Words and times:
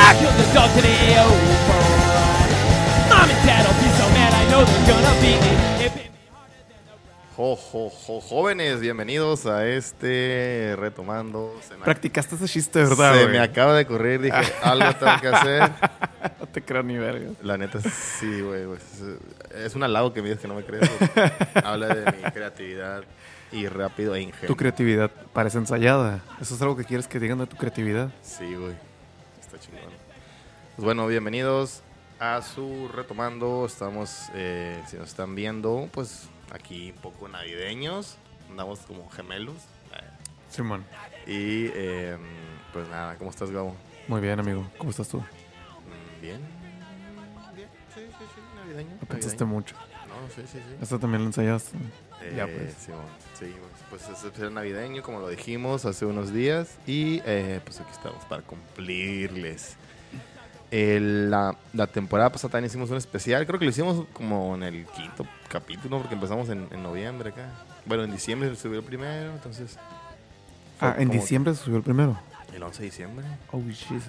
I 0.00 0.16
killed 0.18 0.34
the 0.36 0.46
dog 0.54 0.70
today, 0.74 1.16
oh 1.18 1.30
boy. 1.68 2.48
Mom 3.10 3.28
and 3.30 3.40
dad 3.46 3.62
will 3.66 3.78
be 3.82 3.88
so 3.98 4.06
mad, 4.10 4.32
I 4.32 4.44
know 4.50 4.64
they're 4.64 4.86
gonna 4.86 5.14
beat 5.20 5.40
me. 5.42 5.52
It 5.86 5.94
bit 5.94 6.10
me 6.12 6.18
harder 6.32 6.62
than 6.68 6.82
the 6.86 6.94
Jo, 7.36 7.56
jo, 7.56 7.90
jo, 7.90 8.20
jóvenes, 8.20 8.80
bienvenidos 8.80 9.46
a 9.46 9.66
este 9.68 10.74
Retomando. 10.76 11.54
Se 11.66 11.76
me, 11.76 11.84
Practicaste 11.84 12.34
ese 12.36 12.48
chiste, 12.48 12.82
¿verdad, 12.82 13.14
se 13.14 13.20
güey? 13.24 13.32
me 13.34 13.38
acaba 13.40 13.74
de 13.74 13.82
ocurrir, 13.84 14.20
dije, 14.20 14.52
algo 14.62 14.92
tengo 14.94 15.20
que 15.20 15.28
hacer. 15.28 15.70
No 16.40 16.46
te 16.48 16.62
creo 16.62 16.82
ni 16.82 16.96
verga. 16.98 17.30
La 17.42 17.56
neta, 17.56 17.78
sí, 17.80 18.40
güey. 18.40 18.64
güey. 18.64 18.78
Es, 18.78 19.56
es 19.66 19.74
un 19.76 19.84
halago 19.84 20.12
que 20.12 20.20
me 20.20 20.28
dices 20.28 20.42
que 20.42 20.48
no 20.48 20.54
me 20.54 20.64
crees. 20.64 20.90
güey. 20.98 21.30
Habla 21.64 21.94
de 21.94 22.12
mi 22.12 22.22
creatividad 22.32 23.04
y 23.52 23.66
rápido 23.68 24.14
e 24.14 24.22
ingenio. 24.22 24.46
Tu 24.48 24.56
creatividad 24.56 25.10
parece 25.32 25.58
ensayada. 25.58 26.20
¿Eso 26.40 26.54
es 26.54 26.62
algo 26.62 26.76
que 26.76 26.84
quieres 26.84 27.08
que 27.08 27.18
digan 27.20 27.38
de 27.38 27.46
tu 27.46 27.56
creatividad? 27.56 28.10
Sí, 28.22 28.54
güey. 28.54 28.74
Está 29.40 29.58
chingón. 29.58 29.80
Pues 30.76 30.84
bueno, 30.84 31.06
bienvenidos 31.06 31.82
a 32.20 32.42
su 32.42 32.88
Retomando. 32.94 33.64
Estamos, 33.66 34.26
eh, 34.34 34.82
si 34.86 34.96
nos 34.96 35.08
están 35.08 35.34
viendo, 35.34 35.88
pues 35.92 36.28
aquí 36.52 36.92
un 36.92 36.98
poco 36.98 37.28
navideños. 37.28 38.16
Andamos 38.50 38.80
como 38.80 39.08
gemelos. 39.10 39.56
Simón. 40.50 40.82
Y 41.26 41.66
eh, 41.74 42.16
pues 42.72 42.88
nada, 42.88 43.16
¿cómo 43.16 43.28
estás, 43.30 43.50
Gabo? 43.50 43.76
Muy 44.06 44.20
bien, 44.22 44.40
amigo. 44.40 44.66
¿Cómo 44.78 44.90
estás 44.90 45.08
tú? 45.08 45.18
Mm, 45.18 46.20
Bien. 46.22 46.40
Bien. 47.54 47.68
Sí, 47.94 48.00
sí, 48.18 48.24
sí. 48.34 48.40
Navideño. 48.56 48.96
Pensaste 49.06 49.44
navideño. 49.44 49.46
mucho. 49.46 49.76
No, 50.08 50.14
sí, 50.34 50.42
sí, 50.50 50.58
sí. 50.58 50.76
Esto 50.80 50.98
también 50.98 51.20
lo 51.22 51.26
ensayaste. 51.28 51.76
Eh, 52.22 52.34
ya, 52.36 52.46
pues. 52.46 52.74
Simón, 52.84 53.00
sí, 53.38 53.54
pues 53.90 54.02
es 54.08 54.24
especial 54.24 54.52
navideño, 54.54 55.02
como 55.02 55.20
lo 55.20 55.28
dijimos 55.28 55.84
hace 55.84 56.04
unos 56.06 56.32
días. 56.32 56.76
Y 56.86 57.22
eh, 57.24 57.60
pues 57.64 57.80
aquí 57.80 57.90
estamos 57.92 58.24
para 58.24 58.42
cumplirles. 58.42 59.76
El- 60.70 61.30
la, 61.30 61.56
la 61.72 61.86
temporada 61.86 62.30
pasada 62.30 62.52
también 62.52 62.66
hicimos 62.70 62.90
un 62.90 62.96
especial. 62.98 63.46
Creo 63.46 63.58
que 63.58 63.64
lo 63.64 63.70
hicimos 63.70 64.04
como 64.12 64.54
en 64.56 64.62
el 64.64 64.84
quinto 64.86 65.26
capítulo, 65.48 65.98
porque 65.98 66.14
empezamos 66.14 66.48
en, 66.50 66.68
en 66.70 66.82
noviembre 66.82 67.30
acá. 67.30 67.48
Bueno, 67.86 68.04
en 68.04 68.12
diciembre 68.12 68.50
se 68.50 68.56
subió 68.56 68.80
el 68.80 68.84
primero, 68.84 69.32
entonces. 69.32 69.78
Ah, 70.80 70.94
en 70.98 71.08
diciembre 71.08 71.54
se 71.54 71.64
subió 71.64 71.78
el 71.78 71.82
primero. 71.82 72.18
El 72.54 72.62
11 72.62 72.78
de 72.80 72.84
diciembre. 72.84 73.26
Oh, 73.52 73.62
Jesus. 73.66 74.02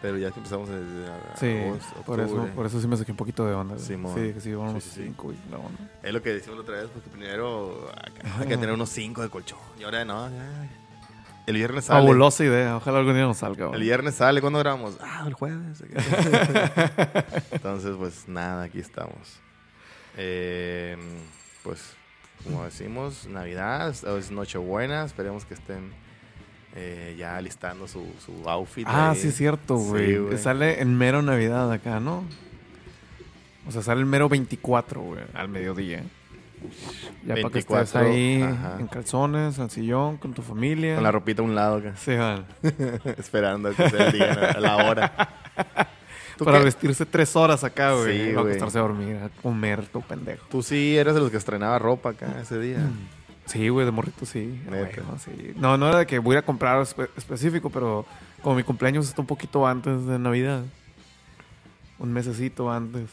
Pero 0.00 0.16
ya 0.16 0.30
que 0.30 0.38
empezamos 0.38 0.68
desde 0.68 1.08
a- 1.10 1.36
Sí, 1.36 1.58
agosto, 1.58 2.02
por 2.06 2.20
eso, 2.20 2.46
por 2.54 2.66
eso 2.66 2.80
sí 2.80 2.86
me 2.86 2.96
saqué 2.96 3.10
un 3.10 3.16
poquito 3.16 3.44
de 3.46 3.54
onda. 3.54 3.76
Sí, 3.78 3.96
que 4.32 4.40
sí, 4.40 4.54
vamos 4.54 4.82
Sí, 4.84 4.90
sí, 4.90 5.02
cinco 5.06 5.32
y 5.32 5.36
no. 5.50 5.60
Es 6.02 6.12
lo 6.12 6.22
que 6.22 6.30
decimos 6.34 6.56
la 6.58 6.62
otra 6.62 6.76
vez, 6.76 6.88
porque 6.92 7.10
primero 7.10 7.90
acá 7.90 8.38
hay 8.38 8.46
que 8.46 8.56
tener 8.56 8.72
unos 8.72 8.90
5 8.90 9.22
de 9.22 9.28
colchón. 9.28 9.58
Y 9.78 9.82
ahora 9.82 10.04
no, 10.04 10.28
ya. 10.30 10.68
El 11.46 11.54
viernes 11.56 11.86
sale. 11.86 12.00
Fabulosa 12.02 12.44
idea. 12.44 12.76
Ojalá 12.76 12.98
algún 12.98 13.14
día 13.14 13.22
nos 13.24 13.38
salga. 13.38 13.70
El 13.72 13.80
viernes 13.80 14.14
sale, 14.16 14.40
¿cuándo 14.40 14.58
grabamos? 14.58 14.98
Ah, 15.00 15.24
el 15.26 15.32
jueves. 15.32 15.82
Entonces, 17.52 17.96
pues 17.96 18.28
nada, 18.28 18.64
aquí 18.64 18.78
estamos. 18.78 19.40
Eh, 20.16 20.96
pues, 21.62 21.94
como 22.44 22.64
decimos, 22.64 23.26
Navidad, 23.26 23.88
es 23.88 24.30
Nochebuena, 24.30 25.04
esperemos 25.04 25.44
que 25.44 25.54
estén 25.54 25.90
eh, 26.74 27.14
ya 27.18 27.40
listando 27.40 27.88
su, 27.88 28.06
su 28.24 28.48
outfit. 28.48 28.86
Ah, 28.88 29.10
ahí. 29.10 29.18
sí, 29.18 29.28
es 29.28 29.36
cierto, 29.36 29.78
Sí, 29.78 29.84
güey. 29.88 30.18
güey. 30.18 30.38
sale 30.38 30.80
en 30.80 30.96
mero 30.96 31.22
Navidad 31.22 31.70
acá, 31.72 32.00
¿no? 32.00 32.24
O 33.66 33.70
sea, 33.72 33.82
sale 33.82 34.00
el 34.00 34.06
mero 34.06 34.28
24, 34.28 35.00
güey, 35.00 35.22
al 35.34 35.48
mediodía. 35.48 36.02
Ya 37.24 37.34
para 37.36 37.50
que 37.50 37.58
estés 37.60 37.92
24, 37.92 38.00
ahí 38.00 38.42
ajá. 38.42 38.76
en 38.80 38.86
calzones, 38.88 39.58
al 39.58 39.70
sillón, 39.70 40.16
con 40.16 40.32
tu 40.34 40.42
familia. 40.42 40.94
Con 40.96 41.04
la 41.04 41.12
ropita 41.12 41.42
a 41.42 41.44
un 41.44 41.54
lado, 41.54 41.76
acá, 41.76 41.94
Sí, 41.96 42.16
van. 42.16 42.46
esperando 43.18 43.68
a 43.68 43.74
que 43.74 43.88
sea 43.90 44.06
el 44.06 44.12
día, 44.12 44.32
a 44.56 44.60
la 44.60 44.76
hora. 44.88 45.12
¿Tú 46.36 46.44
Para 46.44 46.58
qué? 46.58 46.64
vestirse 46.66 47.04
tres 47.04 47.34
horas 47.36 47.62
acá, 47.64 47.92
güey. 47.94 48.26
Sí, 48.28 48.32
güey. 48.32 48.46
acostarse 48.46 48.78
a 48.78 48.82
dormir, 48.82 49.16
a 49.16 49.28
comer, 49.42 49.86
tu 49.86 50.00
pendejo. 50.02 50.46
Tú 50.48 50.62
sí 50.62 50.96
eres 50.96 51.14
de 51.14 51.20
los 51.20 51.30
que 51.30 51.36
estrenaba 51.36 51.78
ropa 51.78 52.10
acá 52.10 52.40
ese 52.40 52.58
día. 52.60 52.78
Sí, 53.48 53.68
güey, 53.68 53.84
de 53.86 53.92
morrito 53.92 54.24
sí. 54.26 54.60
Neta. 54.70 54.76
Güey, 55.02 55.06
no, 55.10 55.18
sí. 55.18 55.52
No, 55.56 55.76
no 55.76 55.88
era 55.88 55.98
de 56.00 56.06
que 56.06 56.18
voy 56.18 56.36
a 56.36 56.42
comprar 56.42 56.80
espe- 56.82 57.08
específico, 57.16 57.70
pero 57.70 58.04
como 58.42 58.56
mi 58.56 58.62
cumpleaños 58.62 59.08
está 59.08 59.20
un 59.22 59.26
poquito 59.26 59.66
antes 59.66 60.06
de 60.06 60.18
Navidad, 60.18 60.62
un 61.98 62.12
mesecito 62.12 62.70
antes, 62.70 63.08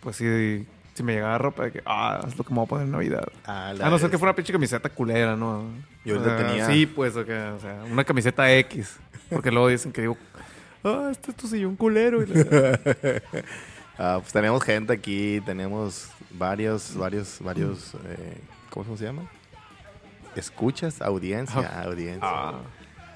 pues 0.00 0.16
sí, 0.16 0.66
si 0.94 1.02
me 1.02 1.14
llegaba 1.14 1.36
ropa 1.38 1.64
de 1.64 1.72
que, 1.72 1.82
ah, 1.84 2.20
es 2.26 2.36
lo 2.38 2.44
que 2.44 2.50
me 2.50 2.56
voy 2.56 2.64
a 2.64 2.68
poner 2.68 2.86
en 2.86 2.92
Navidad. 2.92 3.24
Ah, 3.44 3.72
la 3.76 3.86
A 3.86 3.90
no 3.90 3.98
ser 3.98 4.10
que 4.10 4.18
fuera 4.18 4.30
una 4.30 4.36
pinche 4.36 4.52
camiseta 4.52 4.88
culera, 4.88 5.36
¿no? 5.36 5.64
Yo 6.04 6.20
O 6.20 6.24
sea, 6.24 6.36
tenía- 6.36 6.66
Sí, 6.66 6.86
pues, 6.86 7.16
o, 7.16 7.24
que, 7.24 7.34
o 7.38 7.60
sea, 7.60 7.82
una 7.90 8.04
camiseta 8.04 8.52
X. 8.58 8.96
Porque 9.30 9.50
luego 9.50 9.68
dicen 9.68 9.92
que 9.92 10.02
digo, 10.02 10.16
ah, 10.84 11.08
este 11.10 11.30
es 11.30 11.36
tu 11.36 11.46
sillón 11.48 11.76
culero. 11.76 12.22
Y 12.22 12.26
la- 12.26 12.78
Ah, 13.98 14.18
pues 14.20 14.32
tenemos 14.32 14.62
gente 14.64 14.92
aquí, 14.92 15.40
tenemos 15.44 16.08
varios, 16.30 16.96
varios, 16.96 17.38
varios, 17.40 17.94
eh, 18.06 18.40
¿cómo 18.70 18.96
se 18.96 19.04
llama? 19.04 19.22
Escuchas, 20.36 21.00
audiencia, 21.02 21.82
audiencia. 21.82 22.28
Ah. 22.28 22.60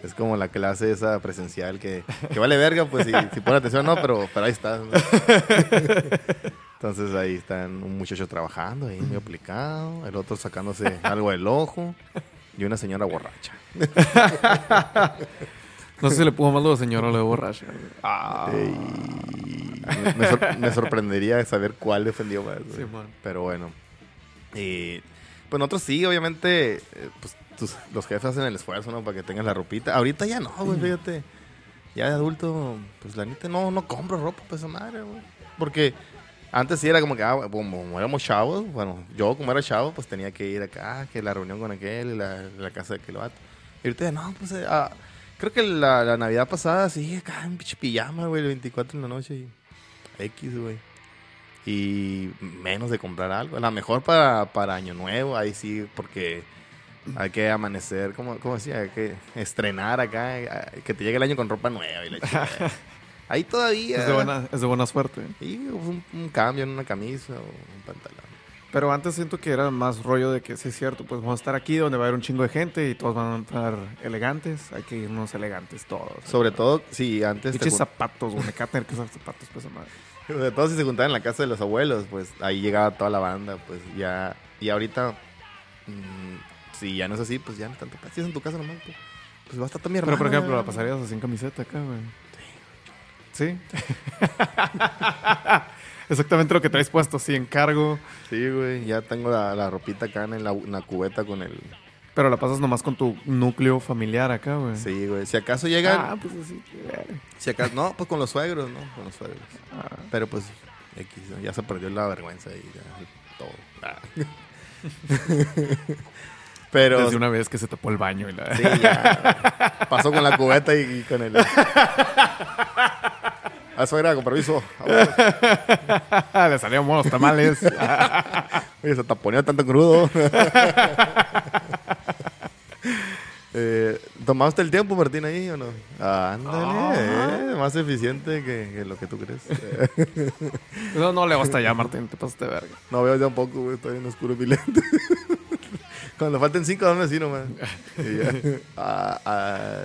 Es 0.02 0.14
como 0.14 0.36
la 0.36 0.48
clase 0.48 0.90
esa 0.92 1.18
presencial 1.20 1.78
que, 1.78 2.04
que 2.32 2.38
vale 2.38 2.56
verga, 2.56 2.84
pues 2.84 3.06
si, 3.06 3.12
si 3.32 3.40
pone 3.40 3.56
atención 3.56 3.84
no, 3.86 3.96
pero, 3.96 4.28
pero 4.32 4.46
ahí 4.46 4.52
está. 4.52 4.80
Entonces 6.74 7.14
ahí 7.14 7.34
están 7.36 7.82
un 7.82 7.96
muchacho 7.98 8.26
trabajando, 8.28 8.88
ahí 8.88 9.00
muy 9.00 9.16
aplicado, 9.16 10.06
el 10.06 10.14
otro 10.14 10.36
sacándose 10.36 10.98
algo 11.02 11.30
del 11.30 11.46
ojo 11.46 11.94
y 12.58 12.64
una 12.64 12.76
señora 12.76 13.06
borracha. 13.06 13.52
No 16.02 16.10
sé 16.10 16.16
si 16.16 16.24
le 16.24 16.30
pudo 16.32 16.52
lo 16.60 16.70
de 16.72 16.76
señora 16.76 17.08
o 17.08 17.10
lo 17.10 17.16
de 17.16 17.22
borracha. 17.22 17.64
Ah. 18.02 18.50
Y 18.52 19.80
me, 20.18 20.28
sor- 20.28 20.58
me 20.58 20.70
sorprendería 20.70 21.42
saber 21.46 21.72
cuál 21.72 22.04
defendió 22.04 22.42
más. 22.42 22.58
Simón. 22.76 23.06
Pero 23.22 23.40
bueno. 23.44 23.70
Y 24.54 25.00
pues 25.48 25.58
nosotros 25.58 25.82
sí, 25.82 26.04
obviamente, 26.04 26.76
eh, 26.76 27.10
pues 27.20 27.36
tus- 27.58 27.76
los 27.94 28.06
jefes 28.06 28.26
hacen 28.26 28.44
el 28.44 28.54
esfuerzo, 28.54 28.90
¿no? 28.90 29.02
Para 29.02 29.16
que 29.16 29.22
tengas 29.22 29.44
la 29.44 29.54
ropita. 29.54 29.94
Ahorita 29.94 30.26
ya 30.26 30.40
no, 30.40 30.50
güey, 30.58 30.78
fíjate. 30.80 31.22
Ya 31.94 32.08
de 32.08 32.14
adulto, 32.14 32.76
pues 33.00 33.16
la 33.16 33.24
neta 33.24 33.48
no, 33.48 33.70
no 33.70 33.86
compro 33.88 34.18
ropa, 34.18 34.42
pues 34.48 34.60
esa 34.60 34.68
madre, 34.68 35.00
güey. 35.02 35.22
Porque 35.58 35.94
antes 36.52 36.80
sí 36.80 36.88
era 36.88 37.00
como 37.00 37.16
que, 37.16 37.22
ah, 37.22 37.36
como, 37.50 37.98
éramos 37.98 38.22
chavos, 38.22 38.70
bueno, 38.72 39.02
yo 39.16 39.34
como 39.36 39.50
era 39.52 39.62
chavo, 39.62 39.92
pues 39.92 40.06
tenía 40.06 40.30
que 40.30 40.46
ir 40.46 40.62
acá, 40.62 41.06
que 41.12 41.22
la 41.22 41.32
reunión 41.32 41.58
con 41.58 41.72
aquel, 41.72 42.12
y 42.12 42.16
la, 42.16 42.42
la 42.58 42.70
casa 42.70 42.94
de 42.94 43.00
aquel 43.02 43.16
vato. 43.16 43.34
Y 43.82 43.88
ahorita 43.88 44.04
ya 44.04 44.12
no, 44.12 44.34
pues 44.38 44.52
eh, 44.52 44.66
ah, 44.68 44.90
creo 45.38 45.52
que 45.52 45.62
la, 45.62 46.04
la 46.04 46.16
Navidad 46.18 46.46
pasada 46.48 46.90
sí, 46.90 47.16
acá 47.16 47.42
en 47.44 47.56
pinche 47.56 47.76
pijama, 47.76 48.26
güey, 48.26 48.42
el 48.42 48.48
24 48.48 48.98
en 48.98 49.02
la 49.02 49.08
noche 49.08 49.34
y 49.34 49.48
X, 50.18 50.58
güey. 50.60 50.76
Y 51.66 52.30
menos 52.40 52.90
de 52.90 52.98
comprar 52.98 53.32
algo. 53.32 53.56
A 53.56 53.60
lo 53.60 53.70
mejor 53.72 54.02
para, 54.02 54.46
para 54.52 54.74
Año 54.76 54.94
Nuevo, 54.94 55.36
ahí 55.36 55.52
sí, 55.52 55.86
porque 55.96 56.42
hay 57.16 57.30
que 57.30 57.50
amanecer, 57.50 58.12
como, 58.14 58.38
como 58.38 58.54
decía, 58.54 58.78
hay 58.80 58.88
que 58.90 59.14
estrenar 59.34 60.00
acá, 60.00 60.38
eh, 60.38 60.48
que 60.84 60.94
te 60.94 61.02
llegue 61.04 61.16
el 61.16 61.22
año 61.24 61.36
con 61.36 61.48
ropa 61.48 61.68
nueva 61.70 62.04
y 62.06 62.10
la 62.10 62.20
chingada. 62.20 62.48
Ahí 63.28 63.42
todavía. 63.42 63.98
Es 63.98 64.06
de 64.06 64.12
buena, 64.12 64.46
es 64.52 64.60
de 64.60 64.66
buena 64.68 64.86
suerte. 64.86 65.20
Y 65.40 65.56
un, 65.56 66.04
un 66.12 66.28
cambio 66.28 66.62
en 66.62 66.70
una 66.70 66.84
camisa 66.84 67.32
o 67.32 67.40
un 67.40 67.82
pantalón. 67.84 68.24
Pero 68.70 68.92
antes 68.92 69.16
siento 69.16 69.38
que 69.40 69.50
era 69.50 69.68
más 69.72 70.04
rollo 70.04 70.30
de 70.30 70.42
que 70.42 70.56
sí 70.56 70.68
es 70.68 70.76
cierto, 70.78 71.04
pues 71.04 71.20
vamos 71.20 71.40
a 71.40 71.42
estar 71.42 71.54
aquí 71.56 71.76
donde 71.76 71.98
va 71.98 72.04
a 72.04 72.06
haber 72.06 72.14
un 72.14 72.20
chingo 72.20 72.44
de 72.44 72.48
gente 72.50 72.88
y 72.88 72.94
todos 72.94 73.16
van 73.16 73.32
a 73.32 73.36
entrar 73.36 73.74
elegantes. 74.04 74.72
Hay 74.72 74.84
que 74.84 74.96
irnos 74.96 75.34
elegantes 75.34 75.86
todos. 75.86 76.12
Sobre 76.24 76.52
todo, 76.52 76.82
si 76.92 77.24
antes. 77.24 77.50
te 77.50 77.58
Pinches 77.58 77.72
jun- 77.72 77.78
zapatos, 77.78 78.32
güey. 78.32 78.44
Me 78.44 78.50
encanta 78.50 78.70
tener 78.72 78.86
que 78.86 78.94
usar 78.94 79.08
zapatos, 79.08 79.48
pues, 79.52 79.64
madre. 79.72 79.90
Sobre 80.26 80.50
todo 80.50 80.68
si 80.68 80.76
se 80.76 80.84
juntaban 80.84 81.10
en 81.10 81.12
la 81.12 81.22
casa 81.22 81.42
de 81.42 81.48
los 81.48 81.60
abuelos, 81.60 82.06
pues 82.10 82.32
ahí 82.40 82.60
llegaba 82.60 82.92
toda 82.92 83.10
la 83.10 83.18
banda, 83.18 83.58
pues 83.66 83.80
ya. 83.96 84.34
Y 84.60 84.70
ahorita, 84.70 85.10
mm, 85.86 86.78
si 86.78 86.96
ya 86.96 87.06
no 87.06 87.14
es 87.14 87.20
así, 87.20 87.38
pues 87.38 87.58
ya 87.58 87.68
no 87.68 87.76
tanto. 87.76 87.96
Si 88.12 88.20
es 88.20 88.26
en 88.26 88.32
tu 88.32 88.40
casa 88.40 88.58
nomás, 88.58 88.76
pues, 88.84 88.96
pues 89.46 89.58
va 89.58 89.64
a 89.64 89.66
estar 89.66 89.80
hermana. 89.84 90.04
Pero, 90.04 90.18
por 90.18 90.26
ejemplo, 90.26 90.56
la 90.56 90.64
pasarías 90.64 91.00
así 91.00 91.14
en 91.14 91.20
camiseta 91.20 91.62
acá, 91.62 91.80
güey. 91.80 92.00
¿Sí? 93.32 93.58
Exactamente 96.08 96.54
lo 96.54 96.62
que 96.62 96.70
traes 96.70 96.88
puesto, 96.88 97.18
así 97.18 97.34
en 97.34 97.46
cargo. 97.46 97.98
Sí, 98.30 98.48
güey, 98.48 98.84
ya 98.84 99.02
tengo 99.02 99.30
la, 99.30 99.54
la 99.54 99.70
ropita 99.70 100.06
acá 100.06 100.24
en 100.24 100.42
la, 100.42 100.52
en 100.52 100.72
la 100.72 100.82
cubeta 100.82 101.24
con 101.24 101.42
el. 101.42 101.52
Pero 102.16 102.30
la 102.30 102.38
pasas 102.38 102.58
nomás 102.58 102.82
con 102.82 102.96
tu 102.96 103.14
núcleo 103.26 103.78
familiar 103.78 104.32
acá, 104.32 104.56
güey. 104.56 104.74
Sí, 104.74 105.06
güey. 105.06 105.26
Si 105.26 105.36
acaso 105.36 105.68
llegan. 105.68 106.00
Ah, 106.00 106.16
pues 106.18 106.32
así. 106.42 106.62
Si 107.36 107.50
acaso. 107.50 107.74
No, 107.74 107.92
pues 107.94 108.08
con 108.08 108.18
los 108.18 108.30
suegros, 108.30 108.70
¿no? 108.70 108.78
Con 108.94 109.04
los 109.04 109.14
suegros. 109.14 109.42
Ah. 109.70 109.94
Pero 110.10 110.26
pues, 110.26 110.44
X, 110.96 111.12
ya 111.42 111.52
se 111.52 111.62
perdió 111.62 111.90
la 111.90 112.06
vergüenza 112.06 112.48
y 112.52 112.62
ya, 112.74 112.80
todo. 113.36 113.50
Ah. 113.82 113.98
Pero. 116.72 117.04
Desde 117.04 117.16
una 117.16 117.28
vez 117.28 117.50
que 117.50 117.58
se 117.58 117.68
tapó 117.68 117.90
el 117.90 117.98
baño 117.98 118.30
y 118.30 118.32
la... 118.32 118.56
Sí, 118.56 118.62
ya. 118.80 119.86
Pasó 119.90 120.10
con 120.10 120.24
la 120.24 120.38
cubeta 120.38 120.74
y, 120.74 121.00
y 121.00 121.02
con 121.02 121.22
el. 121.22 121.36
Ah, 123.78 123.86
suegra, 123.86 124.14
con 124.14 124.24
permiso. 124.24 124.62
Le 124.86 126.58
salieron 126.58 126.86
buenos 126.86 127.10
tamales. 127.10 127.58
Oye, 128.82 128.96
se 128.96 129.04
taponeó 129.04 129.44
tanto 129.44 129.66
crudo. 129.66 130.08
Eh, 133.58 133.98
¿Tomaste 134.26 134.60
el 134.60 134.70
tiempo, 134.70 134.94
Martín, 134.96 135.24
ahí 135.24 135.48
o 135.48 135.56
no? 135.56 135.66
Ándale, 135.98 136.66
Ah. 136.66 137.38
eh, 137.52 137.54
más 137.56 137.74
eficiente 137.74 138.44
que, 138.44 138.70
que 138.74 138.84
lo 138.84 138.98
que 138.98 139.06
tú 139.06 139.16
crees. 139.18 139.40
No, 140.94 141.10
no 141.12 141.26
le 141.26 141.36
basta 141.36 141.58
ya, 141.62 141.72
Martín, 141.72 142.06
te 142.06 142.18
pasaste 142.18 142.44
verga. 142.44 142.76
no 142.90 143.02
veo 143.02 143.16
ya 143.16 143.28
un 143.28 143.34
poco, 143.34 143.62
güey, 143.62 143.76
está 143.76 143.88
bien 143.88 144.04
oscuro 144.04 144.36
mi 144.36 144.44
lente. 144.44 144.82
Cuando 146.18 146.38
falten 146.38 146.66
cinco, 146.66 146.84
dame 146.84 147.04
así 147.04 147.18
nomás. 147.18 147.44
Y 147.96 148.18
ya. 148.18 148.60
Ah, 148.76 149.20
ah, 149.24 149.80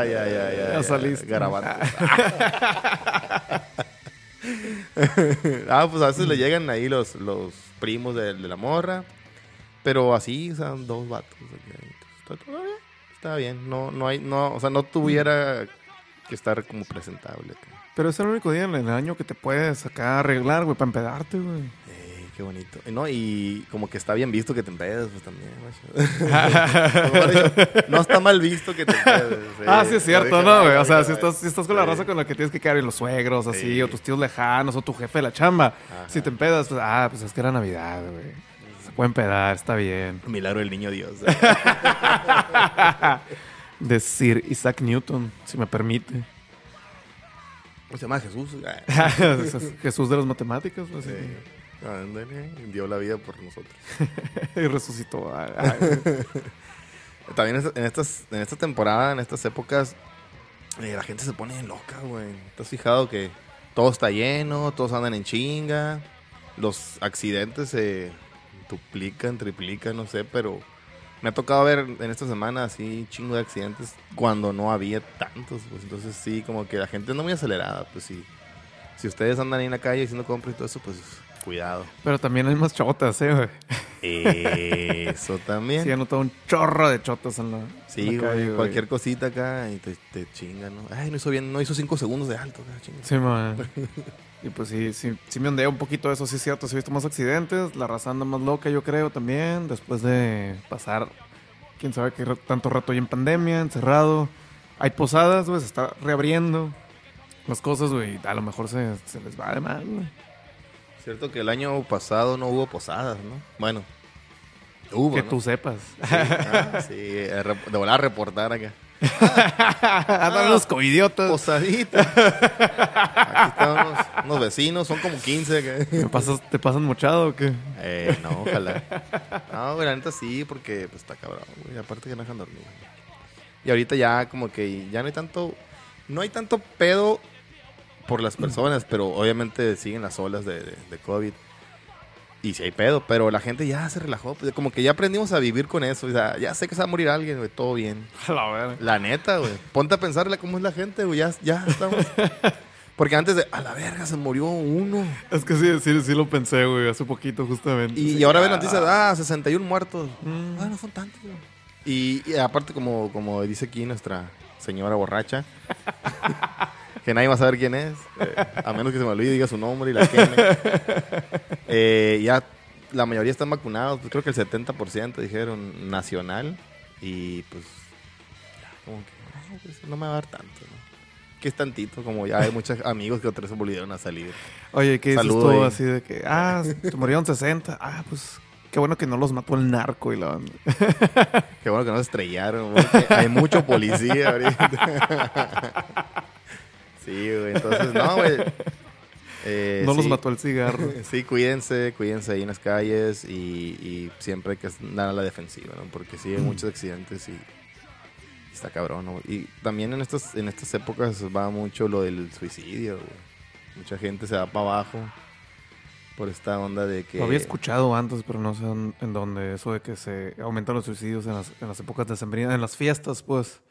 ay, 0.00 0.12
ay, 0.12 0.32
ay, 0.34 0.56
ay. 0.60 0.72
Ya 0.74 0.82
saliste. 0.84 1.26
Garabato. 1.26 1.68
ah, 5.68 5.88
pues 5.90 6.02
a 6.02 6.06
veces 6.08 6.26
le 6.28 6.36
llegan 6.36 6.68
ahí 6.70 6.88
los, 6.88 7.14
los 7.16 7.52
primos 7.80 8.14
de, 8.14 8.34
de 8.34 8.48
la 8.48 8.56
morra. 8.56 9.04
Pero 9.82 10.14
así, 10.14 10.50
o 10.52 10.56
sea, 10.56 10.70
dos 10.70 11.08
vatos. 11.08 11.38
Está 12.32 12.44
todo 12.46 12.62
bien. 12.62 12.76
Está 13.14 13.36
bien. 13.36 13.68
No, 13.70 13.90
no 13.90 14.06
hay, 14.08 14.18
no, 14.18 14.54
o 14.54 14.60
sea, 14.60 14.70
no 14.70 14.82
tuviera 14.82 15.66
que 16.28 16.34
estar 16.34 16.64
como 16.64 16.84
presentable. 16.84 17.54
Pero 17.96 18.08
es 18.08 18.20
el 18.20 18.26
único 18.28 18.50
día 18.52 18.64
en 18.64 18.74
el 18.74 18.88
año 18.88 19.16
que 19.16 19.24
te 19.24 19.34
puedes 19.34 19.84
acá 19.84 20.20
arreglar, 20.20 20.64
güey, 20.64 20.76
para 20.76 20.88
empedarte, 20.88 21.38
güey. 21.38 21.58
Ey, 21.60 22.30
qué 22.36 22.42
bonito. 22.42 22.78
Y 22.86 22.92
No, 22.92 23.06
y 23.08 23.66
como 23.70 23.90
que 23.90 23.98
está 23.98 24.14
bien 24.14 24.30
visto 24.30 24.54
que 24.54 24.62
te 24.62 24.70
empedes, 24.70 25.08
pues 25.08 25.22
también. 25.22 25.50
dicho, 25.96 27.84
no 27.88 28.00
está 28.00 28.20
mal 28.20 28.40
visto 28.40 28.74
que 28.74 28.86
te 28.86 28.96
empedes. 28.96 29.38
Ah, 29.66 29.84
sí 29.86 29.96
es 29.96 30.04
cierto, 30.04 30.36
Dije, 30.38 30.42
¿no, 30.48 30.62
güey? 30.62 30.76
O 30.76 30.84
sea, 30.84 31.04
si 31.04 31.12
estás, 31.12 31.36
si 31.38 31.46
estás 31.48 31.66
con 31.66 31.76
la 31.76 31.84
raza 31.84 32.04
con 32.06 32.16
la 32.16 32.24
que 32.24 32.34
tienes 32.34 32.50
que 32.52 32.60
quedar 32.60 32.76
y 32.78 32.82
los 32.82 32.94
suegros, 32.94 33.46
así, 33.46 33.60
Sí. 33.74 33.82
o 33.82 33.88
tus 33.88 34.00
tíos 34.00 34.18
lejanos, 34.18 34.76
o 34.76 34.82
tu 34.82 34.94
jefe 34.94 35.18
de 35.18 35.22
la 35.22 35.32
chamba. 35.32 35.66
Ajá. 35.66 36.08
Si 36.08 36.22
te 36.22 36.28
empedas, 36.30 36.68
pues, 36.68 36.80
ah, 36.82 37.08
pues 37.10 37.22
es 37.22 37.32
que 37.32 37.40
era 37.40 37.52
Navidad, 37.52 38.00
güey. 38.10 38.49
Se 39.00 39.02
puede 39.02 39.08
empedar, 39.08 39.56
está 39.56 39.76
bien. 39.76 40.20
Milagro 40.26 40.58
del 40.58 40.68
niño 40.68 40.90
Dios. 40.90 41.20
De 43.80 43.98
Sir 43.98 44.44
Isaac 44.46 44.82
Newton, 44.82 45.32
si 45.46 45.56
me 45.56 45.66
permite. 45.66 46.22
Se 47.92 47.96
llama 47.96 48.20
Jesús. 48.20 48.50
Jesús 49.82 50.10
de 50.10 50.16
las 50.18 50.26
matemáticas, 50.26 50.86
pues, 50.92 51.06
sí. 51.06 51.12
Dio 52.74 52.86
la 52.86 52.98
vida 52.98 53.16
por 53.16 53.42
nosotros. 53.42 53.74
y 54.56 54.66
resucitó. 54.66 55.32
También 57.34 57.72
en 57.74 57.84
estas, 57.86 58.26
en 58.30 58.42
esta 58.42 58.56
temporada, 58.56 59.12
en 59.12 59.20
estas 59.20 59.42
épocas, 59.46 59.96
eh, 60.78 60.92
la 60.94 61.02
gente 61.02 61.24
se 61.24 61.32
pone 61.32 61.62
loca, 61.62 62.00
güey. 62.02 62.34
¿Te 62.54 62.64
has 62.64 62.68
fijado 62.68 63.08
que 63.08 63.30
todo 63.72 63.90
está 63.90 64.10
lleno, 64.10 64.72
todos 64.72 64.92
andan 64.92 65.14
en 65.14 65.24
chinga? 65.24 66.02
Los 66.58 66.98
accidentes 67.00 67.70
se 67.70 68.12
duplican, 68.70 69.36
triplican, 69.38 69.96
no 69.96 70.06
sé, 70.06 70.24
pero 70.24 70.60
me 71.22 71.28
ha 71.28 71.32
tocado 71.32 71.64
ver 71.64 71.80
en 71.80 72.10
esta 72.10 72.26
semana 72.26 72.64
así 72.64 73.06
chingo 73.10 73.34
de 73.34 73.42
accidentes 73.42 73.94
cuando 74.14 74.52
no 74.52 74.72
había 74.72 75.00
tantos, 75.00 75.62
pues 75.68 75.82
entonces 75.82 76.16
sí, 76.16 76.42
como 76.42 76.66
que 76.66 76.78
la 76.78 76.86
gente 76.86 77.10
anda 77.10 77.22
muy 77.22 77.32
acelerada, 77.32 77.86
pues 77.92 78.04
sí. 78.04 78.24
Si 78.96 79.08
ustedes 79.08 79.38
andan 79.38 79.60
ahí 79.60 79.66
en 79.66 79.72
la 79.72 79.78
calle 79.78 80.04
haciendo 80.04 80.24
compras 80.24 80.54
y 80.54 80.56
todo 80.56 80.66
eso, 80.66 80.80
pues 80.84 80.96
cuidado. 81.44 81.86
Pero 82.04 82.18
también 82.18 82.46
hay 82.48 82.54
más 82.54 82.74
chotas, 82.74 83.20
¿eh, 83.22 83.32
güey? 83.34 83.48
Eso 84.02 85.38
también. 85.38 85.82
Sí, 85.84 85.90
he 85.90 85.96
notado 85.96 86.20
un 86.20 86.30
chorro 86.46 86.88
de 86.90 87.02
chotas 87.02 87.38
en 87.38 87.52
la, 87.52 87.60
Sí, 87.86 88.08
en 88.08 88.16
la 88.16 88.22
calle, 88.22 88.44
güey, 88.44 88.56
cualquier 88.56 88.88
cosita 88.88 89.26
acá 89.26 89.70
y 89.70 89.76
te, 89.76 89.96
te 90.12 90.26
chingan, 90.32 90.74
¿no? 90.74 90.82
Ay, 90.90 91.10
no 91.10 91.16
hizo 91.16 91.30
bien, 91.30 91.52
no 91.52 91.60
hizo 91.60 91.74
cinco 91.74 91.96
segundos 91.96 92.28
de 92.28 92.36
alto, 92.36 92.60
chinga. 92.82 92.98
Sí, 93.02 93.16
man. 93.16 93.56
Y 94.42 94.48
pues 94.50 94.68
sí, 94.70 94.92
sí, 94.92 95.18
sí 95.28 95.38
me 95.40 95.48
ondea 95.48 95.68
un 95.68 95.76
poquito 95.76 96.10
eso, 96.10 96.26
sí 96.26 96.36
es 96.36 96.42
cierto. 96.42 96.66
Sí 96.66 96.74
he 96.74 96.78
visto 96.78 96.90
más 96.90 97.04
accidentes, 97.04 97.76
la 97.76 97.86
raza 97.86 98.10
anda 98.10 98.24
más 98.24 98.40
loca, 98.40 98.70
yo 98.70 98.82
creo, 98.82 99.10
también. 99.10 99.68
Después 99.68 100.02
de 100.02 100.56
pasar, 100.68 101.08
quién 101.78 101.92
sabe 101.92 102.12
qué 102.12 102.24
tanto 102.46 102.70
rato 102.70 102.92
ahí 102.92 102.98
en 102.98 103.06
pandemia, 103.06 103.60
encerrado. 103.60 104.28
Hay 104.78 104.90
posadas, 104.90 105.46
güey, 105.48 105.60
se 105.60 105.66
está 105.66 105.94
reabriendo 106.02 106.72
las 107.46 107.60
cosas, 107.60 107.90
güey. 107.90 108.18
A 108.24 108.32
lo 108.34 108.40
mejor 108.40 108.68
se, 108.68 108.96
se 109.04 109.20
les 109.20 109.38
va 109.38 109.52
de 109.54 109.60
mal, 109.60 109.84
güey. 109.84 110.08
Cierto 111.04 111.30
que 111.30 111.40
el 111.40 111.48
año 111.48 111.82
pasado 111.82 112.36
no 112.36 112.48
hubo 112.48 112.66
posadas, 112.66 113.18
¿no? 113.18 113.40
Bueno, 113.58 113.82
hubo, 114.92 115.14
Que 115.14 115.22
¿no? 115.22 115.28
tú 115.28 115.40
sepas. 115.40 115.76
Sí, 116.02 116.14
ah, 116.14 116.80
sí, 116.86 116.94
eh, 116.96 117.42
de 117.70 117.78
volar 117.78 117.94
a 117.94 118.02
reportar 118.02 118.52
acá. 118.52 118.72
Andan 120.08 120.50
los 120.50 120.66
covidiotas. 120.66 121.30
Posadita. 121.30 122.00
Aquí 123.16 123.48
están 123.50 123.70
unos, 123.70 123.98
unos 124.24 124.40
vecinos, 124.40 124.88
son 124.88 124.98
como 124.98 125.16
15 125.18 125.58
acá. 125.58 125.84
¿Te, 125.86 126.06
pasas, 126.08 126.40
¿Te 126.50 126.58
pasan 126.58 126.84
mochado 126.84 127.28
o 127.28 127.34
qué? 127.36 127.52
Eh, 127.78 128.16
no, 128.22 128.42
ojalá. 128.42 128.82
No, 129.52 129.74
güey, 129.74 129.86
la 129.86 129.96
neta 129.96 130.12
sí, 130.12 130.44
porque 130.44 130.86
pues 130.90 131.02
está 131.02 131.16
cabrón, 131.16 131.44
güey. 131.64 131.78
Aparte 131.78 132.10
que 132.10 132.16
no 132.16 132.22
dejan 132.22 132.38
dormir. 132.38 132.62
Y 133.64 133.70
ahorita 133.70 133.96
ya 133.96 134.28
como 134.28 134.50
que 134.50 134.88
ya 134.90 135.00
no 135.00 135.06
hay 135.06 135.12
tanto, 135.12 135.54
no 136.08 136.20
hay 136.20 136.28
tanto 136.28 136.58
pedo 136.58 137.20
por 138.06 138.22
las 138.22 138.36
personas, 138.36 138.84
pero 138.84 139.08
obviamente 139.08 139.76
siguen 139.76 140.02
las 140.02 140.18
olas 140.18 140.44
de, 140.44 140.60
de, 140.60 140.76
de 140.90 140.98
COVID. 140.98 141.32
Y 142.42 142.54
sí 142.54 142.62
hay 142.62 142.70
pedo, 142.70 143.04
pero 143.06 143.30
la 143.30 143.38
gente 143.40 143.66
ya 143.66 143.88
se 143.90 144.00
relajó. 144.00 144.34
Pues, 144.34 144.52
como 144.52 144.72
que 144.72 144.82
ya 144.82 144.92
aprendimos 144.92 145.32
a 145.32 145.38
vivir 145.38 145.68
con 145.68 145.84
eso. 145.84 146.06
O 146.06 146.10
sea, 146.10 146.38
ya 146.38 146.54
sé 146.54 146.68
que 146.68 146.74
se 146.74 146.78
va 146.80 146.84
a 146.84 146.86
morir 146.88 147.08
alguien, 147.10 147.36
güey, 147.36 147.50
todo 147.50 147.74
bien. 147.74 148.06
La. 148.28 148.76
La 148.80 148.98
neta, 148.98 149.38
güey. 149.38 149.52
Ponte 149.72 149.94
a 149.94 150.00
pensarle 150.00 150.38
cómo 150.38 150.56
es 150.56 150.62
la 150.62 150.72
gente, 150.72 151.04
güey. 151.04 151.18
Ya, 151.18 151.30
ya 151.42 151.64
estamos. 151.68 152.06
Porque 152.96 153.16
antes 153.16 153.34
de, 153.36 153.46
a 153.50 153.60
la 153.62 153.72
verga, 153.74 154.04
se 154.04 154.16
murió 154.16 154.44
uno. 154.46 155.06
Es 155.30 155.44
que 155.44 155.54
sí, 155.56 155.80
sí, 155.80 156.00
sí 156.02 156.14
lo 156.14 156.28
pensé, 156.28 156.66
güey, 156.66 156.88
hace 156.88 157.04
poquito 157.04 157.46
justamente. 157.46 157.98
Y, 157.98 158.10
Sí. 158.12 158.16
y 158.18 158.24
ahora 158.24 158.40
ven 158.40 158.50
noticias, 158.50 158.82
ah, 158.86 159.14
61 159.16 159.64
muertos. 159.64 160.08
Mm. 160.22 160.56
Ah, 160.60 160.66
no 160.66 160.76
son 160.76 160.90
tantos. 160.90 161.18
güey. 161.22 161.34
Y, 161.86 162.22
y 162.26 162.34
aparte, 162.36 162.74
como, 162.74 163.10
como 163.10 163.40
dice 163.42 163.64
aquí 163.66 163.86
nuestra 163.86 164.30
señora 164.58 164.96
borracha, 164.96 165.44
que 167.10 167.14
nadie 167.14 167.26
va 167.26 167.34
a 167.34 167.38
saber 167.38 167.58
quién 167.58 167.74
es, 167.74 167.94
eh, 168.20 168.34
a 168.64 168.72
menos 168.72 168.92
que 168.92 168.98
se 169.00 169.04
me 169.04 169.10
olvide 169.10 169.30
y 169.30 169.32
diga 169.32 169.48
su 169.48 169.58
nombre 169.58 169.90
y 169.90 169.94
la 169.94 170.06
queme. 170.06 170.36
Eh, 171.72 172.20
ya 172.24 172.42
la 172.92 173.04
mayoría 173.06 173.30
están 173.32 173.50
vacunados, 173.50 173.98
pues 174.00 174.10
creo 174.10 174.22
que 174.22 174.30
el 174.30 174.36
70% 174.36 175.16
dijeron 175.20 175.90
nacional. 175.90 176.56
Y 177.00 177.42
pues, 177.42 177.64
como 178.84 178.98
que, 178.98 179.12
"Ay, 179.52 179.58
pues, 179.62 179.84
no 179.88 179.96
me 179.96 180.06
va 180.06 180.12
a 180.12 180.14
dar 180.14 180.26
tanto, 180.26 180.46
¿no? 180.60 181.40
Que 181.40 181.48
es 181.48 181.54
tantito, 181.54 182.02
como 182.04 182.26
ya 182.28 182.38
hay 182.40 182.50
muchos 182.52 182.78
amigos 182.84 183.20
que 183.20 183.26
otros 183.28 183.48
se 183.50 183.56
volvieron 183.56 183.90
a 183.92 183.98
salir. 183.98 184.30
Oye, 184.72 185.00
¿qué 185.00 185.10
dices 185.10 185.26
Saludo 185.26 185.50
tú 185.52 185.60
ahí. 185.62 185.66
así 185.68 185.82
de 185.84 186.02
que, 186.02 186.22
ah, 186.26 186.62
se 186.64 186.96
murieron 186.96 187.24
60? 187.26 187.76
Ah, 187.80 188.04
pues 188.08 188.38
qué 188.70 188.78
bueno 188.78 188.96
que 188.96 189.06
no 189.06 189.16
los 189.16 189.32
mató 189.32 189.54
el 189.54 189.68
narco 189.70 190.12
y 190.12 190.16
la 190.18 190.26
banda. 190.26 190.52
Qué 191.62 191.70
bueno 191.70 191.84
que 191.84 191.90
no 191.90 191.96
se 191.96 192.02
estrellaron, 192.02 192.74
hay 193.08 193.28
mucho 193.28 193.64
policía 193.66 194.30
ahorita. 194.30 194.70
sí, 197.04 197.30
güey, 197.38 197.54
entonces, 197.54 197.92
no, 197.94 198.16
güey. 198.16 198.36
Eh, 199.46 199.82
no 199.86 199.94
los 199.94 200.06
mató 200.06 200.28
el 200.28 200.38
cigarro. 200.38 200.92
Sí, 201.10 201.24
cuídense, 201.24 201.94
cuídense 201.96 202.32
ahí 202.32 202.42
en 202.42 202.48
las 202.48 202.58
calles 202.58 203.24
y, 203.24 203.32
y 203.32 204.12
siempre 204.18 204.52
hay 204.52 204.56
que 204.58 204.68
andar 204.82 205.08
a 205.08 205.12
la 205.12 205.22
defensiva, 205.22 205.74
¿no? 205.76 205.84
Porque 205.90 206.18
sí 206.18 206.34
hay 206.34 206.42
muchos 206.42 206.68
accidentes 206.68 207.28
y, 207.28 207.32
y 207.32 208.52
está 208.52 208.70
cabrón, 208.70 209.06
¿no? 209.06 209.20
Y 209.26 209.46
también 209.62 209.92
en 209.92 210.02
estas, 210.02 210.34
en 210.34 210.48
estas 210.48 210.74
épocas 210.74 211.24
va 211.34 211.48
mucho 211.50 211.88
lo 211.88 212.02
del 212.02 212.30
suicidio, 212.32 212.96
güey. 212.96 213.30
Mucha 213.76 213.96
gente 213.96 214.26
se 214.26 214.36
va 214.36 214.46
para 214.46 214.66
abajo 214.66 214.98
por 216.18 216.28
esta 216.28 216.58
onda 216.58 216.86
de 216.86 217.04
que... 217.04 217.16
Lo 217.18 217.24
había 217.24 217.38
escuchado 217.38 217.94
antes, 217.96 218.22
pero 218.26 218.40
no 218.40 218.54
sé 218.54 218.64
en, 218.64 218.94
en 219.00 219.14
dónde. 219.14 219.54
Eso 219.54 219.72
de 219.72 219.80
que 219.80 219.96
se 219.96 220.34
aumentan 220.42 220.74
los 220.74 220.84
suicidios 220.84 221.24
en 221.24 221.32
las, 221.32 221.50
en 221.62 221.68
las 221.68 221.80
épocas 221.80 222.06
de 222.06 222.16
sembrina, 222.16 222.54
en 222.54 222.60
las 222.60 222.76
fiestas, 222.76 223.22
pues. 223.22 223.62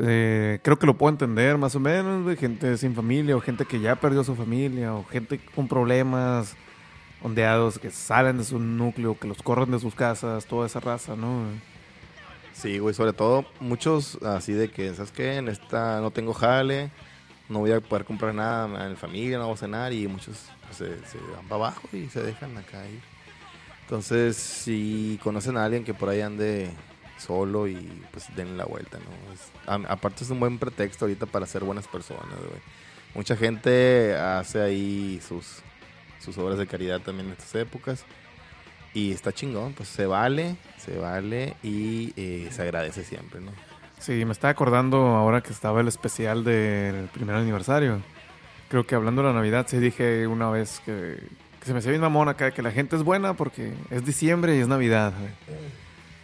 Eh, 0.00 0.60
creo 0.62 0.78
que 0.78 0.86
lo 0.86 0.96
puedo 0.96 1.10
entender 1.10 1.58
más 1.58 1.74
o 1.74 1.80
menos, 1.80 2.22
güey. 2.22 2.36
Gente 2.36 2.76
sin 2.76 2.94
familia 2.94 3.36
o 3.36 3.40
gente 3.40 3.64
que 3.64 3.80
ya 3.80 3.96
perdió 3.96 4.22
su 4.22 4.36
familia 4.36 4.94
o 4.94 5.04
gente 5.04 5.38
con 5.54 5.66
problemas 5.66 6.54
ondeados 7.20 7.78
que 7.80 7.90
salen 7.90 8.38
de 8.38 8.44
su 8.44 8.60
núcleo, 8.60 9.18
que 9.18 9.26
los 9.26 9.42
corren 9.42 9.72
de 9.72 9.80
sus 9.80 9.94
casas, 9.94 10.46
toda 10.46 10.66
esa 10.66 10.78
raza, 10.78 11.16
¿no? 11.16 11.42
Sí, 12.52 12.78
güey, 12.78 12.94
sobre 12.94 13.12
todo 13.12 13.44
muchos 13.60 14.18
así 14.22 14.52
de 14.52 14.68
que, 14.70 14.94
¿sabes 14.94 15.10
qué? 15.10 15.36
En 15.36 15.48
esta 15.48 16.00
no 16.00 16.12
tengo 16.12 16.32
jale, 16.32 16.90
no 17.48 17.60
voy 17.60 17.72
a 17.72 17.80
poder 17.80 18.04
comprar 18.04 18.34
nada 18.34 18.86
en 18.86 18.96
familia, 18.96 19.38
no 19.38 19.46
voy 19.46 19.54
a 19.54 19.58
cenar 19.58 19.92
y 19.92 20.06
muchos 20.06 20.46
pues, 20.64 20.76
se, 20.76 21.06
se 21.06 21.18
van 21.34 21.44
para 21.48 21.66
abajo 21.66 21.88
y 21.92 22.06
se 22.08 22.22
dejan 22.22 22.56
acá 22.56 22.86
ir. 22.88 23.00
Entonces, 23.82 24.36
si 24.36 25.18
conocen 25.22 25.56
a 25.56 25.64
alguien 25.64 25.82
que 25.82 25.94
por 25.94 26.08
ahí 26.08 26.20
ande 26.20 26.70
solo 27.18 27.68
y 27.68 27.74
pues 28.12 28.26
denle 28.36 28.56
la 28.56 28.64
vuelta, 28.64 28.98
¿no? 28.98 29.32
Es- 29.32 29.50
a- 29.68 29.92
aparte 29.92 30.24
es 30.24 30.30
un 30.30 30.40
buen 30.40 30.58
pretexto 30.58 31.04
ahorita 31.04 31.26
para 31.26 31.46
ser 31.46 31.64
buenas 31.64 31.86
personas, 31.86 32.36
güey. 32.38 32.60
Mucha 33.14 33.36
gente 33.36 34.14
hace 34.16 34.60
ahí 34.62 35.20
sus, 35.26 35.62
sus 36.20 36.36
obras 36.38 36.58
de 36.58 36.66
caridad 36.66 37.00
también 37.00 37.26
en 37.26 37.32
estas 37.32 37.54
épocas. 37.56 38.04
Y 38.94 39.12
está 39.12 39.32
chingón, 39.32 39.74
pues 39.74 39.88
se 39.88 40.06
vale, 40.06 40.56
se 40.78 40.98
vale 40.98 41.54
y 41.62 42.12
eh, 42.16 42.48
se 42.50 42.62
agradece 42.62 43.04
siempre, 43.04 43.40
¿no? 43.40 43.52
Sí, 43.98 44.24
me 44.24 44.32
estaba 44.32 44.50
acordando 44.50 44.98
ahora 44.98 45.42
que 45.42 45.52
estaba 45.52 45.80
el 45.80 45.88
especial 45.88 46.42
del 46.44 47.06
primer 47.08 47.34
aniversario. 47.36 48.00
Creo 48.68 48.86
que 48.86 48.94
hablando 48.94 49.22
de 49.22 49.28
la 49.28 49.34
Navidad, 49.34 49.66
sí 49.68 49.78
dije 49.78 50.26
una 50.26 50.50
vez 50.50 50.80
que, 50.84 51.18
que 51.60 51.66
se 51.66 51.72
me 51.72 51.80
hacía 51.80 51.90
bien 51.90 52.00
mamón 52.00 52.28
acá, 52.28 52.50
que 52.50 52.62
la 52.62 52.70
gente 52.70 52.96
es 52.96 53.02
buena 53.02 53.34
porque 53.34 53.72
es 53.90 54.04
diciembre 54.04 54.56
y 54.56 54.60
es 54.60 54.68
Navidad. 54.68 55.12
güey. 55.18 55.32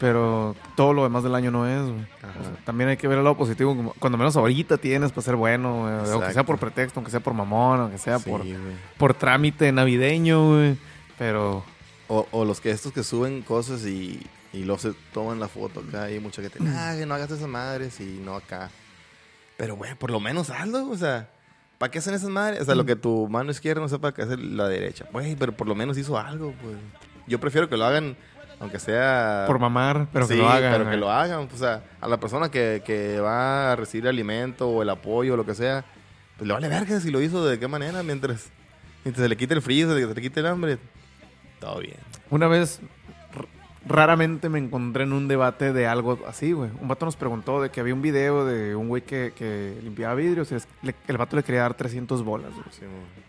Pero 0.05 0.55
todo 0.77 0.93
lo 0.93 1.03
demás 1.05 1.23
del 1.23 1.35
año 1.35 1.51
no 1.51 1.67
es, 1.67 1.81
güey. 1.81 2.03
Ajá. 2.23 2.35
O 2.39 2.43
sea, 2.45 2.53
también 2.67 2.91
hay 2.91 2.99
que 2.99 3.09
ver 3.09 3.17
el 3.17 3.25
lado 3.25 3.39
positivo. 3.39 3.75
como- 3.75 3.95
Cuando 3.95 4.19
menos 4.19 4.37
ahorita 4.37 4.77
tienes 4.77 5.13
para 5.13 5.23
ser 5.23 5.35
bueno, 5.35 5.81
güey. 5.81 6.11
Aunque 6.13 6.35
sea 6.35 6.45
por 6.45 6.59
pretexto, 6.59 7.01
aunque 7.01 7.11
sea 7.11 7.21
por 7.21 7.33
mamón, 7.33 7.81
aunque 7.81 7.97
sea 7.97 8.19
Sí, 8.19 8.29
por, 8.29 8.41
güey. 8.43 8.55
por 8.99 9.15
trámite 9.15 9.73
navideño, 9.73 10.49
güey. 10.51 10.77
Pero 11.17 11.65
O, 12.09 12.27
o 12.33 12.45
los 12.45 12.61
que 12.61 12.71
estos 12.71 12.93
que 12.93 13.03
suben 13.03 13.41
cosas 13.41 13.87
y, 13.87 14.21
y 14.53 14.65
luego 14.65 14.79
se 14.79 14.93
toman 15.15 15.41
la 15.41 15.49
foto 15.49 15.81
acá 15.89 16.11
y 16.11 16.21
mucha 16.21 16.43
gente, 16.43 16.59
ah, 16.69 16.95
que 16.99 17.07
no 17.07 17.15
hagas 17.15 17.31
esas 17.31 17.49
madres 17.49 17.99
y 18.01 18.21
no 18.23 18.35
acá. 18.35 18.69
Pero, 19.57 19.77
güey, 19.77 19.95
por 19.95 20.11
lo 20.11 20.21
menos 20.21 20.51
hazlo, 20.51 20.91
o 20.91 20.97
sea, 20.99 21.31
¿para 21.79 21.91
qué 21.91 22.01
hacen 22.01 22.13
esas 22.13 22.29
madres? 22.29 22.61
O 22.61 22.65
sea, 22.67 22.75
lo 22.75 22.85
que 22.85 22.95
tu 22.95 23.27
mano 23.31 23.51
izquierda 23.53 23.81
no 23.81 23.89
sepa 23.89 24.13
qué 24.13 24.21
hacer 24.21 24.39
la 24.39 24.69
derecha. 24.69 25.07
Güey, 25.15 25.35
pero 25.35 25.53
por 25.53 25.67
lo 25.67 25.75
menos 25.75 25.97
hizo 25.97 26.19
algo, 26.19 26.53
pues. 26.63 26.77
Yo 27.27 27.41
prefiero 27.41 27.71
que 27.71 27.79
lo 27.79 27.87
hagan, 27.87 28.19
aunque 28.61 28.79
sea... 28.79 29.45
por 29.47 29.59
mamar, 29.59 30.07
pero 30.13 30.27
que 30.29 30.35
Sí, 30.35 30.39
lo 30.41 30.49
hagan. 30.49 30.73
pero 30.73 30.91
que 30.91 30.97
lo 30.97 31.11
hagan. 31.11 31.49
O 31.53 31.57
sea, 31.57 31.83
a 32.01 32.09
la 32.09 32.19
persona 32.19 32.51
que, 32.51 32.83
que 32.85 33.21
va 33.21 33.73
a 33.73 33.77
recibir 33.77 34.09
alimento 34.09 34.69
o 34.69 34.83
el 34.83 34.91
apoyo 34.91 35.35
o 35.35 35.37
lo 35.37 35.45
que 35.47 35.55
sea, 35.55 35.85
pues 36.37 36.47
le 36.49 36.55
vale 36.55 36.69
verga 36.69 36.99
si 37.01 37.11
lo 37.11 37.21
hizo 37.21 37.45
de 37.47 37.59
qué 37.59 37.69
manera, 37.69 38.03
mientras, 38.03 38.51
mientras 39.05 39.23
se 39.25 39.29
le 39.29 39.37
quite 39.37 39.55
el 39.55 39.63
frío, 39.63 39.89
se 39.89 39.95
le, 39.95 40.07
se 40.07 40.15
le 40.15 40.21
quite 40.23 40.41
el 40.41 40.47
hambre. 40.47 40.79
Todo 41.61 41.81
bien. 41.81 41.97
Una 42.31 42.47
vez 42.49 42.81
raramente 43.87 44.49
me 44.49 44.59
encontré 44.59 45.05
en 45.05 45.13
un 45.13 45.29
debate 45.29 45.73
de 45.73 45.87
algo 45.87 46.19
así, 46.27 46.53
güey. 46.53 46.71
Un 46.81 46.89
vato 46.89 47.05
nos 47.05 47.17
preguntó 47.17 47.61
de 47.61 47.71
que 47.71 47.81
había 47.81 47.93
un 47.95 48.01
video 48.03 48.47
de 48.47 48.75
un 48.75 48.89
güey 48.89 49.03
que, 49.03 49.33
que 49.37 49.77
limpiaba 49.83 50.15
vidrios 50.15 50.51
y 50.53 50.55
es- 50.55 50.69
le- 50.83 50.95
el 51.07 51.19
vato 51.19 51.37
le 51.37 51.43
quería 51.43 51.61
dar 51.63 51.75
300 51.75 52.25
bolas, 52.25 52.53
güey. 52.55 52.65
Sí. 52.71 52.83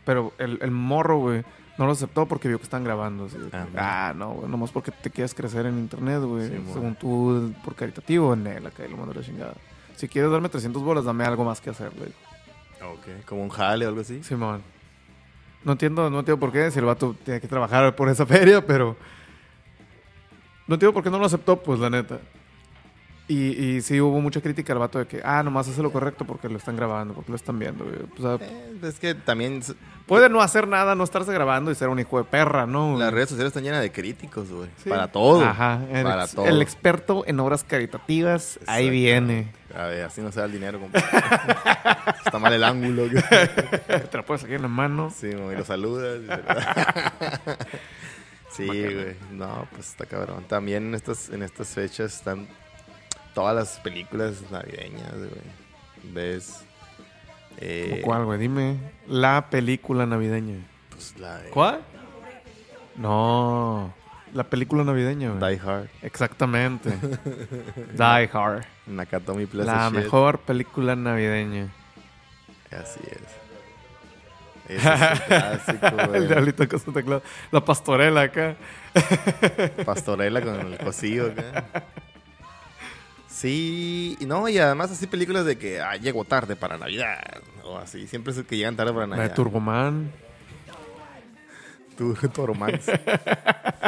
Pero 0.06 0.34
el, 0.38 0.60
el 0.62 0.72
morro, 0.72 1.18
güey, 1.18 1.44
no 1.78 1.86
lo 1.86 1.92
aceptó 1.92 2.26
porque 2.26 2.48
vio 2.48 2.58
que 2.58 2.64
están 2.64 2.84
grabando. 2.84 3.26
así 3.26 3.38
que, 3.38 3.58
Ah, 3.78 4.14
no, 4.16 4.32
güey, 4.34 4.50
nomás 4.50 4.72
porque 4.72 4.92
te 4.92 5.10
quieres 5.10 5.34
crecer 5.34 5.66
en 5.66 5.78
internet, 5.78 6.22
güey. 6.22 6.48
Sí, 6.50 6.56
según 6.74 6.96
tú, 6.96 7.54
por 7.64 7.76
caritativo, 7.76 8.34
en 8.34 8.48
él, 8.48 8.66
acá 8.66 8.84
lo 8.88 8.98
mandó 8.98 9.12
a 9.12 9.16
la 9.16 9.22
chingada. 9.22 9.54
Si 9.96 10.08
quieres 10.08 10.32
darme 10.32 10.50
300 10.50 10.82
bolas, 10.84 11.06
dame 11.06 11.24
algo 11.26 11.44
más 11.46 11.60
que 11.62 11.70
hacer, 11.70 11.92
güey. 11.98 12.10
Ok, 12.94 13.26
como 13.26 13.44
un 13.44 13.50
jale 13.50 13.86
o 13.86 13.90
algo 13.90 14.02
así. 14.02 14.24
Simón. 14.24 14.62
No 15.64 15.72
entiendo, 15.72 16.10
no 16.10 16.20
entiendo 16.20 16.40
por 16.40 16.52
qué, 16.52 16.70
si 16.70 16.80
el 16.80 16.86
vato 16.86 17.16
tiene 17.24 17.42
que 17.42 17.48
trabajar 17.48 17.96
por 17.96 18.10
esa 18.10 18.26
feria, 18.28 18.66
pero... 18.66 18.96
No 20.68 20.76
entiendo 20.76 20.94
por 20.94 21.04
qué 21.04 21.10
no 21.10 21.20
lo 21.20 21.26
aceptó, 21.26 21.62
pues, 21.62 21.80
la 21.80 21.90
neta. 21.90 22.20
Y, 23.28 23.50
y 23.78 23.82
sí 23.82 24.00
hubo 24.02 24.20
mucha 24.22 24.40
crítica 24.42 24.74
al 24.74 24.80
vato 24.80 25.00
de 25.00 25.08
que, 25.08 25.22
ah, 25.24 25.42
nomás 25.44 25.68
hace 25.68 25.82
lo 25.82 25.92
correcto 25.92 26.26
porque 26.26 26.48
lo 26.50 26.58
están 26.58 26.76
grabando, 26.76 27.14
porque 27.16 27.32
lo 27.32 27.36
están 27.36 27.58
viendo, 27.58 27.84
güey. 27.84 27.96
O 28.18 28.22
sea, 28.38 28.46
Eh, 28.48 28.78
es 28.84 29.00
que 29.00 29.16
también 29.16 29.62
puede 30.06 30.30
no 30.30 30.42
hacer 30.42 30.68
nada, 30.68 30.96
no 30.96 31.04
estarse 31.04 31.34
grabando 31.34 31.72
y 31.72 31.76
ser 31.76 31.90
un 31.90 32.00
hijo 32.00 32.18
de 32.18 32.24
perra, 32.26 32.66
¿no? 32.66 32.98
las 32.98 33.12
redes 33.14 33.30
sociales 33.30 33.50
están 33.52 33.64
llenas 33.64 33.82
de 33.82 33.92
críticos, 33.92 34.50
güey. 34.50 34.70
Sí. 34.84 34.90
Para 34.90 35.12
todo. 35.12 35.44
Ajá. 35.44 35.80
El, 35.92 36.04
Para 36.04 36.24
ex- 36.26 36.36
todo. 36.36 36.46
el 36.46 36.62
experto 36.62 37.24
en 37.28 37.40
obras 37.40 37.64
caritativas, 37.64 38.60
ahí 38.68 38.90
viene. 38.90 39.52
A 39.76 39.86
ver, 39.86 40.04
así 40.06 40.22
no 40.22 40.32
se 40.32 40.40
da 40.40 40.46
el 40.46 40.52
dinero, 40.52 40.80
compa. 40.80 41.00
Está 42.26 42.40
mal 42.40 42.54
el 42.54 42.64
ángulo. 42.64 43.04
Te 43.10 44.18
la 44.18 44.24
puedes 44.24 44.42
sacar 44.42 44.56
en 44.56 44.62
la 44.62 44.68
mano. 44.68 45.12
Sí, 45.16 45.28
mo, 45.36 45.52
y 45.52 45.56
lo 45.56 45.66
saludas. 45.66 46.20
sí, 48.52 48.66
güey. 48.68 49.16
No, 49.32 49.68
pues 49.72 49.90
está 49.90 50.06
cabrón. 50.06 50.46
También 50.48 50.88
en 50.88 50.96
estas, 50.96 51.30
en 51.30 51.44
estas 51.44 51.70
fechas 51.70 52.16
están 52.16 52.48
todas 53.34 53.56
las 53.56 53.80
películas 53.80 54.36
navideñas, 54.52 55.14
güey. 55.14 56.14
Ves. 56.14 56.62
Eh, 57.58 57.88
¿Cómo 57.90 58.02
¿Cuál, 58.04 58.26
güey? 58.26 58.40
Dime. 58.40 58.78
La 59.08 59.50
película 59.50 60.06
navideña. 60.06 60.58
Pues 60.90 61.18
la 61.20 61.38
de 61.40 61.50
¿Cuál? 61.50 61.82
No. 62.96 63.94
La 64.34 64.44
película 64.44 64.84
navideña, 64.84 65.32
güey. 65.32 65.56
Die 65.58 65.62
Hard. 65.66 65.88
Exactamente. 66.02 66.90
Die 67.94 68.30
Hard. 68.34 68.66
Nakatomi 68.88 69.46
Plaza 69.46 69.72
La 69.74 69.86
Shit. 69.90 69.98
mejor 69.98 70.40
película 70.40 70.96
navideña. 70.96 71.70
Así 72.72 73.00
es. 73.10 73.22
Ese 74.68 74.94
es 74.94 75.12
un 75.12 75.18
clásico, 75.28 75.88
El 76.02 76.08
güey. 76.08 76.28
diablito 76.28 76.68
con 76.68 76.80
Santa 76.80 77.04
Claus. 77.04 77.24
La 77.52 77.64
pastorela 77.64 78.22
acá. 78.24 78.56
Pastorela 79.86 80.42
con 80.42 80.56
el 80.60 80.78
cocido 80.80 81.32
acá. 81.32 81.66
Sí, 83.36 84.18
no, 84.22 84.48
y 84.48 84.58
además 84.60 84.92
así 84.92 85.08
películas 85.08 85.44
de 85.46 85.58
que 85.58 85.82
ah, 85.82 85.98
llego 85.98 86.24
tarde 86.24 86.56
para 86.56 86.78
Navidad. 86.78 87.42
O 87.66 87.78
así, 87.78 88.08
siempre 88.08 88.32
es 88.32 88.42
que 88.44 88.56
llegan 88.56 88.78
tarde 88.78 88.94
para 88.94 89.08
La 89.08 89.16
de 89.16 89.18
Navidad. 89.24 89.36
Turboman. 89.36 90.10
Tu, 91.98 92.14
tu 92.14 92.46
romance. 92.48 92.98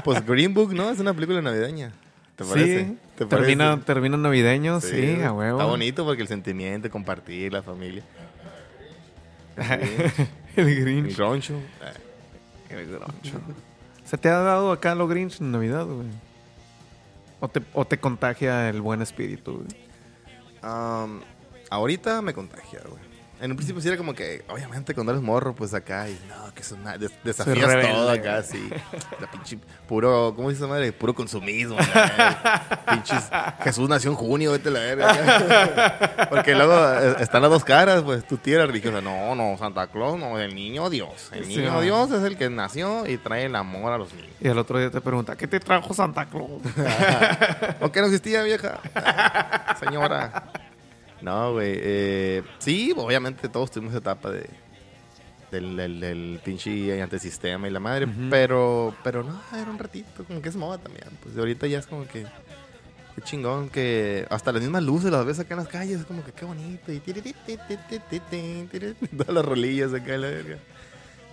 pues 0.03 0.25
Green 0.25 0.53
Book, 0.53 0.73
¿no? 0.73 0.89
Es 0.89 0.99
una 0.99 1.13
película 1.13 1.41
navideña. 1.41 1.93
¿Te 2.35 2.43
parece? 2.43 2.85
Sí. 2.87 2.97
¿Te 3.15 3.25
termina, 3.25 3.69
parece? 3.69 3.85
termina 3.85 4.17
navideño, 4.17 4.81
sí, 4.81 5.21
a 5.23 5.31
huevo. 5.31 5.59
Está 5.59 5.69
bonito 5.69 6.03
porque 6.03 6.23
el 6.23 6.27
sentimiento, 6.27 6.89
compartir, 6.91 7.53
la 7.53 7.63
familia. 7.63 8.03
el 10.57 10.67
El 10.67 10.81
Grinch. 10.81 11.17
roncho. 11.17 11.57
Ah, 11.81 11.93
El 12.69 12.85
Grinch. 12.85 13.33
¿Se 14.03 14.17
te 14.17 14.27
ha 14.27 14.39
dado 14.39 14.73
acá 14.73 14.93
lo 14.93 15.07
Grinch 15.07 15.39
en 15.39 15.53
Navidad, 15.53 15.85
güey? 15.85 16.26
¿O 17.39 17.47
te, 17.47 17.61
o 17.73 17.85
te 17.85 17.99
contagia 17.99 18.69
el 18.69 18.81
buen 18.81 19.01
espíritu? 19.01 19.63
Um, 20.63 21.21
ahorita 21.69 22.21
me 22.21 22.33
contagia, 22.33 22.81
güey. 22.87 23.06
En 23.39 23.51
un 23.51 23.57
principio 23.57 23.79
sí 23.81 23.87
era 23.87 23.97
como 23.97 24.13
que, 24.15 24.43
obviamente, 24.49 24.93
cuando 24.95 25.11
eres 25.11 25.23
morro, 25.23 25.53
pues 25.53 25.73
acá, 25.75 26.09
y 26.09 26.19
no, 26.27 26.53
que 26.55 26.61
es 26.63 26.71
una. 26.71 26.97
des- 26.97 27.11
desafías 27.23 27.67
rebelde, 27.67 27.91
todo 27.93 28.09
acá, 28.09 28.41
sí. 28.41 28.67
La 29.21 29.29
pinche. 29.29 29.59
Puro, 29.87 30.33
¿cómo 30.35 30.49
dice 30.49 30.65
madre? 30.65 30.91
Puro 30.91 31.13
consumismo, 31.13 31.77
Pinches. 32.89 33.29
Jesús 33.63 33.87
nació 33.89 34.09
en 34.11 34.15
junio, 34.17 34.51
vete 34.53 34.71
la 34.71 34.79
verga. 34.79 36.27
Porque 36.29 36.55
luego 36.55 36.73
eh, 36.99 37.15
están 37.19 37.41
las 37.43 37.51
dos 37.51 37.63
caras, 37.63 38.01
pues 38.01 38.25
tu 38.27 38.37
tía 38.37 38.55
era 38.55 38.65
religiosa. 38.65 39.01
No, 39.01 39.35
no, 39.35 39.55
Santa 39.57 39.85
Claus, 39.87 40.17
no, 40.19 40.39
el 40.39 40.55
niño 40.55 40.89
Dios. 40.89 41.29
El 41.31 41.45
Sí, 41.45 41.57
niño. 41.57 41.79
Dios 41.81 42.09
es 42.11 42.23
el 42.23 42.37
que 42.37 42.49
nació 42.49 43.05
y 43.05 43.17
trae 43.17 43.45
el 43.45 43.55
amor 43.55 43.93
a 43.93 43.97
los 43.99 44.13
niños. 44.13 44.31
Y 44.39 44.47
el 44.47 44.57
otro 44.57 44.79
día 44.79 44.89
te 44.89 44.99
pregunta, 45.01 45.35
¿qué 45.35 45.47
te 45.47 45.59
trajo 45.59 45.93
Santa 45.93 46.25
Claus? 46.25 46.49
¿O 47.81 47.91
qué 47.91 47.99
no 48.01 48.07
existía, 48.07 48.41
vieja? 48.43 48.79
Señora. 49.79 50.43
No, 51.21 51.53
güey. 51.53 51.73
eh, 51.75 52.43
sí, 52.59 52.93
obviamente 52.95 53.49
todos 53.49 53.71
tuvimos 53.71 53.95
etapa 53.95 54.29
de, 54.31 54.49
del, 55.51 55.75
del, 55.75 55.99
del 55.99 56.39
pinche 56.43 57.01
antisistema 57.01 57.67
y 57.67 57.71
la 57.71 57.79
madre. 57.79 58.05
Ujú. 58.05 58.27
Pero 58.29 58.95
pero 59.03 59.23
no, 59.23 59.41
era 59.53 59.69
un 59.69 59.79
ratito. 59.79 60.23
Como 60.25 60.41
que 60.41 60.49
es 60.49 60.55
moda 60.55 60.77
también. 60.77 61.05
Pues 61.23 61.37
ahorita 61.37 61.67
ya 61.67 61.79
es 61.79 61.87
como 61.87 62.07
que... 62.07 62.25
Qué 63.15 63.23
chingón 63.23 63.69
que 63.69 64.27
hasta 64.29 64.51
las 64.51 64.61
mismas 64.61 64.83
luces 64.83 65.09
las 65.09 65.25
ves 65.25 65.39
acá 65.39 65.55
en 65.55 65.61
las 65.61 65.67
calles. 65.67 66.01
Es 66.01 66.05
como 66.05 66.23
que 66.23 66.31
qué 66.31 66.45
bonito. 66.45 66.91
Y 66.91 66.99
tiri, 66.99 67.21
tiri, 67.21 67.33
todas 69.17 69.33
las 69.33 69.43
rolillas 69.43 69.91
acá 69.91 70.13
en 70.13 70.21
la 70.21 70.27
verga. 70.27 70.57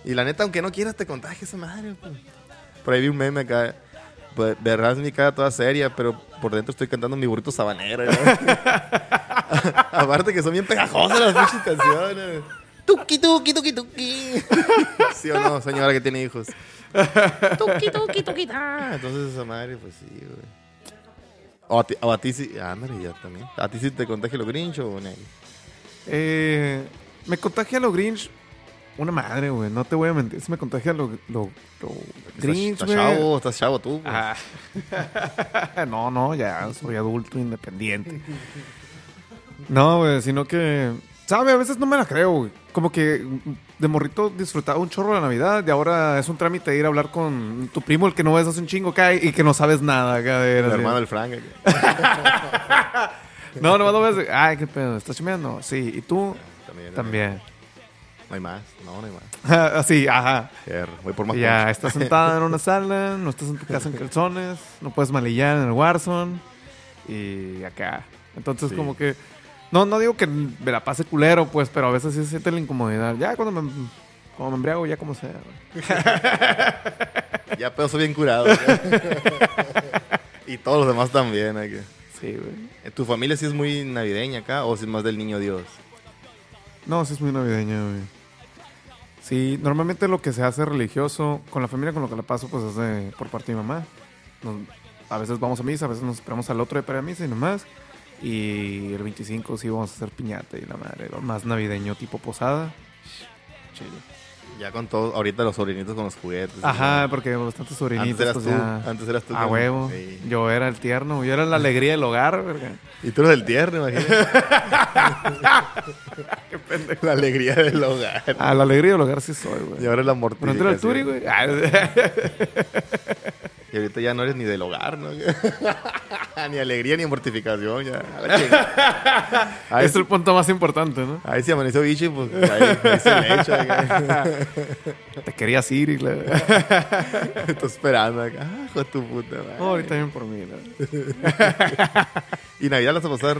Y 0.03 0.15
la 0.15 0.23
neta, 0.23 0.41
aunque 0.41 0.63
no 0.63 0.71
quieras, 0.71 0.95
te 0.95 1.05
contagia 1.05 1.45
esa 1.45 1.57
madre. 1.57 1.93
pues. 2.01 2.13
Por 2.83 2.93
ahí 2.95 3.01
vi 3.01 3.09
un 3.09 3.17
meme 3.17 3.41
acá. 3.41 3.75
Pues, 4.35 4.57
verás 4.59 4.97
mi 4.97 5.11
cara 5.11 5.33
toda 5.33 5.49
seria, 5.51 5.95
pero 5.95 6.19
por 6.41 6.53
dentro 6.53 6.71
estoy 6.71 6.87
cantando 6.87 7.15
mi 7.15 7.25
burrito 7.25 7.51
sabanero. 7.51 8.03
Aparte 9.91 10.33
que 10.33 10.43
son 10.43 10.51
bien 10.51 10.65
pegajosas 10.65 11.19
las 11.19 11.33
pinches 11.33 11.61
canciones. 11.63 12.41
Tuki, 12.85 13.17
tuki, 13.17 13.53
tuki, 13.53 13.73
tuki. 13.73 14.43
¿Sí 15.15 15.31
o 15.31 15.39
no, 15.39 15.61
señora 15.61 15.91
que 15.93 16.01
tiene 16.01 16.21
hijos? 16.23 16.47
Tuki, 17.57 17.89
tuki, 17.89 18.23
tuki, 18.23 18.45
ta. 18.45 18.95
Entonces 18.95 19.33
esa 19.33 19.43
madre, 19.45 19.77
pues 19.77 19.95
sí, 19.99 20.05
güey. 20.11 20.55
O 21.67 21.79
a 21.79 21.83
ti, 21.83 21.95
o 21.99 22.11
a 22.11 22.17
ti 22.17 22.31
sí, 22.31 22.59
ándale, 22.59 23.01
ya 23.01 23.13
también. 23.21 23.47
¿A 23.57 23.67
ti 23.67 23.79
sí 23.79 23.89
te 23.89 24.05
contagia 24.05 24.37
lo 24.37 24.45
grinch 24.45 24.79
o 24.79 24.99
no? 24.99 25.09
Eh, 26.07 26.83
me 27.25 27.37
contagia 27.37 27.79
lo 27.79 27.91
Grinch. 27.91 28.29
Una 28.97 29.11
madre, 29.11 29.49
güey. 29.49 29.69
No 29.69 29.83
te 29.83 29.95
voy 29.95 30.09
a 30.09 30.13
mentir. 30.13 30.39
Se 30.41 30.51
me 30.51 30.57
contagia 30.57 30.93
lo, 30.93 31.11
lo, 31.27 31.49
lo 31.81 31.91
Grinch, 32.37 32.81
Estás 32.81 32.89
chavo, 32.89 33.37
estás 33.37 33.57
chavo 33.57 33.79
tú. 33.79 34.01
Ah. 34.05 34.35
no, 35.87 36.09
no, 36.09 36.33
ya 36.35 36.71
soy 36.73 36.95
adulto 36.95 37.37
independiente. 37.37 38.21
No, 39.67 39.99
güey, 39.99 40.21
sino 40.21 40.45
que. 40.45 40.91
¿Sabe? 41.25 41.51
A 41.51 41.57
veces 41.57 41.77
no 41.77 41.85
me 41.85 41.97
la 41.97 42.05
creo, 42.05 42.31
güey. 42.31 42.51
Como 42.71 42.91
que 42.91 43.25
de 43.79 43.87
morrito 43.87 44.29
disfrutaba 44.29 44.79
un 44.79 44.89
chorro 44.89 45.13
la 45.13 45.21
Navidad 45.21 45.63
y 45.65 45.71
ahora 45.71 46.19
es 46.19 46.29
un 46.29 46.37
trámite 46.37 46.77
ir 46.77 46.85
a 46.85 46.87
hablar 46.87 47.11
con 47.11 47.69
tu 47.73 47.81
primo, 47.81 48.07
el 48.07 48.13
que 48.13 48.23
no 48.23 48.33
ves 48.33 48.47
hace 48.47 48.59
un 48.59 48.67
chingo 48.67 48.91
acá 48.91 49.13
y 49.13 49.31
que 49.31 49.43
no 49.43 49.53
sabes 49.53 49.81
nada 49.81 50.15
acá 50.15 50.39
de 50.39 50.59
El 50.59 50.65
hermano 50.65 50.95
del 50.95 51.07
Frank. 51.07 51.33
No, 53.61 53.77
nomás 53.77 53.93
lo 53.93 54.01
ves. 54.01 54.27
Ay, 54.31 54.57
qué 54.57 54.67
pedo, 54.67 54.97
¿estás 54.97 55.15
chumeando? 55.15 55.61
Sí, 55.61 55.93
¿y 55.95 56.01
tú? 56.01 56.35
También. 56.67 56.93
También. 56.93 57.41
No 58.35 58.37
hay 58.37 58.41
más, 58.41 58.61
no, 58.83 58.99
no 59.01 59.07
hay 59.07 59.13
más. 59.13 59.73
Así, 59.75 60.07
ajá. 60.09 60.49
Fierro, 60.65 60.91
Voy 61.03 61.13
por 61.13 61.25
más 61.25 61.37
ya 61.37 61.69
estás 61.71 61.93
sentada 61.93 62.35
en 62.37 62.43
una 62.43 62.59
sala, 62.59 63.15
no 63.17 63.29
estás 63.29 63.47
en 63.47 63.57
tu 63.57 63.65
casa 63.65 63.87
en 63.87 63.95
calzones, 63.95 64.59
no 64.81 64.89
puedes 64.89 65.09
malillar 65.09 65.55
en 65.57 65.63
el 65.63 65.71
Warzone 65.71 66.33
y 67.07 67.63
acá. 67.63 68.03
Entonces, 68.35 68.71
Sí. 68.71 68.75
como 68.75 68.97
que. 68.97 69.15
No, 69.71 69.85
no 69.85 69.99
digo 69.99 70.17
que 70.17 70.27
me 70.27 70.71
la 70.71 70.83
pase 70.83 71.05
culero, 71.05 71.47
pues, 71.47 71.69
pero 71.69 71.87
a 71.87 71.91
veces 71.91 72.13
sí 72.13 72.23
se 72.23 72.29
siente 72.31 72.51
la 72.51 72.59
incomodidad. 72.59 73.15
Ya 73.15 73.35
cuando 73.37 73.61
me, 73.61 73.71
cuando 74.35 74.51
me 74.51 74.55
embriago, 74.57 74.85
ya 74.85 74.97
como 74.97 75.15
sea. 75.15 75.31
Ya 77.57 77.73
pedo 77.73 77.87
soy 77.87 77.99
bien 77.99 78.13
curado. 78.13 78.47
Y 80.45 80.57
todos 80.57 80.79
los 80.79 80.87
demás 80.87 81.09
también. 81.11 81.55
hay 81.57 81.69
que- 81.69 81.81
Sí, 82.19 82.31
güey. 82.33 82.69
Eh, 82.83 82.91
¿Tu 82.91 83.05
familia 83.05 83.37
sí 83.37 83.45
es 83.45 83.53
muy 83.53 83.83
navideña 83.85 84.39
acá 84.39 84.65
o 84.65 84.75
si 84.75 84.83
es 84.83 84.89
más 84.89 85.03
del 85.03 85.17
niño 85.17 85.39
Dios? 85.39 85.61
No, 86.85 87.03
sí 87.05 87.13
es 87.13 87.21
muy 87.21 87.31
navideña, 87.31 87.81
güey. 87.81 88.14
Sí, 89.27 89.57
normalmente 89.59 90.07
lo 90.07 90.21
que 90.21 90.31
se 90.31 90.43
hace 90.43 90.63
religioso, 90.65 91.41
con 91.49 91.63
la 91.63 91.67
familia 91.67 91.93
con 91.93 92.03
lo 92.03 92.09
que 92.09 92.15
la 92.15 92.21
paso, 92.21 92.47
pues 92.47 92.63
es 92.63 92.75
de, 92.75 93.11
por 93.17 93.27
parte 93.29 93.51
de 93.51 93.57
mi 93.57 93.63
mamá. 93.65 93.83
Nos- 94.43 94.57
a 95.09 95.17
veces 95.17 95.39
vamos 95.39 95.59
a 95.59 95.63
misa, 95.63 95.85
a 95.85 95.87
veces 95.87 96.03
nos 96.03 96.17
esperamos 96.17 96.47
al 96.51 96.61
otro 96.61 96.79
día 96.79 96.85
para 96.85 97.01
misa 97.01 97.25
y 97.25 97.27
nomás. 97.27 97.65
Y 98.21 98.93
el 98.93 99.01
25 99.01 99.57
sí 99.57 99.67
vamos 99.67 99.91
a 99.91 99.95
hacer 99.95 100.09
piñata 100.09 100.57
y 100.59 100.61
la 100.61 100.77
madre, 100.77 101.09
lo 101.09 101.21
más 101.21 101.43
navideño 101.43 101.95
tipo 101.95 102.19
posada. 102.19 102.71
Chido. 103.73 103.89
Ya 104.59 104.71
con 104.71 104.87
todo, 104.87 105.13
ahorita 105.15 105.43
los 105.43 105.55
sobrinitos 105.55 105.95
con 105.95 106.05
los 106.05 106.15
juguetes. 106.15 106.55
Ajá, 106.63 107.03
¿no? 107.03 107.09
porque 107.09 107.35
bastantes 107.35 107.77
sobrinitos. 107.77 108.11
Antes 108.11 108.21
eras 108.25 108.33
pues 108.33 108.45
tú, 108.45 108.51
ya- 108.51 108.89
antes 108.89 109.07
eras 109.09 109.23
tú. 109.23 109.35
A 109.35 109.45
huevo. 109.47 109.89
Sí. 109.93 110.19
Yo 110.29 110.49
era 110.49 110.67
el 110.69 110.75
tierno, 110.75 111.23
yo 111.25 111.33
era 111.33 111.45
la 111.45 111.57
alegría 111.57 111.91
del 111.91 112.03
hogar, 112.03 112.43
verga. 112.43 112.71
Y 113.03 113.11
tú 113.11 113.21
eres 113.23 113.33
el 113.33 113.43
tierno, 113.45 113.89
imagínate. 113.89 114.15
Qué 116.49 116.57
pendejo. 116.59 117.05
La 117.05 117.11
alegría 117.11 117.55
del 117.55 117.83
hogar. 117.83 118.23
Ah, 118.39 118.53
la 118.53 118.63
alegría 118.63 118.93
del 118.93 119.01
hogar 119.01 119.21
sí 119.21 119.33
soy, 119.33 119.59
güey. 119.67 119.83
Y 119.83 119.87
ahora 119.87 120.03
la 120.03 120.13
antes 120.13 120.61
era 120.61 120.69
el 120.71 120.79
Turi, 120.79 121.03
mortificación. 121.03 121.59
güey. 121.59 121.71
Y 123.75 123.77
ahorita 123.77 123.99
ya 123.99 124.13
no 124.13 124.23
eres 124.23 124.37
ni 124.37 124.45
del 124.45 124.61
hogar, 124.61 124.97
¿no? 124.97 125.09
ni 126.49 126.57
alegría 126.57 126.95
ni 126.95 127.05
mortificación, 127.05 127.83
ya. 127.83 128.01
Ahí, 129.69 129.85
es 129.85 129.93
el 129.97 130.05
punto 130.05 130.33
más 130.33 130.47
importante, 130.47 131.01
¿no? 131.01 131.19
ahí 131.25 131.43
se 131.43 131.51
amaneció 131.51 131.81
bicho, 131.81 132.09
pues 132.13 132.49
ahí, 132.49 132.77
ahí 132.81 132.99
se 133.01 133.19
le 133.19 133.33
echa. 133.33 133.61
acá. 133.61 134.23
Te 135.25 135.33
querías 135.33 135.69
ir 135.73 135.89
y 135.89 135.97
la... 135.97 136.13
Estoy 137.47 137.67
esperando 137.67 138.21
acá. 138.21 138.47
Ah, 138.49 138.65
hijo 138.65 138.85
tu 138.85 139.03
puta 139.03 139.35
madre. 139.39 139.55
No, 139.59 139.65
ahorita 139.65 139.95
bien 139.95 140.09
por 140.09 140.23
mí, 140.23 140.45
¿no? 140.45 140.55
¿Y 142.61 142.69
Navidad 142.69 142.93
la 142.93 142.99
vas 143.01 143.05
a 143.05 143.09
pasar 143.09 143.37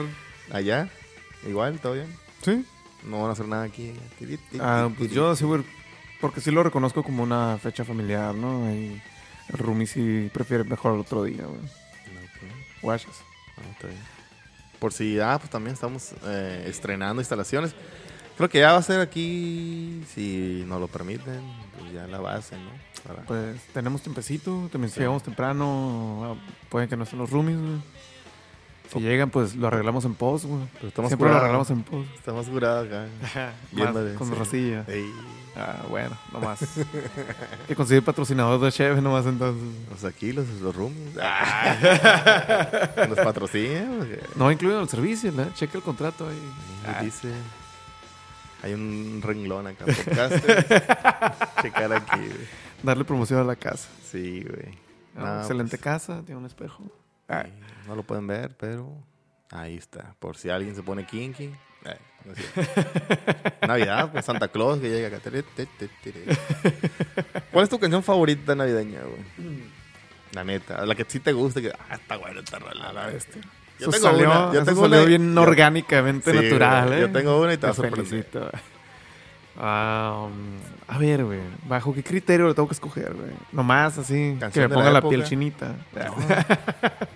allá? 0.51 0.89
Igual, 1.47 1.79
todo 1.79 1.93
bien. 1.93 2.13
Sí. 2.41 2.65
No 3.05 3.21
van 3.21 3.29
a 3.29 3.31
hacer 3.31 3.47
nada 3.47 3.63
aquí. 3.63 3.93
Ah, 4.59 4.89
pues 4.97 5.11
yo 5.11 5.33
sí, 5.33 5.45
güey, 5.45 5.63
porque 6.19 6.41
sí 6.41 6.51
lo 6.51 6.61
reconozco 6.61 7.03
como 7.03 7.23
una 7.23 7.57
fecha 7.57 7.85
familiar, 7.85 8.35
¿no? 8.35 8.69
Y 8.69 9.01
el 9.49 9.57
Rumi 9.57 9.85
sí 9.87 10.29
prefiere 10.33 10.63
mejor 10.63 10.93
el 10.95 10.99
otro 11.01 11.23
día, 11.23 11.43
güey. 11.45 11.59
Guachas. 12.81 13.21
no, 13.63 13.71
está 13.71 13.87
bien. 13.87 13.99
Por 14.79 14.91
si, 14.93 15.19
ah, 15.19 15.37
pues 15.39 15.49
también 15.49 15.73
estamos 15.73 16.13
eh, 16.25 16.65
estrenando 16.67 17.21
instalaciones. 17.21 17.73
Creo 18.37 18.49
que 18.49 18.59
ya 18.59 18.73
va 18.73 18.79
a 18.79 18.83
ser 18.83 18.99
aquí, 18.99 20.03
si 20.13 20.63
nos 20.67 20.79
lo 20.81 20.87
permiten, 20.87 21.39
pues 21.79 21.93
ya 21.93 22.05
la 22.05 22.19
base, 22.19 22.55
¿no? 22.57 22.69
Para- 23.07 23.23
Pues 23.23 23.61
tenemos 23.73 24.01
tiempecito, 24.01 24.67
también 24.71 24.89
si 24.89 24.95
Sí. 24.95 24.99
llegamos 24.99 25.23
temprano, 25.23 26.21
ah, 26.37 26.51
pueden 26.69 26.89
que 26.89 26.97
no 26.97 27.03
estén 27.05 27.19
los 27.19 27.29
roomies, 27.29 27.57
güey. 27.57 27.81
Si 28.91 28.99
llegan, 28.99 29.29
pues 29.31 29.55
lo 29.55 29.67
arreglamos 29.67 30.05
en 30.05 30.13
post, 30.13 30.45
güey. 30.45 30.61
Siempre 31.07 31.29
lo 31.29 31.35
arreglamos 31.37 31.69
en 31.71 31.81
post. 31.83 32.07
Estamos 32.17 32.47
curados 32.47 32.87
acá. 32.87 33.07
Viéndole, 33.71 34.13
con 34.15 34.27
sí. 34.27 34.35
racilla. 34.35 34.85
Ey, 34.87 35.05
Ah, 35.57 35.83
bueno, 35.89 36.17
nomás. 36.33 36.59
que 37.67 37.75
conseguir 37.75 38.03
patrocinador 38.03 38.59
de 38.59 38.71
Cheve 38.71 39.01
nomás 39.01 39.25
entonces. 39.25 39.63
pues 39.87 40.03
aquí 40.03 40.33
los, 40.33 40.45
los 40.61 40.75
roomies. 40.75 41.17
Ah. 41.21 42.89
Nos 43.09 43.17
patrocinan. 43.19 44.05
No 44.35 44.51
incluido 44.51 44.81
el 44.81 44.89
servicio, 44.89 45.31
¿no? 45.31 45.49
Checa 45.53 45.77
el 45.77 45.83
contrato 45.83 46.27
ahí. 46.27 46.51
Ah, 46.85 47.01
dice. 47.01 47.31
Hay 48.63 48.73
un 48.73 49.21
renglón 49.23 49.67
acá. 49.67 49.85
Checar 51.61 51.93
aquí, 51.93 52.17
güey. 52.19 52.47
darle 52.83 53.05
promoción 53.05 53.39
a 53.39 53.43
la 53.43 53.55
casa. 53.55 53.87
Sí, 54.11 54.43
güey. 54.43 54.77
Ah, 55.15 55.21
No, 55.21 55.39
excelente 55.39 55.77
pues, 55.77 55.81
casa, 55.83 56.21
tiene 56.25 56.39
un 56.39 56.45
espejo. 56.45 56.83
Sí, 57.29 57.51
no 57.87 57.95
lo 57.95 58.03
pueden 58.03 58.27
ver, 58.27 58.55
pero 58.57 58.91
ahí 59.51 59.77
está. 59.77 60.15
Por 60.19 60.35
si 60.35 60.49
alguien 60.49 60.75
se 60.75 60.83
pone 60.83 61.05
kinky. 61.05 61.45
Eh, 61.45 61.97
no. 62.25 62.33
Navidad, 63.67 64.11
pues 64.11 64.25
Santa 64.25 64.47
Claus 64.47 64.79
que 64.79 64.89
llega 64.89 65.07
acá. 65.17 65.19
¿Cuál 67.51 67.63
es 67.63 67.69
tu 67.69 67.79
canción 67.79 68.03
favorita 68.03 68.55
navideña, 68.55 68.99
güey? 69.01 69.63
La 70.33 70.43
neta, 70.43 70.85
la 70.85 70.95
que 70.95 71.05
sí 71.07 71.19
te 71.19 71.31
gusta, 71.33 71.61
que 71.61 71.71
ah, 71.71 71.95
está 71.95 72.17
bueno 72.17 72.39
esta 72.41 72.59
rola, 72.59 72.91
la 72.91 73.07
bestia. 73.07 73.41
Yo 73.79 73.89
eso 73.89 73.91
tengo 73.91 74.07
salió, 74.07 74.29
una, 74.31 74.53
yo 74.53 74.63
tengo 74.63 74.81
salió 74.81 74.97
una- 74.99 75.05
bien 75.07 75.35
yo- 75.35 75.41
orgánicamente 75.41 76.31
Sí, 76.31 76.37
natural, 76.37 76.87
güey, 76.87 76.97
¿eh? 76.97 77.01
yo 77.01 77.11
tengo 77.11 77.41
una 77.41 77.53
y 77.53 77.57
te 77.57 77.67
Te 77.67 77.73
felicito. 77.73 78.49
Ah, 79.57 80.27
um, 80.27 80.57
a 80.93 80.97
ver, 80.97 81.23
güey. 81.23 81.39
¿Bajo 81.65 81.93
qué 81.93 82.03
criterio 82.03 82.45
lo 82.47 82.53
tengo 82.55 82.67
que 82.67 82.73
escoger, 82.73 83.13
güey? 83.13 83.31
Nomás 83.53 83.97
así, 83.97 84.37
que 84.53 84.59
me 84.59 84.69
ponga 84.69 84.91
la 84.91 84.99
la, 84.99 85.09
piel 85.09 85.23
chinita. 85.23 85.75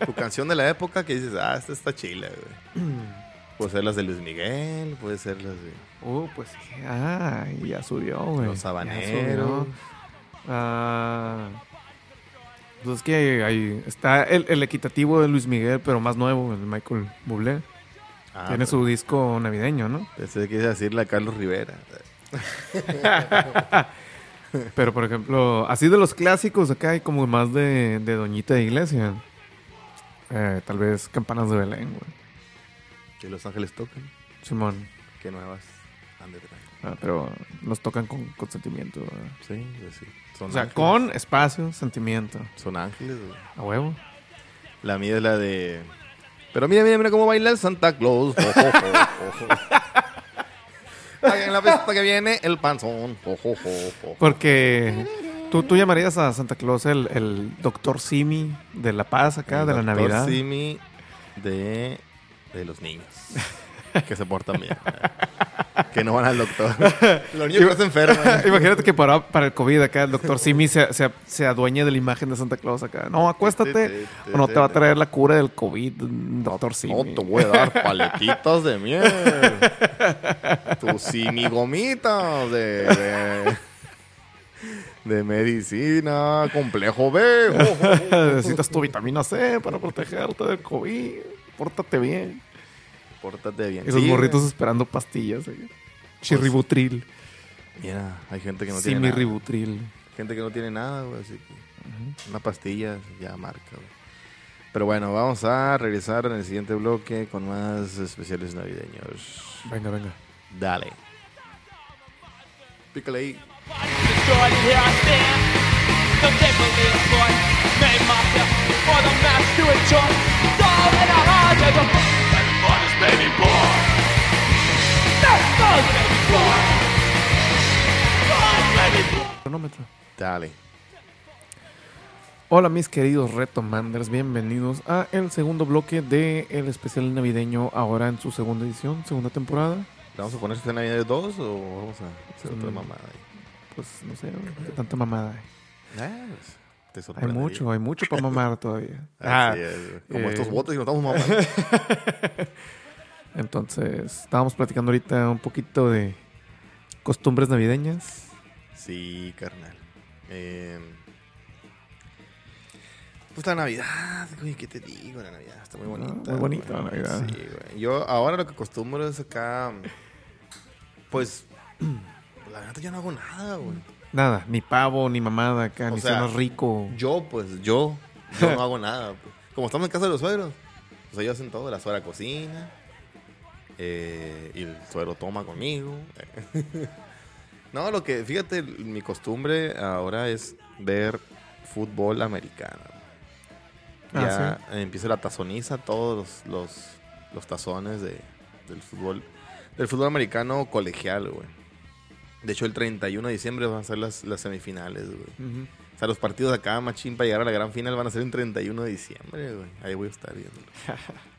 Tu 0.06 0.14
canción 0.14 0.48
de 0.48 0.56
la 0.56 0.70
época 0.70 1.06
que 1.06 1.16
dices, 1.16 1.34
ah, 1.36 1.56
esta 1.58 1.74
está 1.74 1.94
chila, 1.94 2.28
güey. 2.28 2.86
Puede 3.60 3.72
ser 3.72 3.84
las 3.84 3.98
de 3.98 4.04
Luis 4.04 4.20
Miguel, 4.20 4.96
puede 5.02 5.18
ser 5.18 5.36
las 5.42 5.54
de 5.54 5.74
Uh, 6.02 6.30
pues 6.34 6.48
sí. 6.48 6.82
Ah, 6.88 7.46
ya 7.62 7.84
subió, 7.84 8.20
güey. 8.24 8.46
Los 8.48 8.66
Habaneros. 8.66 9.68
Ah, 10.48 11.50
pues 12.86 12.98
es 12.98 13.04
que 13.04 13.44
ahí 13.44 13.84
está 13.86 14.24
el, 14.24 14.46
el 14.48 14.64
equitativo 14.64 15.22
de 15.22 15.28
Luis 15.28 15.46
Miguel, 15.46 15.82
pero 15.82 16.00
más 16.00 16.16
nuevo, 16.16 16.54
el 16.54 16.60
Michael 16.60 17.12
Bublé. 17.26 17.62
Ah, 18.34 18.46
Tiene 18.48 18.60
pero 18.60 18.68
su 18.68 18.86
disco 18.86 19.38
navideño, 19.42 19.90
¿no? 19.90 20.08
Pensé 20.16 20.48
que 20.48 20.56
iba 20.56 20.64
a 20.64 20.70
decirle 20.70 21.02
a 21.02 21.06
Carlos 21.06 21.36
Rivera. 21.36 21.74
Pero, 24.74 24.94
por 24.94 25.04
ejemplo, 25.04 25.70
así 25.70 25.90
de 25.90 25.98
los 25.98 26.16
clásicos, 26.16 26.72
acá 26.72 26.92
hay 26.92 27.02
como 27.02 27.28
más 27.28 27.54
de, 27.54 28.00
de 28.00 28.16
Doñita 28.16 28.56
de 28.56 28.64
Iglesia. 28.64 29.14
Eh, 30.32 30.62
tal 30.66 30.80
vez 30.80 31.08
Campanas 31.10 31.52
de 31.52 31.58
Belén, 31.58 31.90
güey. 31.90 32.20
Que 33.20 33.30
Los 33.30 33.46
Ángeles 33.46 33.74
tocan. 33.74 34.10
Simón. 34.42 34.88
Que 35.22 35.32
nuevas 35.32 35.62
han 36.24 36.32
de 36.32 36.40
traer. 36.40 36.64
Ah, 36.84 36.96
pero 37.02 37.30
los 37.62 37.80
tocan 37.82 38.06
con 38.08 38.26
consentimiento. 38.38 39.02
güey. 39.02 39.12
Sí, 39.48 39.66
pues 39.82 39.96
sí. 39.96 40.06
Son 40.38 40.50
O 40.50 40.54
sea, 40.54 40.62
ángeles. 40.64 40.76
con 40.76 41.12
espacio, 41.12 41.74
sentimiento. 41.74 42.40
Son 42.56 42.78
ángeles, 42.78 43.18
güey. 43.18 43.38
A 43.58 43.62
huevo. 43.62 43.94
La 44.84 44.98
mía 44.98 45.18
es 45.18 45.22
la 45.24 45.38
de... 45.38 45.82
Pero 46.54 46.68
mira, 46.70 46.84
mira, 46.84 46.98
mira 46.98 47.12
cómo 47.12 47.26
baila 47.26 47.50
el 47.50 47.58
Santa 47.58 47.98
Claus. 47.98 48.36
En 51.22 51.52
la 51.52 51.62
fiesta 51.62 51.94
que 51.94 52.02
viene 52.02 52.40
el 52.44 52.58
panzón. 52.60 53.18
Porque 54.18 55.06
tú, 55.52 55.64
tú 55.64 55.76
llamarías 55.76 56.18
a 56.18 56.32
Santa 56.32 56.56
Claus 56.56 56.86
el, 56.86 57.10
el 57.14 57.52
doctor 57.62 58.00
Simi 58.00 58.56
de 58.74 58.94
La 58.94 59.04
Paz 59.04 59.38
acá, 59.38 59.62
El 59.62 59.68
de 59.68 59.74
la 59.74 59.82
doctor 59.82 59.96
Navidad. 59.98 60.26
Simi 60.26 60.80
de, 61.44 62.00
de 62.54 62.66
los 62.66 62.82
niños. 62.82 63.06
que 64.08 64.16
se 64.16 64.26
portan 64.26 64.60
bien. 64.60 64.78
que 65.94 66.04
no 66.04 66.14
van 66.14 66.26
al 66.26 66.38
doctor. 66.38 66.76
los 67.34 67.48
niños 67.48 67.76
se 67.78 67.84
enferman. 67.84 68.42
Imagínate 68.46 68.84
que 68.84 68.94
para, 68.94 69.26
para 69.26 69.48
el 69.48 69.54
COVID 69.54 69.82
acá 69.82 70.04
el 70.04 70.12
doctor 70.12 70.40
Simi 70.40 70.68
se, 70.68 70.94
se, 70.94 71.10
se 71.26 71.46
adueña 71.46 71.86
de 71.86 71.92
la 71.92 71.98
imagen 71.98 72.30
de 72.30 72.36
Santa 72.36 72.58
Claus 72.58 72.84
acá. 72.84 73.08
No, 73.10 73.30
acuéstate 73.30 74.06
o 74.32 74.38
no 74.38 74.48
te 74.48 74.56
va 74.56 74.66
a 74.66 74.70
traer 74.70 74.98
la 74.98 75.08
cura 75.08 75.36
del 75.36 75.52
COVID, 75.52 75.94
doctor 76.44 76.74
Simi. 76.74 76.94
No, 76.94 77.04
te 77.04 77.24
voy 77.24 77.44
a 77.44 77.48
dar 77.48 77.84
paletitas 77.84 78.64
de 78.64 78.78
miel. 78.78 79.12
Tus 80.80 81.02
simigomitas 81.02 82.52
de, 82.52 82.84
de, 82.84 83.58
de 85.06 85.24
medicina, 85.24 86.50
complejo 86.54 87.12
B. 87.12 87.22
Jo. 87.52 88.36
Necesitas 88.36 88.70
tu 88.70 88.82
vitamina 88.82 89.24
C 89.24 89.60
para 89.60 89.80
protegerte 89.80 90.44
del 90.44 90.62
COVID. 90.62 91.39
Pórtate 91.60 92.00
bien. 92.00 92.42
Pórtate 93.22 93.68
bien. 93.70 93.84
Esos 93.88 94.02
Sí, 94.02 94.08
morritos 94.08 94.44
esperando 94.46 94.86
pastillas. 94.86 95.48
acá. 95.48 95.58
Chirributril. 96.22 97.04
Mira, 97.84 98.18
hay 98.32 98.40
gente 98.40 98.66
que 98.66 98.72
no 98.72 98.82
tiene 98.82 99.00
nada. 99.02 99.12
Simirributril. 99.14 99.82
Gente 100.18 100.36
que 100.36 100.42
no 100.42 100.50
tiene 100.52 100.72
nada, 100.72 101.04
güey, 101.04 101.22
así 101.22 101.34
que 101.34 102.30
una 102.30 102.40
pastilla 102.40 102.98
ya 103.22 103.38
marca, 103.38 103.62
güey. 103.74 103.88
Pero 104.72 104.86
bueno, 104.86 105.14
vamos 105.14 105.44
a 105.44 105.78
regresar 105.78 106.26
en 106.28 106.34
el 106.34 106.46
siguiente 106.46 106.74
bloque 106.76 107.28
con 107.32 107.48
más 107.48 107.98
especiales 107.98 108.54
navideños. 108.56 109.44
Venga, 109.72 109.90
venga. 109.90 110.14
Dale. 110.60 110.88
Pícale 112.94 113.20
ahí. 113.20 113.40
Boy, 116.20 117.32
made 117.80 118.04
myself 118.04 118.50
for 118.84 119.00
the 119.08 119.14
mass 119.24 119.46
to 119.56 119.64
enjoy. 119.72 120.10
As 120.60 121.62
a 121.62 121.72
Everybody's 122.36 122.96
baby 123.00 123.30
baby 123.40 123.60
baby. 128.76 129.04
Cronómetro. 129.44 129.86
Dale. 130.18 130.52
Hola 132.50 132.68
mis 132.68 132.90
queridos 132.90 133.34
retomanders, 133.34 134.10
bienvenidos 134.10 134.82
a 134.88 135.08
el 135.14 135.32
segundo 135.32 135.66
bloque 135.66 136.02
de 136.02 136.48
el 136.50 136.68
especial 136.68 137.14
navideño 137.16 137.70
ahora 137.74 138.10
en 138.10 138.20
su 138.20 138.32
segunda 138.32 138.66
edición, 138.66 139.06
segunda 139.08 139.30
temporada. 139.30 139.76
¿Le 139.76 139.86
vamos 140.18 140.34
a 140.34 140.38
poner 140.38 140.58
este 140.58 140.74
Navidad 140.74 141.06
2 141.06 141.40
o 141.40 141.78
vamos 141.78 141.96
a 142.02 142.36
hacer 142.38 142.52
otra 142.52 142.70
Mm. 142.72 142.74
mamada 142.74 143.02
ahí? 143.06 143.20
Pues 143.76 143.88
no 144.06 144.16
sé, 144.18 144.32
tanta 144.76 144.98
mamada 144.98 145.32
hay. 145.98 146.02
Ah, 146.02 146.26
pues, 146.94 147.06
te 147.06 147.26
Hay 147.26 147.32
mucho, 147.32 147.72
hay 147.72 147.80
mucho 147.80 148.06
para 148.10 148.22
mamar 148.22 148.58
todavía. 148.58 149.08
Ah. 149.20 149.56
Como 150.12 150.30
eh, 150.30 150.34
estos 150.34 150.50
botes 150.50 150.76
y 150.76 150.78
nos 150.78 150.88
estamos 150.88 151.04
mamando. 151.04 151.36
Entonces, 153.36 154.24
estábamos 154.24 154.56
platicando 154.56 154.90
ahorita 154.92 155.30
un 155.30 155.40
poquito 155.40 155.90
de 155.92 156.16
costumbres 157.04 157.48
navideñas. 157.50 158.26
Sí, 158.76 159.34
carnal. 159.38 159.76
Eh, 160.30 160.80
pues 163.36 163.46
la 163.48 163.56
Navidad, 163.56 164.28
güey, 164.42 164.56
¿qué 164.56 164.68
te 164.68 164.80
digo? 164.80 165.22
La 165.22 165.32
Navidad 165.32 165.58
está 165.62 165.78
muy 165.78 165.86
Ah, 165.88 165.90
bonita. 165.90 166.32
muy 166.32 166.40
bonita 166.40 166.74
la 166.74 166.82
Navidad. 166.84 167.26
Sí, 167.28 167.36
güey. 167.36 167.80
Yo 167.80 168.08
ahora 168.10 168.36
lo 168.36 168.46
que 168.46 168.54
acostumbro 168.54 169.08
es 169.08 169.20
acá, 169.20 169.72
pues, 171.10 171.46
la 172.52 172.60
verdad 172.60 172.82
yo 172.82 172.92
no 172.92 172.98
hago 172.98 173.12
nada, 173.12 173.56
güey. 173.58 173.78
Nada, 174.12 174.46
ni 174.48 174.62
pavo, 174.62 175.08
ni 175.10 175.22
mamada 175.22 175.66
acá, 175.66 175.90
O 175.92 175.96
ni 175.96 176.02
sea, 176.02 176.26
rico. 176.28 176.90
Yo, 176.98 177.26
pues, 177.30 177.62
yo, 177.62 177.96
yo 178.40 178.56
no 178.56 178.62
hago 178.62 178.78
nada. 178.80 179.14
pues. 179.22 179.34
Como 179.56 179.68
estamos 179.68 179.86
en 179.86 179.92
casa 179.92 180.06
de 180.06 180.12
los 180.12 180.20
suegros, 180.22 180.52
pues 181.12 181.24
ellos 181.24 181.36
hacen 181.36 181.52
todo. 181.52 181.70
La 181.70 181.80
suegra 181.80 182.02
cocina, 182.04 182.70
eh, 183.78 184.52
y 184.56 184.64
el 184.64 184.78
suegro 184.92 185.16
toma 185.16 185.44
conmigo. 185.44 185.96
no, 187.74 187.92
lo 187.92 188.04
que, 188.04 188.24
fíjate, 188.24 188.62
mi 188.64 189.02
costumbre 189.02 189.78
ahora 189.78 190.30
es 190.30 190.56
ver 190.80 191.20
fútbol 191.74 192.22
americano. 192.22 192.82
Ah, 194.14 194.58
Ya 194.72 194.80
empieza 194.82 195.08
la 195.08 195.18
tazoniza, 195.18 195.78
todos 195.78 196.18
los, 196.18 196.52
los, 196.52 196.86
los 197.34 197.46
tazones 197.46 198.02
de, 198.02 198.20
del 198.68 198.82
fútbol, 198.82 199.22
del 199.78 199.88
fútbol 199.88 200.08
americano 200.08 200.66
colegial, 200.66 201.30
güey. 201.30 201.48
De 202.44 202.54
hecho, 202.54 202.66
el 202.66 202.74
31 202.74 203.28
de 203.28 203.34
diciembre 203.34 203.66
van 203.66 203.80
a 203.80 203.84
ser 203.84 203.98
las, 203.98 204.24
las 204.24 204.42
semifinales, 204.42 205.08
güey. 205.08 205.68
O 205.96 206.00
sea, 206.00 206.08
los 206.08 206.18
partidos 206.18 206.54
acá, 206.54 206.80
machín, 206.80 207.18
para 207.18 207.26
llegar 207.26 207.42
a 207.42 207.46
la 207.46 207.52
gran 207.52 207.74
final 207.74 207.96
van 207.96 208.08
a 208.08 208.12
ser 208.12 208.22
el 208.22 208.32
31 208.32 208.84
de 208.84 208.90
diciembre, 208.90 209.56
güey. 209.56 209.68
Ahí 209.84 209.96
voy 209.96 210.08
a 210.08 210.12
estar 210.12 210.34
viendo. 210.34 210.62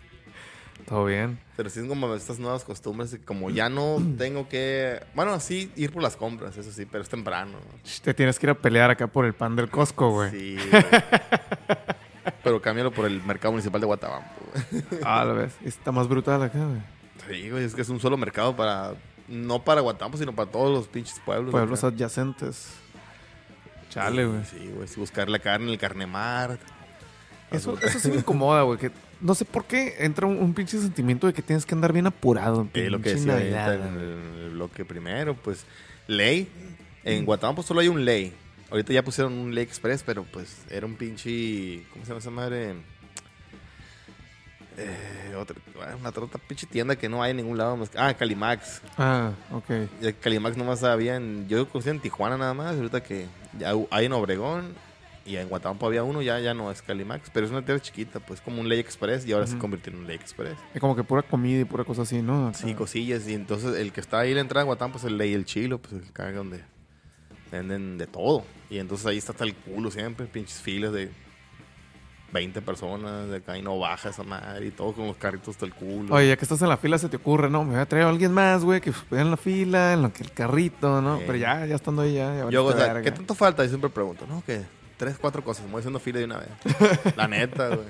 Todo 0.87 1.05
bien. 1.07 1.39
Pero 1.57 1.71
sí 1.71 1.81
es 1.81 1.87
como 1.87 2.15
estas 2.15 2.39
nuevas 2.39 2.65
costumbres, 2.65 3.11
de 3.11 3.21
como 3.21 3.51
ya 3.53 3.69
no 3.69 3.97
tengo 4.19 4.49
que... 4.49 5.01
Bueno, 5.15 5.41
sí, 5.41 5.73
ir 5.77 5.93
por 5.93 6.03
las 6.03 6.17
compras, 6.17 6.57
eso 6.57 6.71
sí, 6.73 6.85
pero 6.85 7.03
es 7.03 7.09
temprano. 7.09 7.59
Te 8.03 8.13
tienes 8.13 8.39
que 8.39 8.47
ir 8.47 8.51
a 8.51 8.55
pelear 8.55 8.91
acá 8.91 9.07
por 9.07 9.25
el 9.25 9.33
pan 9.33 9.57
del 9.57 9.71
Costco, 9.71 10.11
güey. 10.11 10.31
Sí, 10.31 10.59
güey. 10.71 10.85
Pero 12.45 12.61
cámbialo 12.61 12.91
por 12.91 13.07
el 13.07 13.23
mercado 13.23 13.53
municipal 13.53 13.81
de 13.81 13.87
Guatabampo, 13.87 14.43
güey. 14.53 14.83
Ah, 15.05 15.25
la 15.25 15.33
ves. 15.33 15.55
Está 15.65 15.91
más 15.93 16.09
brutal 16.09 16.43
acá, 16.43 16.59
güey. 16.59 16.81
Sí, 17.29 17.51
güey, 17.51 17.65
es 17.65 17.75
que 17.75 17.83
es 17.83 17.89
un 17.89 18.01
solo 18.01 18.17
mercado 18.17 18.55
para... 18.57 18.95
No 19.31 19.65
para 19.65 19.81
Guatabampo, 19.81 20.19
sino 20.19 20.35
para 20.35 20.51
todos 20.51 20.71
los 20.71 20.89
pinches 20.89 21.21
pueblos. 21.25 21.53
Pueblos 21.53 21.85
adyacentes. 21.85 22.69
Chale, 23.89 24.27
güey. 24.27 24.45
Sí, 24.45 24.71
güey, 24.75 24.89
sí, 24.89 24.99
buscar 25.01 25.29
la 25.29 25.39
carne 25.39 25.67
en 25.67 25.73
el 25.73 25.79
carnemar. 25.79 26.59
Eso, 27.51 27.79
eso 27.81 27.99
sí 27.99 28.11
me 28.11 28.17
incomoda, 28.19 28.63
güey. 28.63 28.79
Que 28.79 28.91
no 29.21 29.35
sé 29.35 29.45
por 29.45 29.65
qué 29.65 29.97
entra 30.01 30.27
un, 30.27 30.37
un 30.37 30.53
pinche 30.53 30.79
sentimiento 30.81 31.27
de 31.27 31.33
que 31.33 31.43
tienes 31.43 31.65
que 31.65 31.75
andar 31.75 31.93
bien 31.93 32.07
apurado. 32.07 32.63
en 32.63 32.71
Eh, 32.75 32.91
lo 32.91 33.01
que 33.01 33.15
decía 33.15 33.35
ahorita 33.35 33.75
en 33.75 33.83
el, 33.83 34.01
en 34.01 34.43
el 34.45 34.51
bloque 34.51 34.85
primero, 34.85 35.35
pues 35.35 35.65
ley. 36.07 36.49
En 37.05 37.25
Guatemala 37.25 37.63
solo 37.63 37.81
hay 37.81 37.89
un 37.89 38.05
ley. 38.05 38.35
Ahorita 38.71 38.93
ya 38.93 39.03
pusieron 39.03 39.33
un 39.33 39.55
ley 39.55 39.65
express, 39.65 40.03
pero 40.05 40.25
pues 40.25 40.59
era 40.71 40.87
un 40.87 40.95
pinche... 40.95 41.85
¿Cómo 41.93 42.05
se 42.05 42.11
llama 42.11 42.19
esa 42.21 42.31
madre? 42.31 42.75
Eh, 44.83 45.35
otra, 45.37 45.57
una 45.99 46.09
otra 46.09 46.27
pinche 46.47 46.67
tienda 46.67 46.97
que 46.97 47.09
no 47.09 47.23
hay 47.23 47.33
en 47.33 47.37
ningún 47.39 47.59
lado 47.59 47.77
más. 47.77 47.91
que- 47.91 47.99
Ah, 47.99 48.15
Calimax. 48.15 48.81
Ah, 48.97 49.33
ok. 49.53 49.71
El 50.01 50.19
Calimax 50.19 50.57
nomás 50.57 50.83
había 50.85 51.17
en... 51.17 51.47
Yo 51.49 51.69
conocía 51.69 51.93
en 51.93 52.01
Tijuana 52.01 52.37
nada 52.39 52.55
más. 52.55 52.77
Ahorita 52.77 53.03
que 53.03 53.27
ya 53.59 53.73
hay 53.91 54.07
en 54.07 54.13
Obregón. 54.13 54.75
Y 55.27 55.37
en 55.37 55.49
Guatemala 55.51 55.79
había 55.87 56.03
uno, 56.03 56.23
ya, 56.23 56.41
ya 56.41 56.55
no 56.55 56.71
es 56.73 56.81
Calimax. 56.81 57.29
Pero 57.31 57.45
es 57.47 57.53
una 57.53 57.63
tienda 57.65 57.83
chiquita, 57.83 58.21
pues 58.21 58.41
como 58.41 58.61
un 58.61 58.69
ley 58.69 58.79
express. 58.81 59.27
Y 59.27 59.33
ahora 59.33 59.47
se 59.47 59.59
convirtió 59.59 59.93
en 59.93 59.99
un 60.01 60.07
ley 60.07 60.17
express. 60.17 60.57
Es 60.75 60.81
como 60.81 60.97
que 60.97 61.05
pura 61.05 61.23
comida 61.23 61.61
y 61.61 61.65
pura 61.65 61.85
cosa 61.85 62.03
así, 62.03 62.23
¿no? 62.23 62.53
Sí, 62.55 62.75
cosillas. 62.75 63.29
Y 63.29 63.35
entonces 63.35 63.77
el 63.77 63.93
que 63.93 64.01
está 64.01 64.21
ahí 64.21 64.31
en 64.31 64.37
la 64.37 64.41
entrada 64.41 64.63
de 64.65 64.67
Guatán, 64.67 64.93
pues 64.93 65.05
el 65.05 65.19
ley 65.19 65.35
el 65.35 65.45
chilo, 65.45 65.79
pues 65.79 65.93
el 66.03 66.11
caga 66.13 66.33
donde 66.39 66.65
venden 67.53 67.99
de 67.99 68.07
todo. 68.07 68.45
Y 68.71 68.79
entonces 68.79 69.07
ahí 69.07 69.19
está 69.19 69.33
hasta 69.33 69.45
el 69.45 69.55
culo 69.55 69.91
siempre, 69.91 70.27
pinches 70.27 70.61
filas 70.61 70.93
de 70.93 71.11
20 72.33 72.63
personas, 72.63 73.29
de 73.29 73.37
acá 73.39 73.59
y 73.59 73.63
no 73.63 73.79
baja 73.79 74.11
esa 74.11 74.23
madre 74.23 74.67
y 74.67 74.71
todo 74.71 74.93
con 74.93 75.07
los 75.07 75.17
carritos 75.17 75.51
hasta 75.57 75.67
el 75.67 75.75
culo. 75.75 76.15
Oye, 76.15 76.29
ya 76.29 76.37
que 76.37 76.45
estás 76.45 76.63
en 76.63 76.69
la 76.69 76.77
fila 76.77 76.99
se 76.99 77.09
te 77.09 77.17
ocurre, 77.17 77.51
¿no? 77.51 77.65
Me 77.65 77.73
voy 77.73 77.81
a 77.81 77.87
traer 77.87 78.07
a 78.07 78.09
alguien 78.09 78.33
más, 78.33 78.65
güey, 78.65 78.81
que 78.81 78.93
vea 79.11 79.23
en 79.23 79.31
la 79.31 79.37
fila, 79.37 79.93
en 79.95 80.03
lo 80.03 80.13
que 80.13 80.23
el 80.23 80.33
carrito, 80.33 81.01
¿no? 81.03 81.19
Sí. 81.19 81.25
Pero 81.27 81.39
ya, 81.39 81.67
ya 81.67 81.75
estando 81.75 82.03
ahí, 82.03 82.15
ya. 82.15 82.35
ya 82.35 82.51
Yo, 82.51 82.65
o 82.65 82.73
sea. 82.73 83.03
¿qué 83.03 83.11
tanto 83.11 83.35
falta? 83.35 83.63
Yo 83.63 83.69
siempre 83.69 83.91
pregunto, 83.91 84.27
¿no? 84.29 84.43
Que 84.45 84.63
tres, 84.97 85.17
cuatro 85.21 85.43
cosas, 85.43 85.65
me 85.67 85.73
voy 85.73 85.81
haciendo 85.81 85.99
fila 85.99 86.19
de 86.19 86.25
una 86.27 86.39
vez. 86.39 86.49
la 87.17 87.27
neta, 87.27 87.69
güey. 87.69 87.89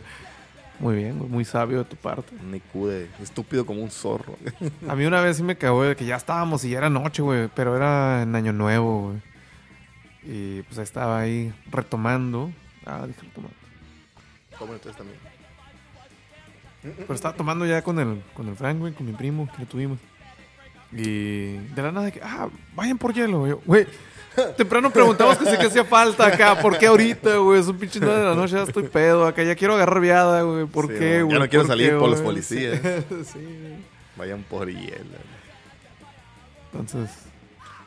Muy 0.78 0.94
bien, 0.96 1.18
güey, 1.18 1.30
muy 1.30 1.44
sabio 1.44 1.78
de 1.78 1.84
tu 1.84 1.96
parte. 1.96 2.34
Un 2.42 2.54
IQ 2.54 2.86
de 2.86 3.08
estúpido 3.22 3.66
como 3.66 3.82
un 3.82 3.90
zorro. 3.90 4.38
A 4.88 4.96
mí 4.96 5.04
una 5.04 5.20
vez 5.20 5.36
sí 5.36 5.42
me 5.42 5.56
cagó 5.56 5.82
de 5.82 5.94
que 5.94 6.06
ya 6.06 6.16
estábamos 6.16 6.64
y 6.64 6.70
ya 6.70 6.78
era 6.78 6.88
noche, 6.88 7.20
güey, 7.20 7.50
pero 7.54 7.76
era 7.76 8.22
en 8.22 8.34
Año 8.34 8.54
Nuevo, 8.54 9.08
güey. 9.08 9.22
Y 10.22 10.62
pues 10.62 10.78
estaba 10.78 11.20
ahí 11.20 11.52
retomando. 11.70 12.50
Ah, 12.86 13.04
dije 13.06 13.20
retomando. 13.22 13.59
¿Cómo 14.60 14.74
ustedes 14.74 14.94
también? 14.94 15.18
Pero 16.82 17.14
estaba 17.14 17.34
tomando 17.34 17.64
ya 17.64 17.80
con 17.82 17.98
el, 17.98 18.22
con 18.34 18.46
el 18.46 18.56
Frank, 18.56 18.78
güey, 18.78 18.92
con 18.92 19.06
mi 19.06 19.12
primo, 19.12 19.48
que 19.50 19.62
lo 19.62 19.66
tuvimos. 19.66 19.98
Y 20.92 21.56
de 21.56 21.82
la 21.82 21.92
nada, 21.92 22.06
de 22.06 22.12
que, 22.12 22.20
ah, 22.22 22.48
vayan 22.74 22.98
por 22.98 23.14
hielo, 23.14 23.38
güey. 23.40 23.52
Güey, 23.64 23.86
temprano 24.58 24.90
preguntamos 24.90 25.38
que 25.38 25.50
si 25.50 25.56
que 25.56 25.66
hacía 25.66 25.84
falta 25.84 26.26
acá. 26.26 26.60
¿Por 26.60 26.76
qué 26.76 26.88
ahorita, 26.88 27.36
güey? 27.36 27.58
Es 27.58 27.68
un 27.68 27.78
pinche 27.78 28.00
de 28.00 28.06
la 28.06 28.34
noche, 28.34 28.54
ya 28.54 28.64
estoy 28.64 28.82
pedo 28.84 29.26
acá. 29.26 29.42
Ya 29.42 29.56
quiero 29.56 29.74
agarrar 29.76 30.00
viada, 30.00 30.42
güey. 30.42 30.66
¿Por 30.66 30.88
Sí, 30.88 30.94
qué, 30.98 31.22
güey. 31.22 31.34
Ya 31.34 31.38
no 31.38 31.48
quiero 31.48 31.62
¿Por 31.62 31.68
salir 31.68 31.90
qué, 31.90 31.96
por 31.96 32.10
los 32.10 32.20
policías. 32.20 32.80
Sí. 33.32 33.76
Vayan 34.16 34.42
por 34.42 34.68
hielo. 34.68 35.16
Entonces, 36.72 37.08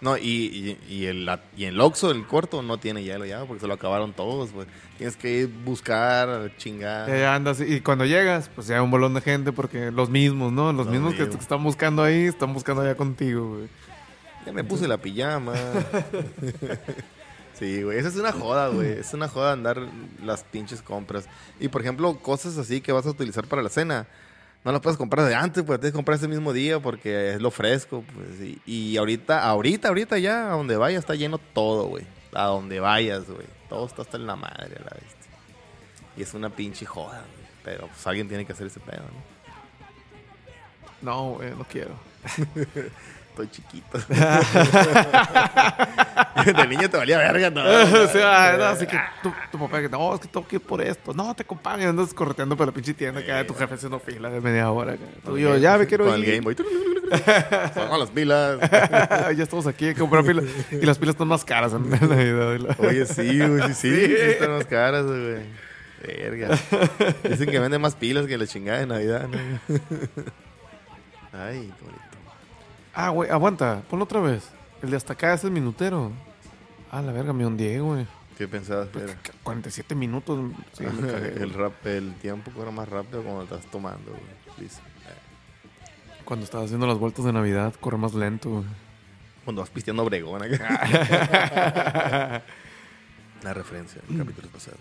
No, 0.03 0.17
y, 0.17 0.21
y, 0.21 0.93
y 0.93 1.05
el, 1.05 1.29
y 1.55 1.63
el 1.63 1.79
Oxxo, 1.79 2.11
el 2.11 2.27
corto, 2.27 2.61
no 2.61 2.77
tiene 2.77 3.03
hielo 3.03 3.25
ya, 3.25 3.45
porque 3.45 3.61
se 3.61 3.67
lo 3.67 3.75
acabaron 3.75 4.11
todos. 4.11 4.49
Tienes 4.97 5.15
que 5.15 5.31
ir 5.31 5.47
buscar, 5.47 6.51
chingar. 6.57 7.07
ya, 7.07 7.33
andas. 7.33 7.61
Y 7.61 7.79
cuando 7.79 8.03
llegas, 8.03 8.49
pues 8.53 8.67
ya 8.67 8.75
hay 8.75 8.81
un 8.81 8.91
bolón 8.91 9.13
de 9.13 9.21
gente 9.21 9.53
porque 9.53 9.91
los 9.91 10.09
mismos, 10.09 10.51
¿no? 10.51 10.73
Los, 10.73 10.87
mismos 10.87 11.13
que 11.13 11.23
están 11.23 11.63
buscando 11.63 12.03
ahí, 12.03 12.25
están 12.25 12.53
buscando 12.53 12.81
allá 12.81 12.95
contigo, 12.95 13.55
güey. 13.55 13.69
Ya 14.45 14.51
me 14.51 14.65
puse 14.65 14.89
la 14.89 14.97
pijama. 14.97 15.53
sí, 17.53 17.81
güey, 17.83 17.97
esa 17.97 18.09
es 18.09 18.17
una 18.17 18.33
joda, 18.33 18.67
güey. 18.67 18.89
Es 18.89 19.13
una 19.13 19.29
joda 19.29 19.53
andar 19.53 19.87
las 20.21 20.43
pinches 20.43 20.81
compras. 20.81 21.29
Y, 21.61 21.69
por 21.69 21.79
ejemplo, 21.79 22.17
cosas 22.17 22.57
así 22.57 22.81
que 22.81 22.91
vas 22.91 23.05
a 23.05 23.11
utilizar 23.11 23.47
para 23.47 23.61
la 23.61 23.69
cena. 23.69 24.05
No 24.63 24.71
las 24.71 24.79
puedes 24.81 24.97
comprar 24.97 25.27
de 25.27 25.35
antes, 25.35 25.63
pues 25.63 25.79
tienes 25.79 25.91
que 25.91 25.97
comprar 25.97 26.17
ese 26.17 26.27
mismo 26.27 26.53
día 26.53 26.79
porque 26.79 27.33
es 27.33 27.41
lo 27.41 27.51
fresco, 27.51 28.03
pues. 28.13 28.39
Y, 28.39 28.61
y 28.65 28.97
ahorita, 28.97 29.43
ahorita, 29.43 29.89
ahorita 29.89 30.17
ya, 30.19 30.47
a 30.47 30.55
donde 30.55 30.77
vayas 30.77 30.99
está 30.99 31.15
lleno 31.15 31.37
todo, 31.37 31.87
güey. 31.87 32.05
A 32.33 32.45
donde 32.45 32.79
vayas, 32.79 33.25
güey. 33.29 33.45
Todo 33.67 33.85
está 33.85 34.03
hasta 34.03 34.17
en 34.17 34.25
la 34.25 34.35
madre, 34.35 34.75
la 34.79 34.91
vez. 34.91 35.15
Y 36.15 36.21
es 36.21 36.33
una 36.33 36.49
pinche 36.49 36.85
joda, 36.85 37.19
güey. 37.19 37.43
Pero 37.63 37.87
pues 37.87 38.07
alguien 38.07 38.27
tiene 38.27 38.45
que 38.45 38.53
hacer 38.53 38.67
ese 38.67 38.79
pedo, 38.79 39.01
¿no? 39.01 39.33
No, 41.01 41.31
güey, 41.35 41.51
no 41.51 41.65
quiero. 41.65 41.95
Estoy 43.33 43.49
chiquito. 43.49 43.97
de 46.45 46.67
niño 46.67 46.87
te 46.87 46.97
valía 46.97 47.17
verga, 47.17 47.49
¿no? 47.49 47.63
o 48.03 48.07
sea, 48.07 48.55
no, 48.59 48.65
así 48.65 48.85
que 48.85 48.95
tu, 49.23 49.33
tu 49.51 49.57
papá 49.57 49.81
que 49.81 49.89
no, 49.89 50.13
es 50.13 50.19
que 50.21 50.27
tengo 50.27 50.47
que 50.47 50.57
ir 50.57 50.61
por 50.61 50.79
esto. 50.83 51.15
No, 51.15 51.33
te 51.33 51.41
acompañan, 51.41 51.89
andas 51.89 52.13
correteando 52.13 52.55
por 52.55 52.67
la 52.67 52.71
pinche 52.71 52.93
tienda 52.93 53.21
acá 53.21 53.37
de 53.37 53.45
tu 53.45 53.55
jefe 53.55 53.73
haciendo 53.73 53.99
fila 53.99 54.29
de 54.29 54.39
media 54.39 54.69
hora. 54.69 54.93
acá. 54.93 55.03
Tú 55.25 55.35
y 55.35 55.41
yo, 55.41 55.57
ya 55.57 55.79
me 55.79 55.87
quiero 55.87 56.05
Con 56.05 56.13
el. 56.13 56.23
Game 56.23 56.41
Boy. 56.41 56.55
Son 57.73 57.99
las 57.99 58.11
pilas. 58.11 58.59
ya 59.35 59.43
estamos 59.43 59.65
aquí 59.65 59.89
a 59.89 59.95
comprar 59.95 60.23
pilas. 60.23 60.45
Y 60.71 60.85
las 60.85 60.99
pilas 60.99 61.15
están 61.15 61.27
más 61.27 61.43
caras 61.43 61.73
en 61.73 61.89
Navidad. 61.89 62.75
Oye, 62.77 63.07
sí, 63.07 63.39
güey, 63.39 63.63
sí, 63.69 63.73
sí. 63.73 64.05
sí 64.05 64.13
están 64.15 64.51
más 64.51 64.65
caras, 64.65 65.07
güey. 65.07 65.41
Verga. 66.05 66.49
Dicen 67.27 67.49
que 67.49 67.59
venden 67.59 67.81
más 67.81 67.95
pilas 67.95 68.27
que 68.27 68.37
la 68.37 68.45
chingada 68.45 68.77
de 68.77 68.85
Navidad, 68.85 69.27
¿no? 69.27 69.39
Ay, 71.31 71.73
qué 71.79 71.83
bonito. 71.83 72.12
Ah, 72.93 73.09
güey, 73.09 73.29
aguanta, 73.29 73.81
ponlo 73.89 74.05
otra 74.05 74.21
vez. 74.21 74.49
El 74.81 74.91
de 74.91 74.97
hasta 74.97 75.13
acá 75.13 75.33
es 75.33 75.43
el 75.43 75.51
minutero. 75.51 76.11
Ah, 76.91 77.01
la 77.01 77.11
verga, 77.11 77.33
me 77.33 77.45
ondeé, 77.45 77.79
güey. 77.79 78.05
¿Qué 78.37 78.47
pensabas 78.47 78.89
que 78.89 78.99
era? 78.99 79.15
47 79.43 79.95
minutos. 79.95 80.51
Sí, 80.73 80.83
me 80.83 81.07
cagué, 81.11 81.31
güey. 81.31 81.43
el 81.43 81.53
rap, 81.53 81.85
el 81.85 82.13
tiempo 82.15 82.51
corre 82.51 82.71
más 82.71 82.87
rápido 82.89 83.23
cuando 83.23 83.43
estás 83.43 83.65
tomando, 83.71 84.11
güey. 84.11 84.69
Cuando 86.25 86.45
estaba 86.45 86.63
haciendo 86.63 86.87
las 86.87 86.97
vueltas 86.97 87.25
de 87.25 87.33
Navidad, 87.33 87.73
corre 87.79 87.97
más 87.97 88.13
lento, 88.13 88.49
güey. 88.49 88.65
Cuando 89.43 89.61
vas 89.61 89.69
pisteando 89.69 90.03
Obregón 90.03 90.41
acá. 90.41 92.41
Una 93.41 93.53
referencia 93.53 94.01
en 94.09 94.19
capítulos 94.19 94.51
pasados. 94.51 94.79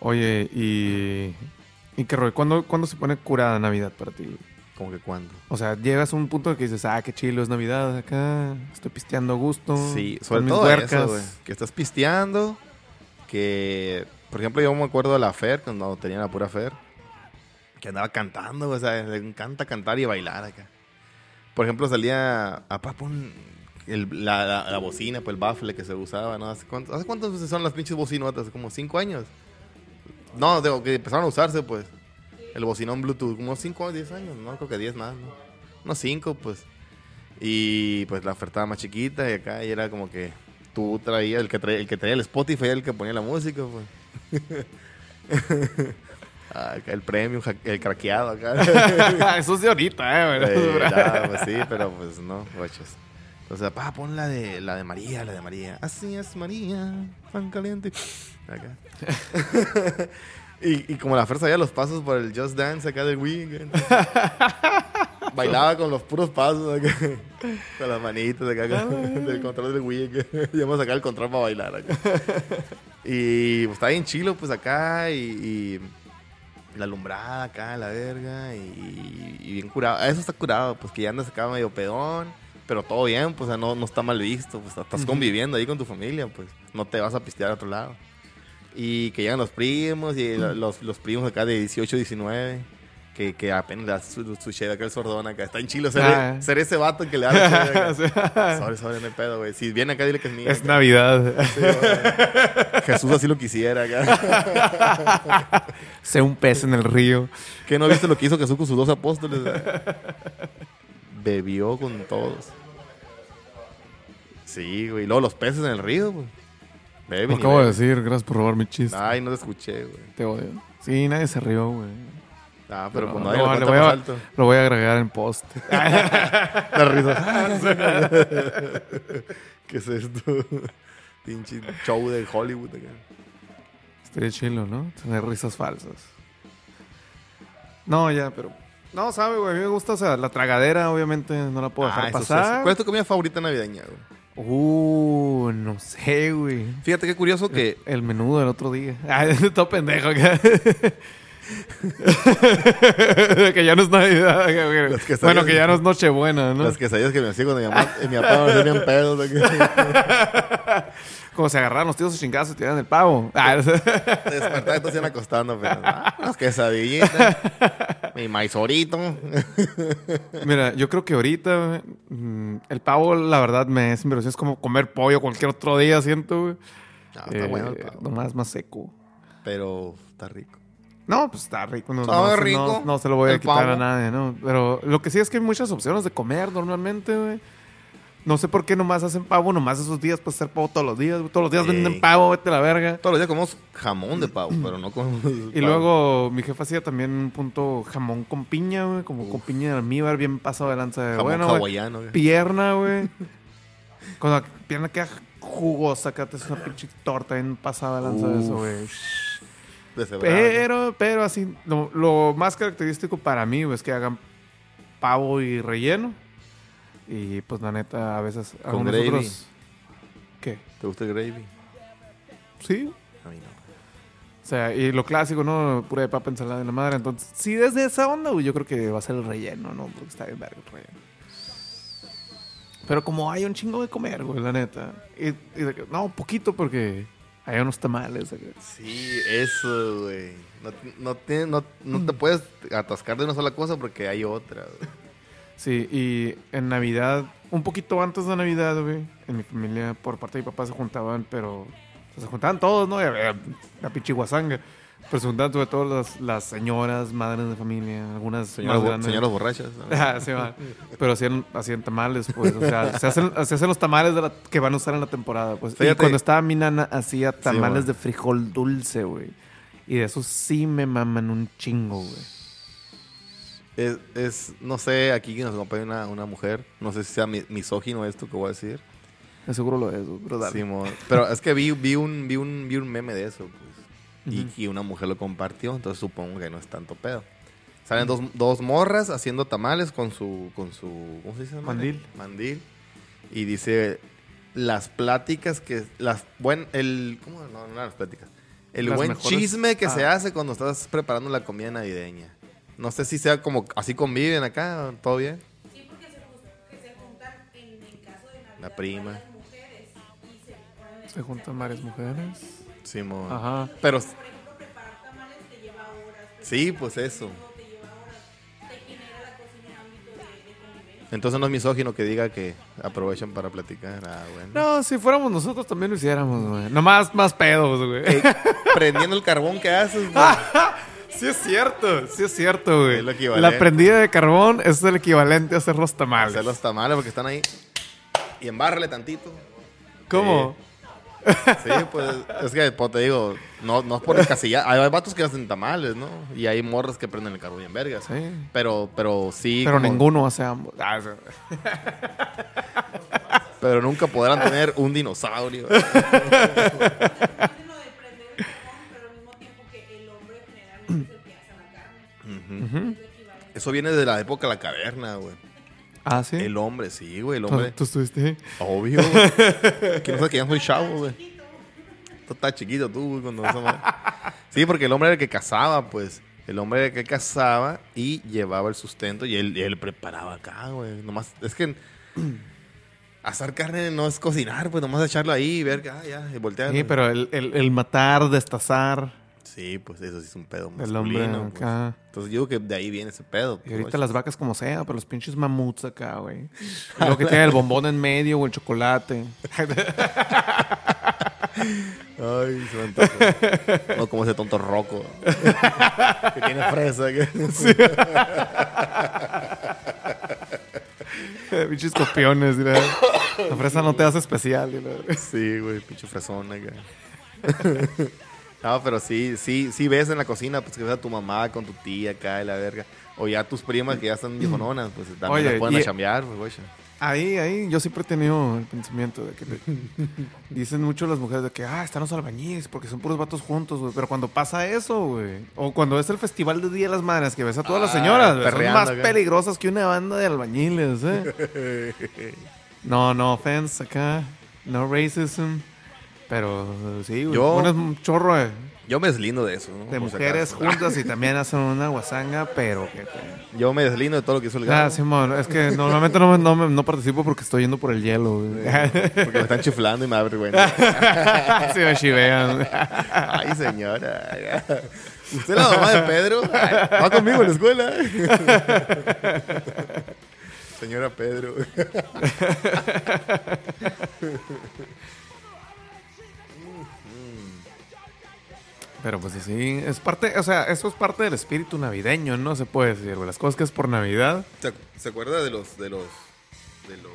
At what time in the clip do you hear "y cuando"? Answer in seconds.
265.80-266.16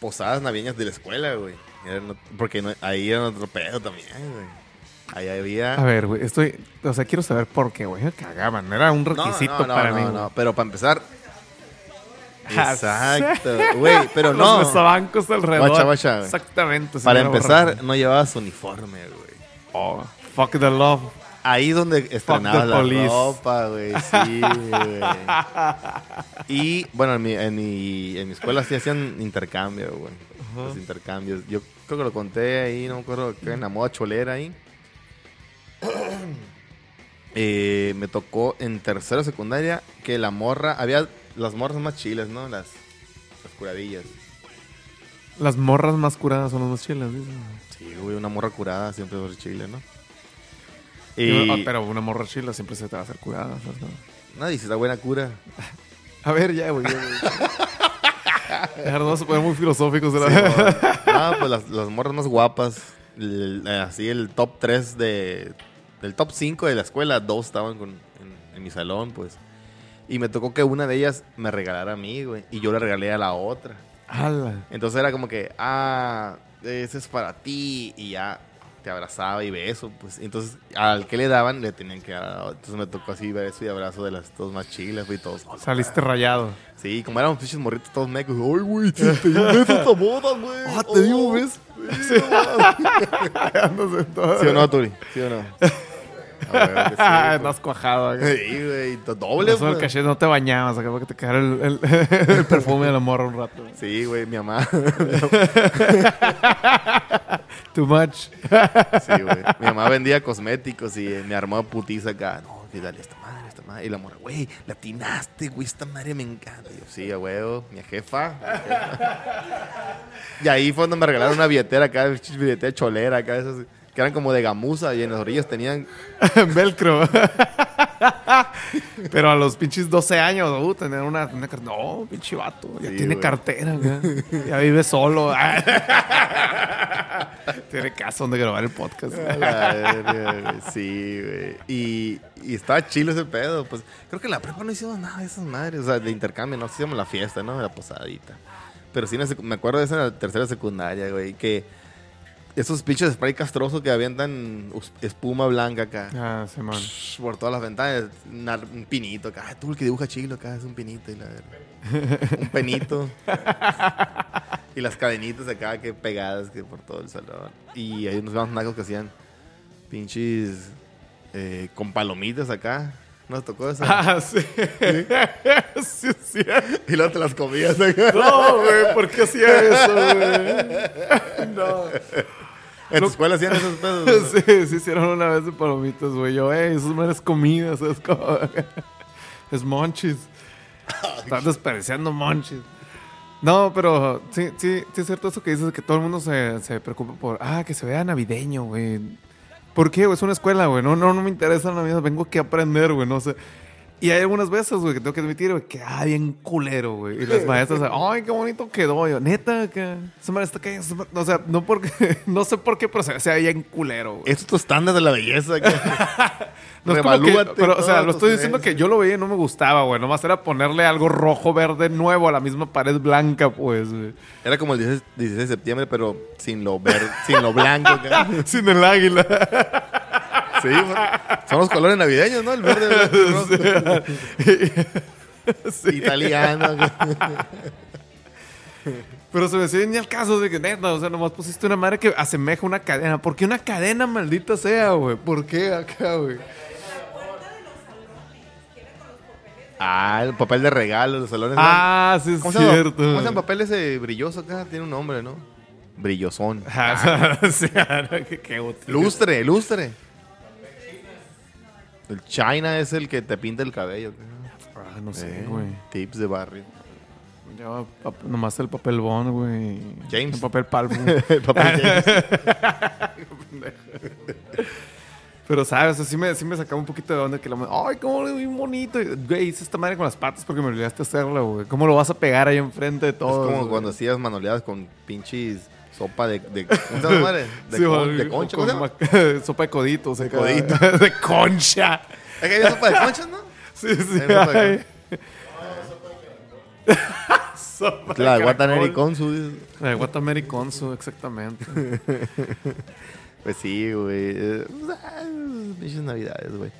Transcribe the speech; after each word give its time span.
posadas 0.00 0.42
navideñas 0.42 0.76
de 0.76 0.84
la 0.86 0.90
escuela, 0.90 1.34
güey? 1.34 1.54
Porque 2.36 2.60
no- 2.62 2.74
ahí 2.80 3.10
era 3.10 3.22
otro 3.28 3.46
pedo 3.46 3.80
también, 3.80 4.06
güey. 4.32 4.46
Ahí 5.14 5.28
había... 5.28 5.74
A 5.74 5.84
ver, 5.84 6.06
güey, 6.06 6.24
estoy, 6.24 6.58
o 6.82 6.92
sea, 6.94 7.04
quiero 7.04 7.22
saber 7.22 7.46
por 7.46 7.70
qué, 7.72 7.86
güey. 7.86 8.02
Cagaban, 8.12 8.72
era 8.72 8.90
un 8.92 9.04
No, 9.04 9.14
requisito 9.14 9.58
no, 9.60 9.66
no, 9.66 9.74
para 9.74 9.90
no, 9.90 9.96
mí. 9.96 10.02
no, 10.02 10.12
güey. 10.12 10.30
pero 10.34 10.52
para 10.54 10.66
empezar... 10.66 11.02
Ah, 12.56 12.72
Exacto, 12.72 13.56
güey, 13.76 14.10
pero 14.14 14.32
Los 14.32 14.46
no. 14.46 14.58
mesabancos 14.58 15.30
alrededor. 15.30 15.68
Guacha, 15.68 15.84
guacha, 15.84 16.12
güey. 16.16 16.24
Exactamente. 16.24 16.98
Para 16.98 17.20
empezar, 17.20 17.82
no 17.84 17.94
llevabas 17.94 18.34
uniforme, 18.36 18.98
güey. 19.06 19.30
Oh, 19.72 20.04
fuck 20.34 20.52
the 20.52 20.70
love. 20.70 21.00
Ahí 21.44 21.70
donde 21.70 22.08
estrenabas 22.10 22.68
la 22.68 22.76
police. 22.76 23.08
ropa, 23.08 23.68
güey. 23.68 23.92
Sí, 23.94 24.40
güey. 24.40 25.00
Y, 26.48 26.86
bueno, 26.92 27.14
en 27.14 27.22
mi, 27.22 27.32
en 27.32 27.54
mi, 27.54 28.16
en 28.18 28.28
mi 28.28 28.32
escuela 28.32 28.62
sí 28.62 28.74
hacían 28.74 29.16
intercambio, 29.20 29.92
güey. 29.96 30.12
Los 30.56 30.76
intercambios. 30.76 31.42
Yo 31.48 31.60
creo 31.86 31.98
que 31.98 32.04
lo 32.04 32.12
conté 32.12 32.60
ahí, 32.60 32.86
no 32.86 32.96
me 32.96 33.00
acuerdo, 33.00 33.34
que 33.36 33.52
en 33.52 33.60
la 33.60 33.68
moda 33.68 33.90
cholera 33.90 34.34
ahí. 34.34 34.52
Eh, 37.34 37.94
me 37.96 38.08
tocó 38.08 38.56
en 38.58 38.78
tercera 38.78 39.24
secundaria 39.24 39.82
que 40.04 40.18
la 40.18 40.30
morra, 40.30 40.74
había 40.74 41.08
las 41.34 41.54
morras 41.54 41.78
más 41.78 41.96
chiles, 41.96 42.28
¿no? 42.28 42.46
Las, 42.46 42.66
las 43.42 43.52
curadillas. 43.58 44.04
Las 45.38 45.56
morras 45.56 45.94
más 45.94 46.18
curadas 46.18 46.50
son 46.50 46.60
las 46.60 46.70
más 46.70 46.82
chilas, 46.82 47.10
dicen. 47.10 47.38
Sí, 47.78 47.94
güey, 48.02 48.16
una 48.16 48.28
morra 48.28 48.50
curada 48.50 48.92
siempre 48.92 49.18
ser 49.28 49.38
chile, 49.38 49.66
¿no? 49.66 49.80
Y 51.16 51.62
pero 51.64 51.82
una 51.84 52.00
morra 52.00 52.26
chila 52.26 52.52
siempre 52.52 52.76
se 52.76 52.88
te 52.88 52.96
va 52.96 53.00
a 53.00 53.04
hacer 53.04 53.18
curada. 53.18 53.56
nadie 54.38 54.52
dice, 54.52 54.64
está 54.64 54.76
buena 54.76 54.96
cura. 54.96 55.30
A 56.24 56.32
ver, 56.32 56.54
ya, 56.54 56.70
güey. 56.70 56.84
no 58.86 59.16
poner 59.16 59.42
muy 59.42 59.54
filosóficos 59.54 60.14
la 60.14 61.00
Ah, 61.06 61.36
pues 61.38 61.50
las, 61.50 61.68
las 61.68 61.88
morras 61.88 62.14
más 62.14 62.26
guapas. 62.26 62.82
el- 63.18 63.62
eh, 63.66 63.78
así 63.80 64.08
el 64.08 64.30
top 64.30 64.58
3 64.60 64.96
de. 64.98 65.52
Del 66.00 66.14
top 66.14 66.30
5 66.32 66.66
de 66.66 66.74
la 66.74 66.82
escuela, 66.82 67.20
dos 67.20 67.46
estaban 67.46 67.76
con- 67.78 67.90
en, 67.90 68.56
en 68.56 68.62
mi 68.62 68.70
salón, 68.70 69.12
pues. 69.12 69.36
Y 70.08 70.18
me 70.18 70.28
tocó 70.28 70.52
que 70.52 70.62
una 70.64 70.86
de 70.86 70.96
ellas 70.96 71.24
me 71.36 71.50
regalara 71.50 71.92
a 71.92 71.96
mí, 71.96 72.24
güey. 72.24 72.44
Y 72.50 72.60
yo 72.60 72.72
le 72.72 72.78
regalé 72.78 73.12
a 73.12 73.18
la 73.18 73.32
otra. 73.34 73.76
Ala. 74.08 74.66
Entonces 74.70 74.98
era 75.00 75.10
como 75.12 75.28
que, 75.28 75.52
ah, 75.58 76.36
ese 76.62 76.98
es 76.98 77.08
para 77.08 77.32
ti. 77.34 77.94
Y 77.96 78.10
ya 78.10 78.40
te 78.82 78.90
abrazaba 78.90 79.44
y 79.44 79.50
beso, 79.50 79.90
pues. 80.00 80.18
Entonces 80.18 80.58
al 80.74 81.06
que 81.06 81.16
le 81.16 81.28
daban 81.28 81.60
le 81.60 81.72
tenían 81.72 82.00
que 82.02 82.12
dar. 82.12 82.48
Entonces 82.48 82.74
me 82.74 82.86
tocó 82.86 83.12
así 83.12 83.32
beso 83.32 83.64
y 83.64 83.68
abrazo 83.68 84.04
de 84.04 84.10
las 84.10 84.36
dos 84.36 84.52
más 84.52 84.68
chilas, 84.70 85.06
güey, 85.06 85.18
todos. 85.18 85.46
Saliste 85.58 86.00
rayado. 86.00 86.50
Sí, 86.76 87.02
como 87.04 87.20
éramos 87.20 87.38
pinches 87.38 87.58
morritos 87.60 87.92
todos 87.92 88.08
mecos. 88.08 88.34
Ay, 88.36 88.60
güey, 88.60 88.92
te, 88.92 89.02
un 89.04 89.34
beso 89.34 89.72
esta 89.72 89.90
boda, 89.90 90.36
güey. 90.36 90.58
Ah, 90.68 90.82
te 90.82 91.02
dio 91.02 91.16
un 91.16 91.30
Oh, 91.30 91.34
beso. 91.34 91.58
Sí, 92.08 92.14
¿Sí 94.40 94.46
o 94.46 94.52
no, 94.52 94.70
Turi? 94.70 94.92
¿Sí 95.14 95.20
o 95.20 95.30
no? 95.30 95.42
Ah, 96.52 96.66
güey. 96.96 97.36
Andas 97.36 97.60
cuajado. 97.60 98.14
Sí, 98.18 98.64
güey, 98.64 98.96
doble, 99.18 99.52
del 99.52 99.58
pues. 99.60 99.78
caché 99.78 100.02
no 100.02 100.16
te 100.16 100.26
bañabas 100.26 100.76
para 100.76 100.98
que 101.00 101.06
te 101.06 101.14
quedara 101.14 101.38
el, 101.38 101.60
el- 101.62 101.80
el 102.38 102.44
perfume 102.46 102.86
de 102.86 102.92
la 102.92 102.98
morra 102.98 103.24
un 103.26 103.36
rato. 103.36 103.62
Sí, 103.78 104.04
güey, 104.04 104.26
mi 104.26 104.36
mamá. 104.36 104.66
Too 107.74 107.86
much. 107.86 108.14
Sí, 108.14 109.22
güey. 109.22 109.36
Mi 109.58 109.66
mamá 109.66 109.88
vendía 109.88 110.22
cosméticos 110.22 110.96
y 110.96 111.06
eh, 111.12 111.24
me 111.26 111.34
armó 111.34 111.62
putiza 111.62 112.10
acá. 112.10 112.40
No, 112.42 112.66
que 112.70 112.80
dale 112.80 113.00
esta 113.00 113.16
madre, 113.16 113.48
esta 113.48 113.62
madre. 113.62 113.86
Y 113.86 113.88
la 113.88 113.98
morra, 113.98 114.16
güey, 114.20 114.48
la 114.66 114.74
atinaste, 114.74 115.48
güey, 115.48 115.66
esta 115.66 115.86
madre 115.86 116.14
me 116.14 116.22
encanta. 116.22 116.70
Y 116.70 116.78
yo, 116.78 116.84
sí, 116.88 117.10
a 117.10 117.18
huevo, 117.18 117.64
mi 117.70 117.82
jefa. 117.82 118.34
mi 118.40 118.46
jefa. 118.46 119.98
Y 120.44 120.48
ahí 120.48 120.72
fue 120.72 120.82
donde 120.84 120.96
me 120.96 121.06
regalaron 121.06 121.34
una 121.36 121.46
billetera 121.46 121.86
acá, 121.86 122.06
billetera 122.06 122.72
cholera 122.74 123.18
acá, 123.18 123.36
esas 123.36 123.56
que 123.94 124.00
eran 124.00 124.12
como 124.12 124.32
de 124.32 124.42
gamuza 124.42 124.94
y 124.94 125.02
en 125.02 125.10
las 125.10 125.20
orillas 125.20 125.46
tenían. 125.48 125.86
Velcro. 126.54 127.08
Pero 129.10 129.30
a 129.30 129.36
los 129.36 129.56
pinches 129.56 129.88
12 129.90 130.18
años, 130.18 130.50
uh, 130.62 130.74
tener 130.74 131.02
una, 131.02 131.26
una 131.26 131.46
car- 131.48 131.62
No, 131.62 132.06
pinche 132.10 132.34
vato. 132.36 132.68
Ya 132.80 132.90
Sí, 132.90 132.96
tiene 132.96 133.14
güey. 133.14 133.22
cartera, 133.22 133.74
güey. 133.74 134.24
Ya 134.48 134.58
vive 134.58 134.82
solo. 134.82 135.32
tiene 137.70 137.92
casa 137.92 138.24
donde 138.24 138.38
grabar 138.38 138.64
el 138.64 138.70
podcast. 138.70 139.14
A 139.18 139.36
la 139.36 139.74
verga, 139.74 140.32
güey. 140.40 140.60
Sí, 140.72 141.20
güey. 141.22 141.56
Y, 141.68 142.20
y 142.42 142.54
estaba 142.54 142.86
chilo 142.86 143.12
ese 143.12 143.24
pedo. 143.24 143.64
Pues 143.64 143.82
creo 144.08 144.20
que 144.20 144.26
en 144.26 144.32
la 144.32 144.40
prepa 144.40 144.64
no 144.64 144.72
hicimos 144.72 144.98
nada 144.98 145.18
de 145.18 145.26
esas 145.26 145.44
madres. 145.44 145.80
O 145.80 145.84
sea, 145.84 145.98
de 145.98 146.10
intercambio, 146.10 146.58
no 146.58 146.66
hicimos 146.66 146.96
la 146.96 147.04
fiesta, 147.04 147.42
¿no? 147.42 147.60
La 147.60 147.68
posadita. 147.70 148.34
Pero 148.92 149.06
sí, 149.06 149.14
en 149.16 149.20
la 149.22 149.26
secu- 149.26 149.42
me 149.42 149.54
acuerdo 149.54 149.78
de 149.78 149.84
eso 149.86 149.94
en 149.94 150.00
la 150.00 150.10
tercera 150.18 150.46
secundaria, 150.46 151.08
güey. 151.10 151.34
Que 151.34 151.64
esos 152.54 152.82
pinches 152.82 153.14
spray 153.14 153.34
castrosos 153.34 153.80
que 153.80 153.90
avientan 153.90 154.72
espuma 155.00 155.46
blanca 155.46 155.82
acá. 155.82 156.10
Ah, 156.14 156.46
Simón. 156.52 156.76
Psh, 156.76 157.20
Por 157.20 157.36
todas 157.36 157.52
las 157.52 157.62
ventanas, 157.62 158.10
un, 158.30 158.86
pinito 158.88 159.28
acá. 159.28 159.44
Ah, 159.48 159.54
tú 159.54 159.70
el 159.70 159.76
que 159.76 159.84
dibuja 159.84 160.06
chilo 160.06 160.34
acá 160.34 160.56
es 160.56 160.64
un 160.64 160.74
pinito 160.74 161.10
y 161.10 161.16
la. 161.16 161.26
Un 162.40 162.48
penito. 162.48 163.10
y 164.76 164.80
las 164.80 164.96
cadenitas 164.96 165.48
acá 165.48 165.80
que 165.80 165.92
pegadas 165.92 166.48
que 166.50 166.62
por 166.62 166.80
todo 166.80 167.00
el 167.00 167.08
salón. 167.08 167.50
Y 167.74 168.06
hay 168.06 168.18
unos 168.18 168.48
nacos 168.50 168.74
que 168.76 168.82
hacían 168.82 169.10
pinches 169.90 170.70
eh, 171.32 171.68
con 171.74 171.92
palomitas 171.92 172.50
acá. 172.50 172.94
¿Nos 173.28 173.44
tocó 173.44 173.70
eso? 173.70 173.82
Ah, 173.86 174.20
sí. 174.20 174.40
sí, 175.82 176.08
sí. 176.24 176.40
Y 176.86 176.96
luego 176.96 177.12
te 177.12 177.18
las 177.18 177.34
comías. 177.34 177.78
No, 177.78 178.56
güey, 178.58 178.94
¿por 178.94 179.08
qué 179.08 179.22
hacía 179.22 179.60
eso, 179.62 179.94
güey? 179.94 181.48
No. 181.54 181.84
¿En 182.92 183.00
tu 183.00 183.06
escuela 183.06 183.34
hacían 183.36 183.54
esos 183.54 183.74
pedos? 183.74 184.32
Sí, 184.46 184.66
sí 184.66 184.76
hicieron 184.76 185.08
una 185.08 185.28
vez 185.28 185.44
de 185.44 185.52
palomitas, 185.52 186.10
güey. 186.10 186.34
Yo, 186.34 186.52
ey, 186.52 186.76
eso 186.76 186.92
no 186.94 187.10
es 187.10 187.20
comida, 187.20 187.72
es 187.72 188.00
como... 188.00 188.38
es 189.50 189.64
monchis. 189.64 190.16
Estás 191.18 191.44
desperdiciando 191.44 192.12
monchis. 192.12 192.60
No, 193.40 193.72
pero 193.74 194.22
sí, 194.30 194.50
sí, 194.56 194.84
sí 194.92 195.00
es 195.00 195.06
cierto 195.06 195.28
eso 195.28 195.42
que 195.42 195.50
dices, 195.50 195.72
que 195.72 195.82
todo 195.82 195.96
el 195.96 196.02
mundo 196.04 196.20
se, 196.20 196.60
se 196.60 196.78
preocupa 196.80 197.14
por, 197.14 197.38
ah, 197.40 197.64
que 197.66 197.74
se 197.74 197.84
vea 197.84 198.04
navideño, 198.04 198.64
güey. 198.64 199.00
¿Por 199.74 199.90
qué, 199.90 200.06
güey? 200.06 200.14
Es 200.14 200.22
una 200.22 200.32
escuela, 200.32 200.66
güey. 200.66 200.82
No, 200.82 200.94
no, 200.94 201.12
no 201.12 201.22
me 201.22 201.30
interesa 201.30 201.70
la 201.70 201.76
Navidad, 201.76 202.02
vengo 202.02 202.22
aquí 202.22 202.38
a 202.38 202.42
aprender, 202.42 202.92
güey, 202.92 203.08
no 203.08 203.20
sé. 203.20 203.34
Y 204.02 204.10
hay 204.10 204.22
algunas 204.22 204.50
veces, 204.50 204.78
güey, 204.78 204.94
que 204.94 205.00
tengo 205.00 205.12
que 205.14 205.20
admitir, 205.20 205.52
güey, 205.52 205.62
que 205.62 205.80
ah, 205.80 206.04
bien 206.04 206.32
culero, 206.42 206.94
güey. 206.96 207.22
Y 207.22 207.24
las 207.26 207.46
maestras, 207.46 207.80
ay, 207.92 208.22
qué 208.22 208.32
bonito 208.32 208.68
quedó. 208.68 209.06
Yo, 209.06 209.20
neta, 209.20 209.70
que 209.70 209.94
esa 210.20 210.32
madre 210.32 210.46
está 210.46 210.58
cayendo. 210.58 210.84
esa 210.84 210.96
madre-". 210.96 211.10
O 211.14 211.24
sea, 211.24 211.40
no 211.46 211.64
porque, 211.64 212.18
no 212.26 212.44
sé 212.44 212.58
por 212.58 212.78
qué, 212.78 212.88
pero 212.88 213.04
se 213.04 213.20
se 213.20 213.30
ve 213.30 213.38
bien 213.38 213.62
culero, 213.62 214.14
güey. 214.14 214.24
Esto 214.26 214.40
es 214.42 214.46
tu 214.48 214.56
estándar 214.56 214.92
de 214.96 215.02
la 215.02 215.12
belleza. 215.12 215.54
No 216.84 216.96
es 216.96 217.02
como 217.02 217.20
que- 217.20 217.46
pero, 217.54 217.76
o 217.78 217.82
sea, 217.82 218.02
lo 218.02 218.10
estoy 218.10 218.32
diciendo 218.32 218.60
que 218.60 218.74
yo 218.74 218.88
lo 218.88 218.98
veía 218.98 219.14
y 219.14 219.18
no 219.18 219.28
me 219.28 219.36
gustaba, 219.36 219.84
güey. 219.84 220.00
Nomás 220.00 220.24
era 220.24 220.42
ponerle 220.42 220.84
algo 220.84 221.08
rojo, 221.08 221.54
verde, 221.54 221.88
nuevo 221.88 222.28
a 222.28 222.32
la 222.32 222.40
misma 222.40 222.72
pared 222.72 222.98
blanca, 222.98 223.50
pues, 223.50 223.92
güey. 223.92 224.12
Era 224.44 224.58
como 224.58 224.72
el 224.72 224.80
16, 224.80 225.02
16 225.14 225.48
de 225.48 225.54
septiembre, 225.54 225.86
pero 225.86 226.16
sin 226.38 226.64
lo 226.64 226.80
verde, 226.80 227.08
sin 227.24 227.40
lo 227.40 227.52
blanco. 227.52 227.88
Sin 228.46 228.68
el 228.68 228.82
águila. 228.82 230.10
Sí, 230.62 230.68
güey. 230.68 230.84
son 231.48 231.58
los 231.58 231.68
colores 231.68 231.96
navideños, 231.98 232.44
¿no? 232.44 232.52
El 232.52 232.62
verde, 232.62 233.10
y 233.12 233.26
rojo. 233.32 233.48
Italiano. 235.92 236.76
Pero 239.32 239.48
se 239.48 239.56
me 239.56 239.62
decía 239.62 239.86
ni 239.86 239.96
al 239.96 240.08
caso 240.08 240.38
de 240.40 240.50
que, 240.50 240.60
neta, 240.60 240.92
o 240.92 241.00
sea, 241.00 241.08
nomás 241.08 241.32
pusiste 241.32 241.66
una 241.66 241.76
madre 241.76 241.98
que 241.98 242.14
asemeja 242.16 242.66
una 242.66 242.80
cadena. 242.80 243.20
¿Por 243.20 243.34
qué 243.34 243.44
una 243.44 243.58
cadena 243.58 244.06
maldita 244.06 244.56
sea, 244.56 244.92
güey? 244.92 245.16
¿Por 245.16 245.46
qué 245.46 245.74
acá, 245.74 246.16
güey? 246.16 246.38
Ah, 249.84 250.22
el 250.24 250.34
papel 250.34 250.62
de 250.62 250.70
regalo, 250.70 251.18
los 251.18 251.30
salones. 251.30 251.58
Ah, 251.60 252.20
sí 252.22 252.34
es 252.34 252.40
cierto. 252.40 252.94
¿Cómo 252.96 253.18
se 253.18 253.24
llama 253.24 253.28
el 253.30 253.34
papel 253.34 253.62
ese 253.62 253.98
brilloso 253.98 254.40
acá? 254.40 254.64
Tiene 254.64 254.84
un 254.84 254.90
nombre, 254.90 255.22
¿no? 255.22 255.36
Brillosón. 255.96 256.62
Ah, 256.68 257.36
sí, 257.50 257.68
qué, 258.28 258.40
qué 258.40 258.60
útil. 258.60 258.92
Lustre, 258.92 259.42
lustre. 259.42 259.90
El 262.12 262.24
China 262.24 262.78
es 262.78 262.92
el 262.92 263.08
que 263.08 263.22
te 263.22 263.36
pinta 263.36 263.62
el 263.62 263.72
cabello. 263.72 264.12
Ah, 264.76 265.00
no 265.02 265.12
sé, 265.12 265.40
Eh, 265.40 265.46
güey. 265.48 265.66
Tips 265.90 266.18
de 266.18 266.26
barrio. 266.26 266.62
Yo, 267.58 267.86
nomás 268.26 268.58
el 268.60 268.68
papel 268.68 269.00
bond, 269.00 269.30
güey. 269.30 269.78
James. 270.10 270.34
El 270.36 270.40
papel 270.40 270.64
palmo. 270.66 270.94
El 271.28 271.42
papel 271.42 271.80
James. 271.80 272.04
Pero, 275.48 275.64
¿sabes? 275.64 275.98
Así 276.00 276.16
me, 276.16 276.34
sí 276.34 276.44
me 276.44 276.56
sacaba 276.56 276.80
un 276.80 276.86
poquito 276.86 277.12
de 277.12 277.20
onda 277.20 277.38
que 277.38 277.48
madre, 277.48 277.70
ay, 277.70 277.96
cómo 277.96 278.26
es 278.26 278.32
muy 278.32 278.46
bonito. 278.46 278.98
Güey, 279.28 279.48
hice 279.48 279.64
esta 279.64 279.76
madre 279.76 279.96
con 279.96 280.04
las 280.04 280.16
patas 280.16 280.44
porque 280.44 280.62
me 280.62 280.68
olvidaste 280.68 281.02
hacerla, 281.02 281.40
güey. 281.40 281.66
¿Cómo 281.66 281.86
lo 281.86 281.94
vas 281.96 282.08
a 282.10 282.14
pegar 282.14 282.48
ahí 282.48 282.56
enfrente 282.58 283.06
de 283.06 283.12
Es 283.12 283.18
todo? 283.18 283.46
como 283.52 283.68
cuando 283.68 283.90
hacías 283.90 284.18
manualidades 284.18 284.62
con 284.62 284.86
pinches 285.04 285.68
sopa 285.96 286.26
de... 286.28 286.38
de 286.40 286.66
¿Cómo 286.66 287.00
se 287.00 287.14
llama? 287.14 287.32
De, 287.32 287.46
Sí, 287.76 287.84
con- 287.84 288.16
de 288.18 288.28
concha. 288.28 288.56
¿Cómo 288.56 288.68
se 288.68 288.72
con 288.74 288.80
llama? 288.80 288.92
ma- 289.40 289.40
Sopa 289.44 289.62
de 289.64 289.70
coditos. 289.70 290.18
De 290.18 290.26
acá. 290.26 290.38
codito. 290.38 290.74
de 290.98 291.12
concha. 291.20 292.00
Es 292.40 292.48
que 292.48 292.54
había 292.56 292.70
sopa 292.70 292.90
de 292.90 292.98
conchas, 292.98 293.28
¿no? 293.28 293.38
Sí, 293.74 293.88
sí. 293.94 294.20
Hay 294.20 294.28
sopa 294.28 294.52
de. 294.52 294.84
Sopa 297.56 298.14
La 298.16 298.36
de. 298.38 298.42
Guataneri 298.44 298.92
Consu. 298.92 299.52
La 299.80 299.88
de 299.90 299.94
Guatameri 299.94 300.42
Consu, 300.42 300.92
exactamente. 300.92 301.64
Pues 303.42 303.56
sí, 303.56 303.92
güey. 303.92 304.34
Eh, 304.36 304.64
ah, 305.04 305.22
navidades, 306.02 306.56
güey. 306.56 306.70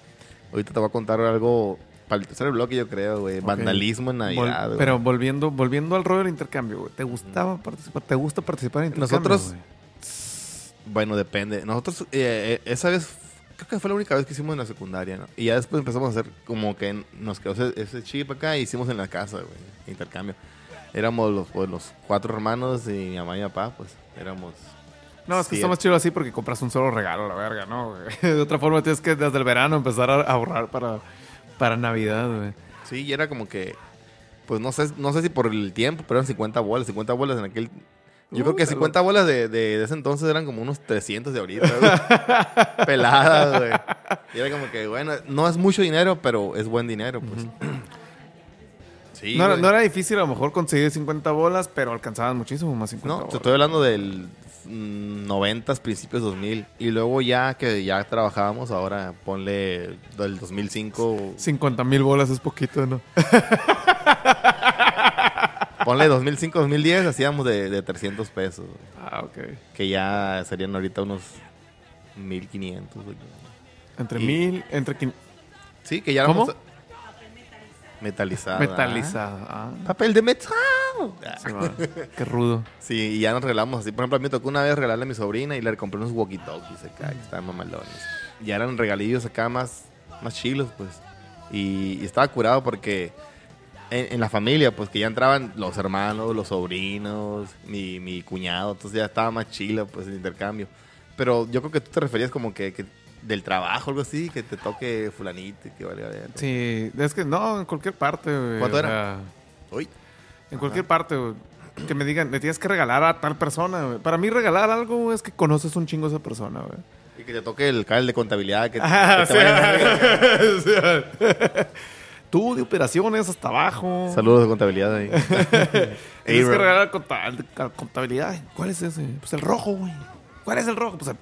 Ahorita 0.53 0.73
te 0.73 0.79
voy 0.79 0.89
a 0.89 0.93
contar 0.93 1.21
algo 1.21 1.79
para 2.09 2.21
el 2.21 2.27
tercer 2.27 2.51
bloque, 2.51 2.77
yo 2.77 2.89
creo, 2.89 3.21
güey. 3.21 3.41
Vandalismo 3.41 4.11
en 4.11 4.19
Navidad, 4.19 4.71
Vol- 4.71 4.77
pero 4.79 4.99
volviendo, 4.99 5.51
volviendo 5.51 5.97
al 5.97 6.05
rollo 6.05 6.19
del 6.21 6.29
intercambio, 6.29 6.81
güey. 6.81 6.93
¿Te 6.93 7.05
gustaba 7.05 7.57
participar? 7.59 8.03
¿Te 8.03 8.15
gusta 8.15 8.43
participar 8.43 8.85
en 8.85 8.89
intercambio? 8.95 9.29
Nosotros-? 9.31 9.55
Bueno, 10.87 11.17
depende. 11.17 11.65
Nosotros, 11.65 12.03
eh, 12.13 12.59
eh, 12.59 12.61
esa 12.65 12.91
vez, 12.91 13.09
creo 13.57 13.69
que 13.69 13.79
fue 13.79 13.89
la 13.89 13.95
única 13.95 14.15
vez 14.17 14.27
que 14.27 14.33
hicimos 14.33 14.53
en 14.53 14.59
la 14.59 14.67
secundaria, 14.67 15.17
¿no? 15.17 15.27
Y 15.37 15.45
ya 15.47 15.55
después 15.57 15.79
empezamos 15.79 16.09
a 16.09 16.21
hacer 16.21 16.31
como 16.45 16.77
que 16.77 17.05
nos 17.19 17.39
quedó 17.41 17.53
ese, 17.53 17.81
ese 17.81 18.03
chip 18.03 18.31
acá 18.33 18.57
y 18.59 18.63
hicimos 18.63 18.89
en 18.89 18.97
la 18.97 19.09
casa, 19.09 19.37
güey, 19.39 19.49
intercambio. 19.87 20.35
Éramos 20.93 21.31
los, 21.33 21.49
pues, 21.49 21.71
los 21.71 21.93
cuatro 22.07 22.35
hermanos 22.35 22.87
y 22.89 22.91
mi 22.93 23.17
mamá 23.17 23.37
y 23.39 23.43
mi 23.43 23.47
papá, 23.49 23.71
pues 23.77 23.91
éramos... 24.21 24.53
No, 25.27 25.39
es 25.39 25.47
que 25.47 25.51
Sí, 25.51 25.61
está 25.61 25.69
más 25.69 25.79
chido 25.79 25.95
así 25.95 26.11
porque 26.11 26.33
compras 26.33 26.61
un 26.63 26.71
solo 26.73 26.91
regalo, 26.91 27.29
la 27.29 27.35
verga, 27.37 27.65
¿no? 27.65 27.91
güey? 27.91 28.03
De 28.35 28.41
otra 28.41 28.59
forma 28.59 28.83
tienes 28.83 29.01
que 29.01 29.15
desde 29.15 29.39
el 29.39 29.45
verano 29.45 29.77
empezar 29.77 30.11
a 30.11 30.21
ahorrar 30.23 30.69
para, 30.69 30.99
para 31.63 31.77
Navidad, 31.77 32.27
güey. 32.29 32.53
Sí, 32.83 33.03
y 33.05 33.13
era 33.13 33.29
como 33.29 33.47
que, 33.49 33.77
pues 34.47 34.61
no 34.61 34.73
sé, 34.73 34.89
no 34.99 35.13
sé 35.13 35.23
si 35.23 35.29
por 35.29 35.47
el 35.47 35.73
tiempo, 35.73 36.03
pero 36.09 36.19
eran 36.19 36.27
50 36.27 36.59
bolas, 36.59 36.89
50 36.89 37.13
bolas 37.13 37.39
en 37.39 37.45
aquel... 37.45 37.71
Yo 38.33 38.43
creo 38.43 38.55
Uh, 38.55 38.57
que 38.57 38.65
pero- 38.65 38.71
50 38.71 39.01
bolas 39.03 39.27
de, 39.29 39.47
de, 39.47 39.79
de 39.79 39.85
ese 39.85 39.95
entonces 39.95 40.29
eran 40.29 40.45
como 40.45 40.61
unos 40.61 40.81
300 40.81 41.33
de 41.33 41.39
ahorita, 41.39 41.69
güey. 41.79 42.87
Peladas, 42.87 43.61
güey. 43.61 43.71
Y 44.35 44.41
era 44.41 44.51
como 44.51 44.69
que, 44.73 44.89
bueno, 44.89 45.13
no 45.29 45.47
es 45.49 45.57
mucho 45.57 45.83
dinero, 45.83 46.19
pero 46.21 46.57
es 46.57 46.67
buen 46.67 46.89
dinero, 46.89 47.21
pues. 47.21 47.47
Sí, 49.13 49.37
no, 49.37 49.45
era- 49.45 49.53
güey. 49.55 49.63
no 49.63 49.69
era 49.69 49.81
difícil 49.81 50.17
a 50.17 50.21
lo 50.23 50.27
mejor 50.27 50.51
conseguir 50.51 50.91
50 50.91 51.31
bolas, 51.31 51.69
pero 51.73 51.93
alcanzaban 51.93 52.37
muchísimo 52.37 52.75
más 52.75 52.91
50 52.91 53.09
No, 53.09 53.15
te 53.19 53.25
bolas. 53.27 53.35
estoy 53.37 53.53
hablando 53.53 53.81
del 53.81 54.27
90, 54.67 55.75
principios 55.77 56.23
2000. 56.23 56.67
Y 56.79 56.91
luego 56.91 57.21
ya 57.21 57.55
que 57.55 57.85
ya 57.85 58.03
trabajábamos, 58.05 58.71
ahora 58.71 59.15
ponle 59.25 59.97
del 60.17 60.39
2005, 60.39 61.35
50 61.37 61.85
mil 61.85 62.03
bolas 62.03 62.31
es 62.31 62.41
poquito, 62.41 62.87
¿no? 62.87 63.01
ponle 65.85 66.07
2005, 66.09 66.59
2010, 66.61 67.07
hacíamos 67.07 67.47
de, 67.47 67.69
de 67.71 67.83
300 67.83 68.29
pesos. 68.31 68.67
güey. 68.67 69.09
Ah, 69.11 69.21
ok. 69.25 69.39
Que 69.75 69.89
ya 69.89 70.45
serían 70.49 70.75
ahorita 70.75 71.03
unos 71.03 71.23
1500. 72.17 73.05
güey. 73.05 73.17
Entre 73.99 74.21
Y- 74.23 74.27
mil, 74.27 74.65
entre 74.71 74.97
Sí, 75.83 76.01
que 76.01 76.15
ya 76.15 76.27
¿Cómo? 76.27 76.45
éramos- 76.45 76.57
Metalizado. 78.03 78.59
metalizado. 78.59 79.39
Ah, 79.49 79.71
¿ah? 79.71 79.85
Papel 79.87 80.13
de 80.13 80.23
metal. 80.23 80.53
sí. 81.39 81.49
Qué 82.17 82.25
rudo. 82.25 82.65
Sí, 82.81 82.95
y 83.17 83.21
ya 83.21 83.33
nos 83.33 83.43
regalamos 83.43 83.81
así. 83.81 83.93
Por 83.93 84.03
ejemplo, 84.03 84.17
a 84.17 84.19
mí 84.19 84.25
me 84.25 84.31
tocó 84.31 84.49
una 84.49 84.63
vez 84.63 84.75
regalarle 84.75 85.05
a 85.05 85.07
mi 85.07 85.15
sobrina 85.15 85.57
y 85.57 85.61
le 85.63 85.77
compré 85.77 85.99
unos 86.01 86.13
walkie-talkies 86.13 86.85
acá, 86.85 87.11
que 87.11 87.21
estaban 87.21 87.47
mamalones. 87.47 87.89
Ya 88.41 88.57
eran 88.57 88.77
regalillos 88.77 89.25
acá 89.25 89.49
más, 89.49 89.85
más 90.23 90.35
chilos, 90.35 90.69
pues. 90.77 91.01
Y, 91.51 91.99
y 92.01 92.05
estaba 92.05 92.27
curado 92.29 92.63
porque 92.63 93.13
en, 93.91 94.15
en 94.15 94.21
la 94.21 94.29
familia, 94.29 94.75
pues 94.75 94.89
que 94.89 94.99
ya 94.99 95.07
entraban 95.07 95.53
los 95.57 95.77
hermanos, 95.77 96.35
los 96.35 96.49
sobrinos, 96.49 97.51
mi, 97.67 98.01
mi 98.01 98.23
cuñado, 98.23 98.73
entonces 98.73 98.99
ya 98.99 99.05
estaba 99.05 99.31
más 99.31 99.51
chilo, 99.51 99.87
pues, 99.87 100.07
el 100.07 100.15
intercambio. 100.15 100.67
Pero 101.17 101.47
yo 101.51 101.61
creo 101.61 101.71
que 101.73 101.81
tú 101.81 101.91
te 101.91 102.01
referías 102.01 102.31
como 102.31 102.55
que, 102.55 102.73
que 102.73 102.87
del 103.23 103.43
trabajo, 103.43 103.91
algo 103.91 104.03
así, 104.03 104.29
que 104.31 104.43
te 104.43 104.57
toque 104.57 105.11
fulanito 105.17 105.69
y 105.69 105.71
que 105.71 105.85
valga 105.85 106.09
ver. 106.09 106.29
Sí, 106.35 106.91
es 106.99 107.15
que 107.15 107.25
no, 107.25 107.61
en 107.61 107.65
cualquier 107.65 107.95
parte, 107.95 108.37
güey. 108.37 108.59
¿Cuánto 108.59 108.79
era? 108.79 109.19
Uy, 109.71 109.89
en 110.51 110.59
cualquier 110.59 110.85
parte, 110.85 111.17
güey. 111.17 111.35
Que 111.87 111.95
me 111.95 112.05
digan, 112.05 112.31
le 112.31 112.39
tienes 112.41 112.59
que 112.59 112.69
regalar 112.69 113.03
a 113.03 113.21
tal 113.21 113.37
persona, 113.37 113.83
güey. 113.85 113.99
Para 113.99 114.19
mí 114.19 114.29
regalar 114.29 114.69
algo 114.71 114.97
güey, 114.99 115.15
es 115.15 115.23
que 115.23 115.31
conoces 115.33 115.75
un 115.77 115.87
chingo 115.87 116.07
a 116.07 116.11
esa 116.11 116.19
persona, 116.19 116.61
güey. 116.61 116.79
Y 117.19 117.25
que 117.25 117.33
te 117.33 117.41
toque 117.43 117.69
el 117.69 117.87
cable 117.87 118.07
de 118.09 118.13
contabilidad. 118.15 118.71
Que, 118.71 118.79
Ah, 118.83 119.25
que 119.27 119.33
te 119.33 119.39
vaya- 119.39 121.13
sí. 121.63 121.69
Tú 122.31 122.55
de 122.55 122.63
operaciones 122.63 123.29
hasta 123.29 123.49
abajo. 123.49 124.11
Saludos 124.15 124.43
de 124.43 124.49
contabilidad 124.49 124.95
ahí. 124.95 125.09
Tienes 126.25 126.49
que 126.49 126.59
regalar 126.59 126.91
conta- 126.91 127.71
contabilidad. 127.77 128.37
¿Cuál 128.57 128.71
es 128.71 128.81
ese? 128.83 129.07
Pues 129.21 129.33
el 129.35 129.41
rojo, 129.43 129.73
güey. 129.73 129.93
¿Cuál 130.45 130.59
es 130.59 130.67
el 130.67 130.77
rojo? 130.77 130.97
Pues 130.99 131.11
el, 131.11 131.17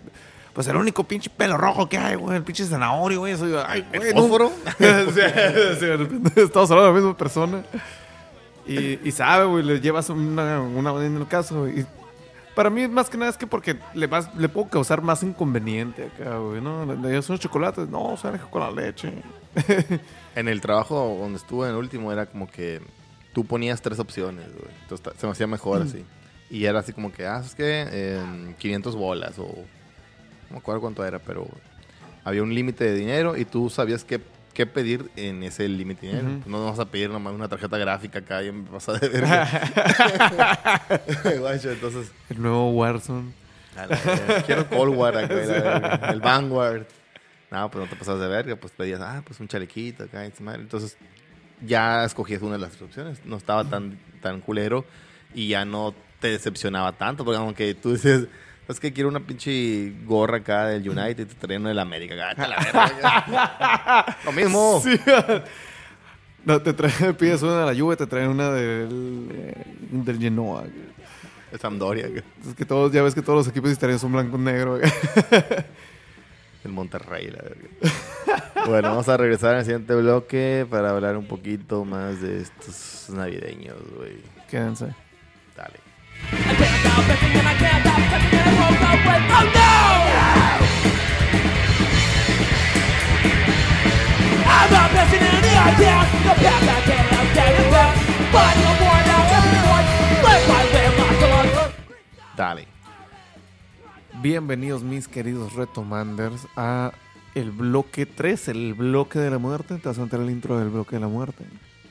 pues 0.53 0.67
el 0.69 0.77
único 0.77 1.05
pinche 1.05 1.31
pelo 1.31 1.57
rojo 1.57 1.89
que 1.89 1.99
hay, 1.99 2.17
güey. 2.17 2.37
El 2.37 2.43
pinche 2.43 2.65
zanahorio, 2.65 3.21
güey. 3.21 3.35
Eso, 3.35 3.47
ay, 3.67 3.85
güey. 3.95 4.15
no. 4.15 4.23
fósforo? 4.23 4.53
sí, 4.79 5.21
sí, 5.79 5.87
de 5.87 5.97
repente 5.97 6.43
estamos 6.43 6.71
hablando 6.71 6.93
de 6.93 6.93
la 6.93 7.01
misma 7.01 7.17
persona. 7.17 7.63
Y, 8.67 9.01
y 9.07 9.13
sabe, 9.13 9.47
güey, 9.47 9.65
le 9.65 9.81
llevas 9.81 10.11
una, 10.11 10.61
una 10.61 10.91
en 11.05 11.17
el 11.17 11.27
caso, 11.27 11.61
güey. 11.61 11.81
Y 11.81 11.87
para 12.55 12.69
mí, 12.69 12.87
más 12.89 13.09
que 13.09 13.17
nada, 13.17 13.31
es 13.31 13.37
que 13.37 13.47
porque 13.47 13.79
le, 13.95 14.07
vas, 14.07 14.35
le 14.35 14.49
puedo 14.49 14.69
causar 14.69 15.03
más 15.03 15.23
inconveniente 15.23 16.05
acá, 16.05 16.37
güey. 16.39 16.61
No, 16.61 16.85
le, 16.85 16.97
le 16.97 17.19
unos 17.19 17.41
chocolates. 17.41 17.89
No, 17.89 18.17
sabe 18.17 18.39
con 18.51 18.61
la 18.61 18.71
leche. 18.71 19.13
En 20.37 20.47
el 20.47 20.61
trabajo 20.61 21.19
donde 21.21 21.39
estuve 21.39 21.67
en 21.67 21.73
el 21.73 21.79
último 21.79 22.13
era 22.13 22.25
como 22.25 22.49
que 22.49 22.81
tú 23.33 23.45
ponías 23.45 23.83
tres 23.83 23.99
opciones, 23.99 24.47
güey. 24.47 24.73
Entonces 24.83 25.13
se 25.19 25.27
me 25.27 25.33
hacía 25.33 25.49
mejor 25.49 25.83
así. 25.83 26.05
Y 26.49 26.67
era 26.67 26.79
así 26.79 26.93
como 26.93 27.13
que, 27.13 27.27
ah, 27.27 27.43
es 27.45 27.57
que 27.57 27.87
eh, 27.91 28.55
500 28.59 28.95
bolas 28.95 29.39
o 29.41 29.53
no 30.51 30.55
me 30.55 30.59
acuerdo 30.59 30.81
cuánto 30.83 31.05
era, 31.05 31.19
pero 31.19 31.49
había 32.25 32.43
un 32.43 32.55
límite 32.55 32.85
de 32.85 32.95
dinero 32.95 33.37
y 33.37 33.45
tú 33.45 33.71
sabías 33.71 34.05
qué, 34.05 34.21
qué 34.53 34.67
pedir 34.67 35.11
en 35.17 35.43
ese 35.43 35.69
límite 35.69 36.07
de 36.07 36.13
dinero. 36.17 36.39
Ujú. 36.41 36.51
No 36.51 36.65
vas 36.67 36.79
a 36.79 36.85
pedir 36.91 37.09
nomás 37.11 37.33
una 37.33 37.49
tarjeta 37.49 37.79
gráfica 37.79 38.19
acá 38.19 38.43
y 38.43 38.53
me 38.53 38.69
vas 38.69 38.89
a 38.89 38.93
deber. 38.99 39.25
Guacho, 41.39 41.71
entonces, 41.71 42.13
El 42.29 42.43
nuevo 42.43 42.71
Warzone. 42.73 43.33
la 43.77 44.43
quiero 44.45 44.69
Cold 44.69 44.95
War 44.97 45.17
acá, 45.17 45.35
la 45.35 45.95
el 46.13 46.21
Vanguard. 46.21 46.87
No, 47.51 47.71
pues 47.71 47.85
no 47.85 47.91
te 47.91 47.97
pasas 47.97 48.21
de 48.21 48.29
verga, 48.29 48.55
pues 48.57 48.73
pedías, 48.73 49.01
ah, 49.01 49.23
pues 49.27 49.41
un 49.41 49.49
chalequito 49.49 50.05
acá. 50.05 50.25
Entonces, 50.25 50.97
ya 51.67 52.05
escogías 52.05 52.43
una 52.43 52.53
de 52.53 52.59
las 52.61 52.81
opciones. 52.81 53.25
No 53.25 53.37
estaba 53.37 53.65
tan, 53.65 53.99
tan 54.23 54.41
culero 54.41 54.85
y 55.35 55.49
ya 55.49 55.65
no 55.65 55.93
te 56.21 56.29
decepcionaba 56.29 56.93
tanto, 56.93 57.25
porque 57.25 57.39
aunque 57.39 57.75
tú 57.75 57.93
dices, 57.95 58.27
es 58.71 58.81
que 58.81 58.93
quiero 58.93 59.09
una 59.09 59.21
pinche 59.21 59.93
gorra 60.05 60.39
acá 60.39 60.67
del 60.67 60.89
United 60.89 61.19
y 61.25 61.27
te 61.35 61.35
traen 61.35 61.63
una 61.63 61.71
del 61.71 61.79
América. 61.79 62.15
la 62.15 62.57
verga. 62.57 64.17
Lo 64.25 64.33
mismo. 64.33 64.81
Sí. 64.83 64.99
No, 66.45 66.61
te 66.63 66.73
traen, 66.73 67.15
pides 67.17 67.43
una 67.43 67.61
de 67.61 67.67
la 67.67 67.73
lluvia, 67.73 67.97
te 67.97 68.07
traen 68.07 68.29
una 68.29 68.51
del, 68.51 68.89
del 69.91 70.19
Genoa. 70.19 70.65
El 71.53 71.59
Sampdoria, 71.59 72.07
Es 72.07 72.55
que 72.57 72.65
todos, 72.65 72.93
ya 72.93 73.03
ves 73.03 73.15
que 73.15 73.23
todos 73.23 73.39
los 73.39 73.49
equipos 73.49 73.73
italianos 73.73 74.01
son 74.01 74.13
blanco 74.13 74.37
y 74.37 74.41
negro. 74.41 74.79
el 76.65 76.73
Monterrey, 76.73 77.29
la 77.29 77.43
verga. 77.43 77.69
bueno, 78.67 78.89
vamos 78.91 79.09
a 79.09 79.17
regresar 79.17 79.57
al 79.57 79.65
siguiente 79.65 79.95
bloque 79.97 80.67
para 80.71 80.91
hablar 80.91 81.17
un 81.17 81.27
poquito 81.27 81.85
más 81.85 82.21
de 82.23 82.43
estos 82.43 83.11
navideños, 83.11 83.79
güey. 83.97 84.19
Quédense. 84.49 84.95
Dale. 102.37 102.67
Bienvenidos 104.23 104.83
mis 104.83 105.09
queridos 105.09 105.55
retomanders 105.55 106.47
a 106.57 106.93
el 107.35 107.51
bloque 107.51 108.07
3, 108.07 108.49
el 108.49 108.75
bloque 108.75 109.19
de 109.19 109.31
la 109.31 109.39
muerte. 109.39 109.77
Te 109.77 109.89
vas 109.89 109.99
a 109.99 110.03
meter 110.03 110.21
el 110.21 110.31
intro 110.31 110.59
del 110.59 110.71
bloque 110.71 110.97
de 110.97 111.01
la 111.01 111.09
muerte. 111.09 111.45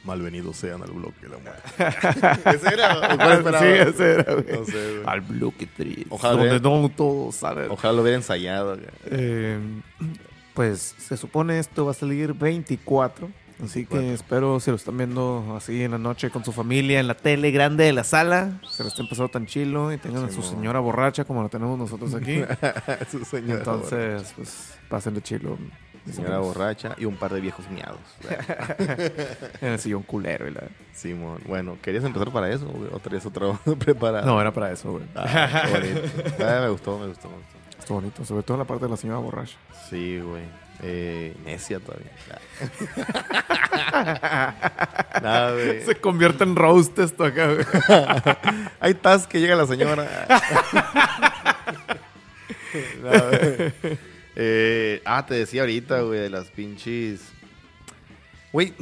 Malvenidos 0.04 0.56
sean 0.58 0.82
al 0.82 0.92
bloque 0.92 1.22
de 1.22 1.30
la 1.30 1.38
muerte. 1.38 2.50
¿Ese 2.56 2.74
era? 2.74 3.60
Sí, 3.60 3.90
ese 3.90 4.14
era, 4.14 4.34
güey. 4.34 4.60
No 4.60 4.66
sé, 4.66 4.92
güey. 4.96 5.04
Al 5.06 5.22
bloque 5.22 5.68
3. 5.76 5.98
Ojalá 6.10 6.34
donde 6.36 6.60
no 6.60 6.90
todo 6.90 7.32
sale. 7.32 7.68
Ojalá 7.70 7.94
lo 7.94 8.02
hubiera 8.02 8.18
ensayado. 8.18 8.76
güey. 8.76 8.88
Eh, 9.06 9.60
pues 10.54 10.96
se 10.98 11.18
supone 11.18 11.60
esto 11.60 11.86
va 11.86 11.92
a 11.92 11.94
salir 11.94 12.34
24. 12.34 13.30
Así 13.64 13.86
que 13.86 13.96
24. 13.96 14.14
espero 14.14 14.60
si 14.62 14.72
lo 14.72 14.78
están 14.78 14.98
viendo 14.98 15.54
así 15.58 15.84
en 15.84 15.92
la 15.92 15.98
noche 15.98 16.30
con 16.30 16.46
su 16.46 16.54
familia, 16.54 17.02
en 17.02 17.08
la 17.08 17.16
tele 17.16 17.52
grande 17.52 17.84
de 17.84 17.92
la 17.92 18.06
sala, 18.06 18.62
se 18.70 18.84
lo 18.84 18.90
estén 18.90 19.10
pasando 19.10 19.30
tan 19.30 19.46
chilo 19.46 19.92
y 19.92 19.98
tengan 19.98 20.24
a 20.26 20.32
su 20.32 20.42
señora 20.42 20.80
borracha 20.80 21.26
como 21.26 21.44
la 21.44 21.50
tenemos 21.50 21.78
nosotros 21.78 22.14
aquí. 22.14 22.42
Su 23.12 23.26
señora 23.26 23.60
Entonces, 23.60 24.34
pues 24.36 24.74
pásenle 24.88 25.22
chilo. 25.22 25.58
Señora 26.14 26.40
borracha 26.40 26.96
y 26.98 27.06
un 27.06 27.16
par 27.18 27.34
de 27.34 27.42
viejos 27.42 27.70
miados. 27.70 28.00
En 29.62 29.74
el 29.74 29.80
sillón 29.80 30.04
culero. 30.04 30.48
y 30.48 30.52
la- 30.52 30.64
Simón. 30.94 31.42
Bueno, 31.46 31.78
¿querías 31.82 32.04
empezar 32.04 32.30
para 32.32 32.50
eso? 32.50 32.66
güey? 32.68 32.90
¿O 32.92 33.00
traías 33.00 33.26
otro 33.26 33.60
preparado? 33.80 34.26
No, 34.26 34.40
era 34.42 34.52
para 34.52 34.72
eso, 34.72 34.92
güey. 34.92 35.04
Ah, 35.16 35.64
qué 35.66 35.72
bonito. 35.72 36.02
Ah, 36.46 36.60
me 36.62 36.70
gustó, 36.70 36.98
me 37.00 37.08
gustó, 37.08 37.30
me 37.30 37.36
gustó. 37.36 37.58
Estuvo 37.80 37.98
bonito, 38.02 38.26
sobre 38.26 38.44
todo 38.44 38.58
la 38.58 38.66
parte 38.66 38.86
de 38.86 38.92
la 38.92 38.98
señora 38.98 39.20
borracha. 39.20 39.58
Sí, 39.90 40.20
güey. 40.20 40.44
Eh, 40.82 41.36
necia 41.44 41.80
todavía. 41.80 42.12
Nada, 45.22 45.52
güey. 45.54 45.82
Se 45.86 45.96
convierte 45.96 46.44
en 46.44 46.56
roast 46.56 46.98
esto 47.00 47.26
acá, 47.26 47.48
güey. 47.48 47.66
Ahí 48.80 48.92
estás, 48.92 49.28
que 49.28 49.40
llega 49.42 49.56
la 49.56 49.66
señora. 49.68 50.08
Güey. 53.02 53.98
Eh, 54.36 55.02
ah, 55.06 55.26
te 55.26 55.36
decía 55.36 55.62
ahorita, 55.62 56.02
güey, 56.02 56.20
de 56.20 56.30
las 56.30 56.48
pinches. 56.48 57.22
Güey, 58.52 58.74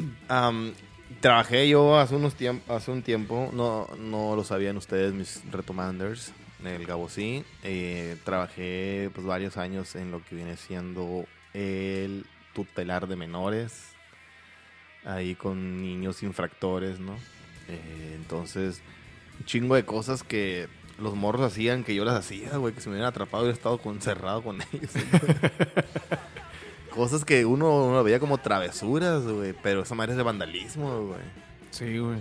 trabajé 1.19 1.67
yo 1.67 1.97
hace, 1.97 2.15
unos 2.15 2.35
hace 2.69 2.91
un 2.91 3.01
tiempo, 3.01 3.49
no, 3.53 3.87
no 3.97 4.35
lo 4.35 4.43
sabían 4.43 4.77
ustedes, 4.77 5.13
mis 5.13 5.41
retomanders, 5.51 6.31
el 6.63 6.85
Gabosí. 6.85 7.43
Eh, 7.63 8.17
trabajé 8.23 9.09
pues 9.13 9.25
varios 9.25 9.57
años 9.57 9.95
en 9.95 10.11
lo 10.11 10.23
que 10.23 10.35
viene 10.35 10.57
siendo 10.57 11.25
el 11.53 12.25
tutelar 12.53 13.07
de 13.07 13.15
menores, 13.15 13.89
ahí 15.05 15.35
con 15.35 15.81
niños 15.81 16.23
infractores, 16.23 16.99
¿no? 16.99 17.15
Eh, 17.67 18.13
entonces, 18.15 18.81
un 19.39 19.45
chingo 19.45 19.75
de 19.75 19.85
cosas 19.85 20.23
que 20.23 20.67
los 20.99 21.15
morros 21.15 21.41
hacían 21.41 21.83
que 21.83 21.95
yo 21.95 22.05
las 22.05 22.15
hacía, 22.15 22.57
güey, 22.57 22.73
que 22.73 22.81
se 22.81 22.89
me 22.89 22.95
hubieran 22.95 23.09
atrapado 23.09 23.43
hubiera 23.43 23.55
estado 23.55 23.77
concerrado 23.77 24.41
con 24.41 24.61
ellos. 24.73 24.91
cosas 26.97 27.23
que 27.23 27.45
uno, 27.45 27.85
uno 27.85 28.03
veía 28.03 28.19
como 28.19 28.39
travesuras, 28.39 29.23
güey, 29.23 29.53
pero 29.61 29.83
esa 29.83 29.93
madre 29.95 30.13
es 30.13 30.17
de 30.17 30.23
vandalismo, 30.23 31.07
güey. 31.07 31.21
Sí, 31.69 31.99
güey. 31.99 32.17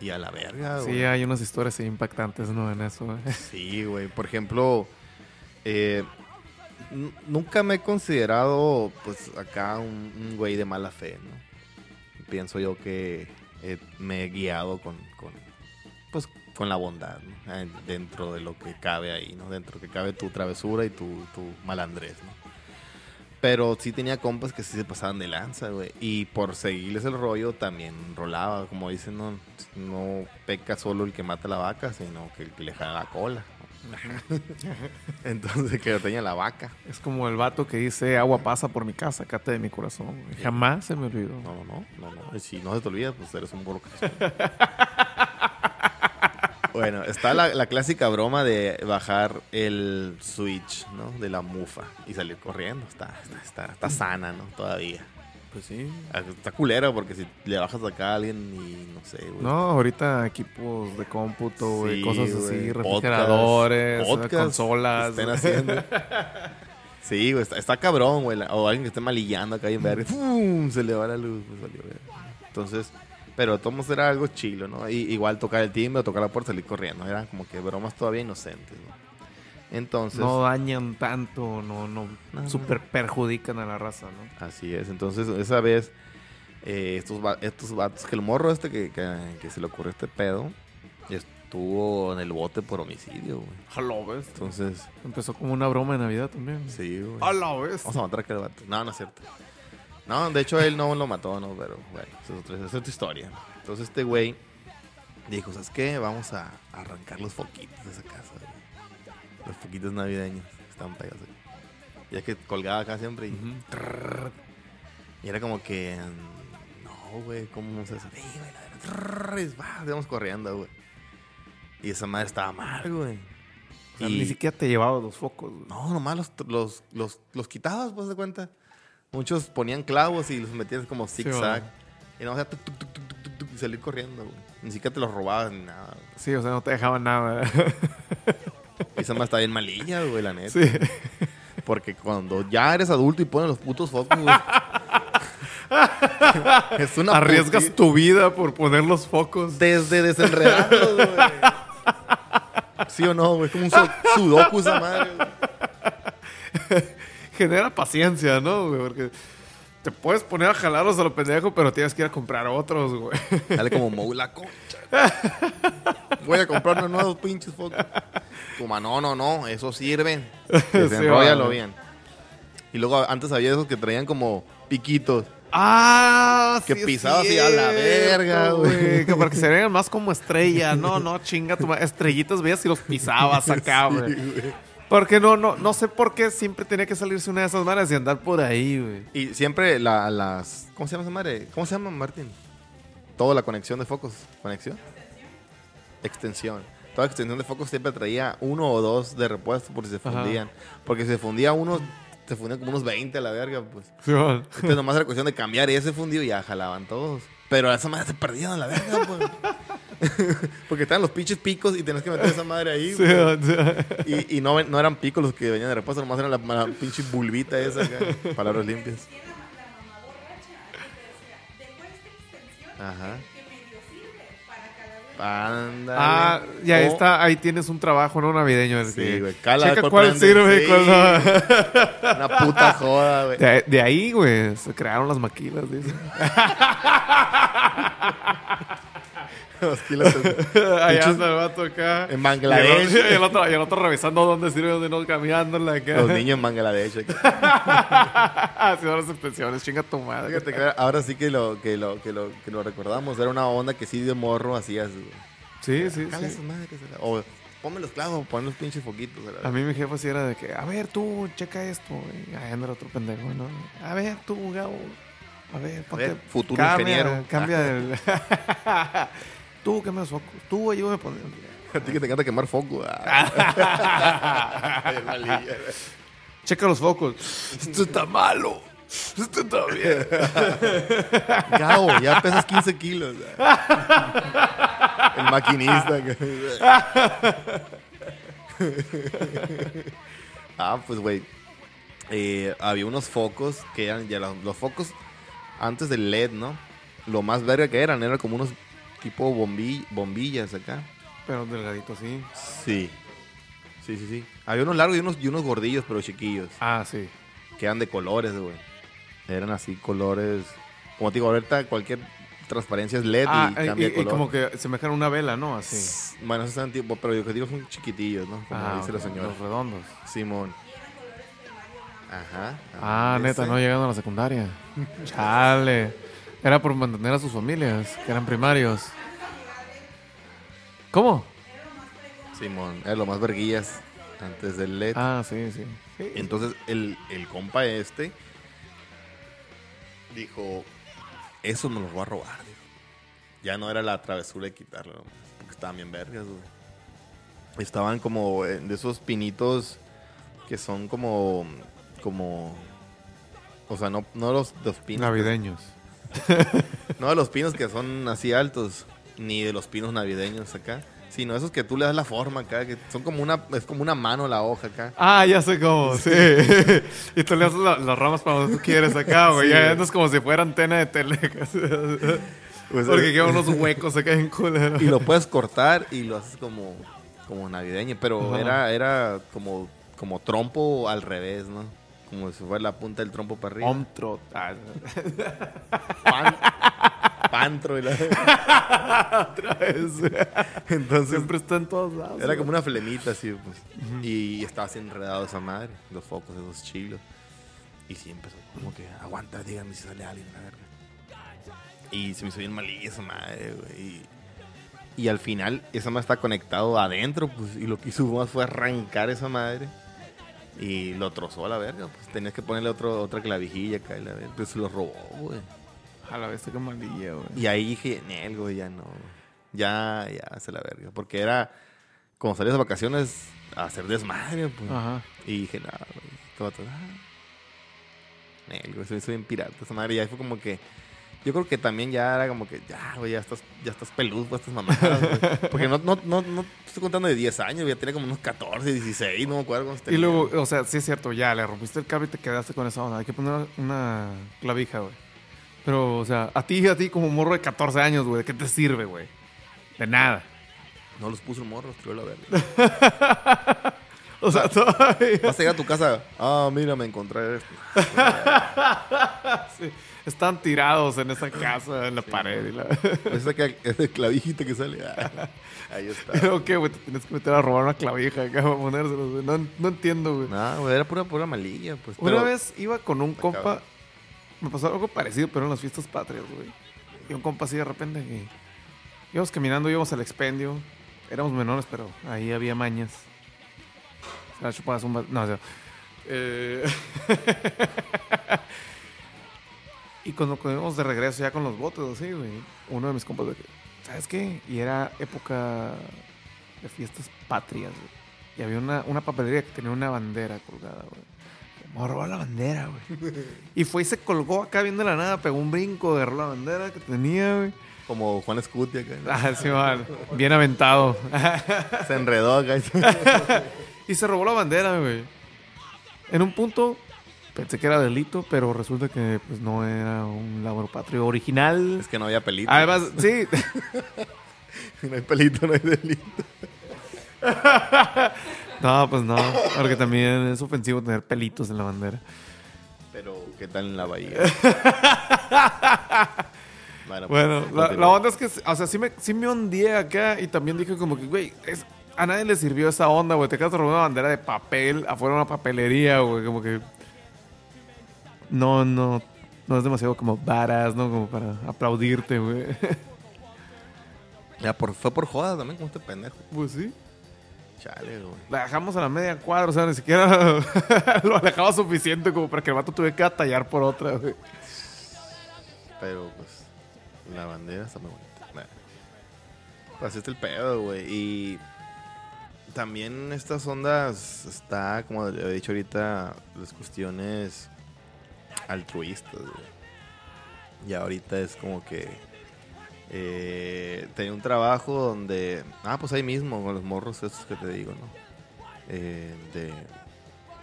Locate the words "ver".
260.64-260.86, 263.94-264.16, 265.58-265.82, 266.08-266.16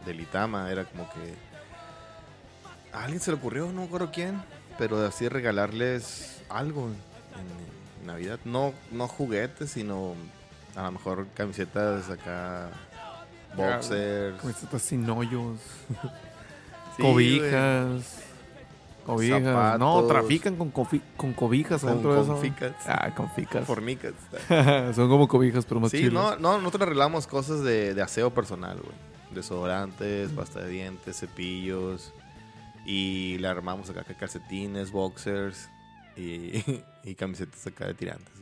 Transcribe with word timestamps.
del 0.05 0.21
Itama, 0.21 0.71
era 0.71 0.85
como 0.85 1.09
que 1.09 1.33
a 2.93 3.03
alguien 3.03 3.19
se 3.19 3.31
le 3.31 3.37
ocurrió, 3.37 3.67
no 3.67 3.81
me 3.81 3.87
acuerdo 3.87 4.11
quién, 4.11 4.41
pero 4.77 4.99
de 4.99 5.07
así 5.07 5.27
regalarles 5.27 6.41
algo 6.49 6.87
en, 6.87 6.95
en 8.01 8.07
Navidad. 8.07 8.39
No, 8.45 8.73
no 8.91 9.07
juguetes, 9.07 9.71
sino 9.71 10.15
a 10.75 10.83
lo 10.83 10.91
mejor 10.91 11.27
camisetas 11.33 12.09
acá, 12.09 12.69
boxers. 13.55 14.39
Camisetas 14.39 14.81
sin 14.81 15.09
hoyos, 15.09 15.59
Sí, 16.95 17.01
cobijas. 17.01 18.21
Cobijas. 19.05 19.41
No, 19.79 20.01
Zapatos. 20.01 20.07
trafican 20.07 20.55
con, 20.55 20.71
con 20.71 21.33
cobijas 21.33 21.81
Con 21.81 21.89
adentro 21.91 22.15
de 22.15 22.21
eso. 22.21 22.31
conficas. 22.33 22.73
Ah, 22.87 23.13
con 23.15 23.29
ficas. 23.31 23.65
Fornicas. 23.67 24.13
Son 24.95 25.07
como 25.09 25.27
cobijas, 25.27 25.65
pero 25.65 25.79
más 25.79 25.91
Sí, 25.91 25.97
chilas. 25.97 26.13
no, 26.13 26.35
no, 26.37 26.57
nosotros 26.57 26.83
arreglamos 26.83 27.27
cosas 27.27 27.61
de, 27.63 27.93
de 27.93 28.01
aseo 28.01 28.33
personal, 28.33 28.77
güey. 28.79 28.95
Desodorantes, 29.31 30.31
pasta 30.31 30.61
de 30.61 30.69
dientes, 30.69 31.19
cepillos. 31.19 32.13
Y 32.87 33.37
le 33.39 33.47
armamos 33.47 33.89
acá 33.89 34.03
calcetines, 34.03 34.91
boxers 34.91 35.69
y, 36.15 36.63
y 37.03 37.15
camisetas 37.15 37.65
acá 37.67 37.85
de 37.87 37.93
tirantes. 37.93 38.33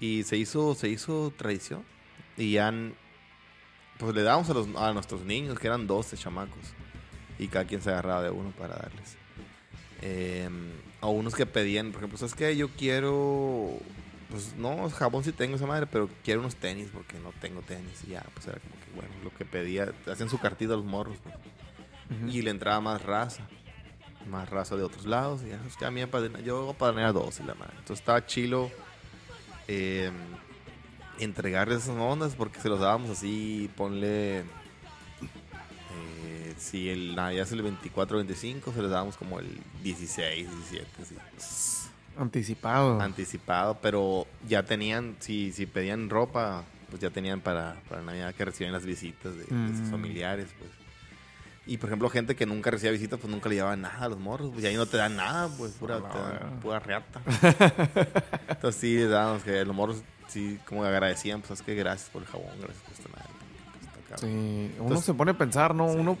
Y 0.00 0.22
se 0.22 0.36
hizo, 0.36 0.74
se 0.74 0.88
hizo 0.88 1.32
tradición. 1.36 1.82
Y 2.36 2.52
ya, 2.52 2.72
pues 3.98 4.14
le 4.14 4.22
dábamos 4.22 4.48
a, 4.50 4.54
los, 4.54 4.68
a 4.76 4.92
nuestros 4.92 5.22
niños, 5.24 5.58
que 5.58 5.66
eran 5.66 5.86
12 5.86 6.16
chamacos. 6.16 6.56
Y 7.40 7.48
cada 7.48 7.64
quien 7.64 7.80
se 7.82 7.90
agarraba 7.90 8.22
de 8.22 8.30
uno 8.30 8.50
para 8.58 8.76
darles. 8.76 9.16
Eh, 10.02 10.48
a 11.00 11.06
unos 11.08 11.34
que 11.34 11.46
pedían, 11.46 11.90
por 11.92 12.00
ejemplo, 12.00 12.18
¿sabes 12.18 12.34
qué? 12.34 12.56
Yo 12.56 12.68
quiero 12.70 13.78
pues 14.30 14.54
no, 14.56 14.88
jabón 14.90 15.24
sí 15.24 15.32
tengo 15.32 15.56
esa 15.56 15.66
madre, 15.66 15.86
pero 15.88 16.08
quiero 16.22 16.38
unos 16.40 16.54
tenis 16.54 16.88
porque 16.92 17.18
no 17.18 17.32
tengo 17.40 17.62
tenis. 17.62 18.04
Y 18.06 18.10
ya, 18.12 18.22
pues 18.32 18.46
era 18.46 18.58
como 18.60 18.74
que, 18.74 18.90
bueno, 18.94 19.10
lo 19.24 19.34
que 19.36 19.44
pedía, 19.44 19.92
hacían 20.10 20.28
su 20.30 20.38
cartita 20.38 20.74
a 20.74 20.76
los 20.76 20.84
morros. 20.84 21.16
pues. 21.22 21.34
Y 22.32 22.42
le 22.42 22.50
entraba 22.50 22.80
más 22.80 23.02
raza, 23.02 23.48
más 24.28 24.48
raza 24.48 24.76
de 24.76 24.84
otros 24.84 25.04
lados. 25.06 25.42
Y 25.44 25.48
ya, 25.48 25.58
pues, 25.58 25.76
que 25.76 25.84
a 25.84 25.90
mí 25.90 26.00
me 26.00 26.06
padrina- 26.06 26.40
yo 26.40 26.62
voy 26.66 26.74
a 26.74 26.78
padrinar 26.78 27.06
a 27.06 27.12
dos 27.12 27.40
y 27.40 27.42
la 27.42 27.54
madre. 27.54 27.72
Entonces 27.78 27.98
estaba 28.00 28.24
chilo 28.26 28.70
eh, 29.66 30.12
entregarles 31.18 31.82
esas 31.84 31.96
ondas 31.96 32.34
porque 32.36 32.60
se 32.60 32.68
los 32.68 32.78
dábamos 32.80 33.10
así, 33.10 33.68
ponle. 33.76 34.44
Si 36.60 36.88
el 36.90 37.14
Navidad 37.16 37.44
es 37.44 37.52
el 37.52 37.62
24 37.62 38.18
25, 38.18 38.72
se 38.72 38.82
los 38.82 38.90
dábamos 38.90 39.16
como 39.16 39.38
el 39.40 39.48
16, 39.82 40.48
17, 40.70 40.86
así 41.02 41.16
Anticipado. 42.18 43.00
anticipado, 43.00 43.78
pero 43.80 44.26
ya 44.46 44.62
tenían, 44.64 45.16
si, 45.20 45.52
si 45.52 45.66
pedían 45.66 46.10
ropa 46.10 46.64
pues 46.90 47.00
ya 47.00 47.10
tenían 47.10 47.40
para, 47.40 47.76
para 47.88 48.02
Navidad 48.02 48.34
que 48.34 48.44
reciben 48.44 48.72
las 48.72 48.84
visitas 48.84 49.32
de, 49.34 49.42
de 49.44 49.76
sus 49.76 49.86
Mm. 49.86 49.90
familiares, 49.90 50.48
pues. 50.58 50.70
Y 51.66 51.76
por 51.76 51.88
ejemplo, 51.88 52.10
gente 52.10 52.34
que 52.34 52.46
nunca 52.46 52.70
recibía 52.72 52.90
visitas, 52.90 53.20
pues 53.20 53.30
nunca 53.30 53.48
le 53.48 53.54
llevaban 53.54 53.80
nada 53.82 54.04
a 54.06 54.08
los 54.08 54.18
morros, 54.18 54.50
pues 54.52 54.64
y 54.64 54.66
ahí 54.66 54.74
no 54.76 54.86
te 54.86 54.96
dan 54.96 55.14
nada, 55.14 55.48
pues 55.56 55.70
pura, 55.72 56.00
No, 56.00 56.08
te 56.08 56.18
dan 56.18 56.58
pura 56.60 56.80
reata. 56.80 57.20
Entonces 58.48 58.80
sí, 58.80 58.96
dábamos 58.96 59.42
que 59.44 59.64
los 59.64 59.74
morros 59.74 60.02
sí 60.28 60.58
como 60.66 60.84
agradecían, 60.84 61.40
pues 61.42 61.52
es 61.60 61.62
que 61.64 61.74
gracias 61.76 62.10
por 62.10 62.22
el 62.22 62.28
jabón, 62.28 62.50
gracias 62.60 62.82
por 62.82 62.92
esta 62.94 63.08
madre. 63.08 63.30
pues. 64.08 64.20
Sí, 64.20 64.26
uno 64.26 64.82
Entonces- 64.82 65.04
se 65.06 65.14
pone 65.14 65.30
a 65.30 65.38
pensar, 65.38 65.74
¿no? 65.74 65.86
Uno 65.86 66.18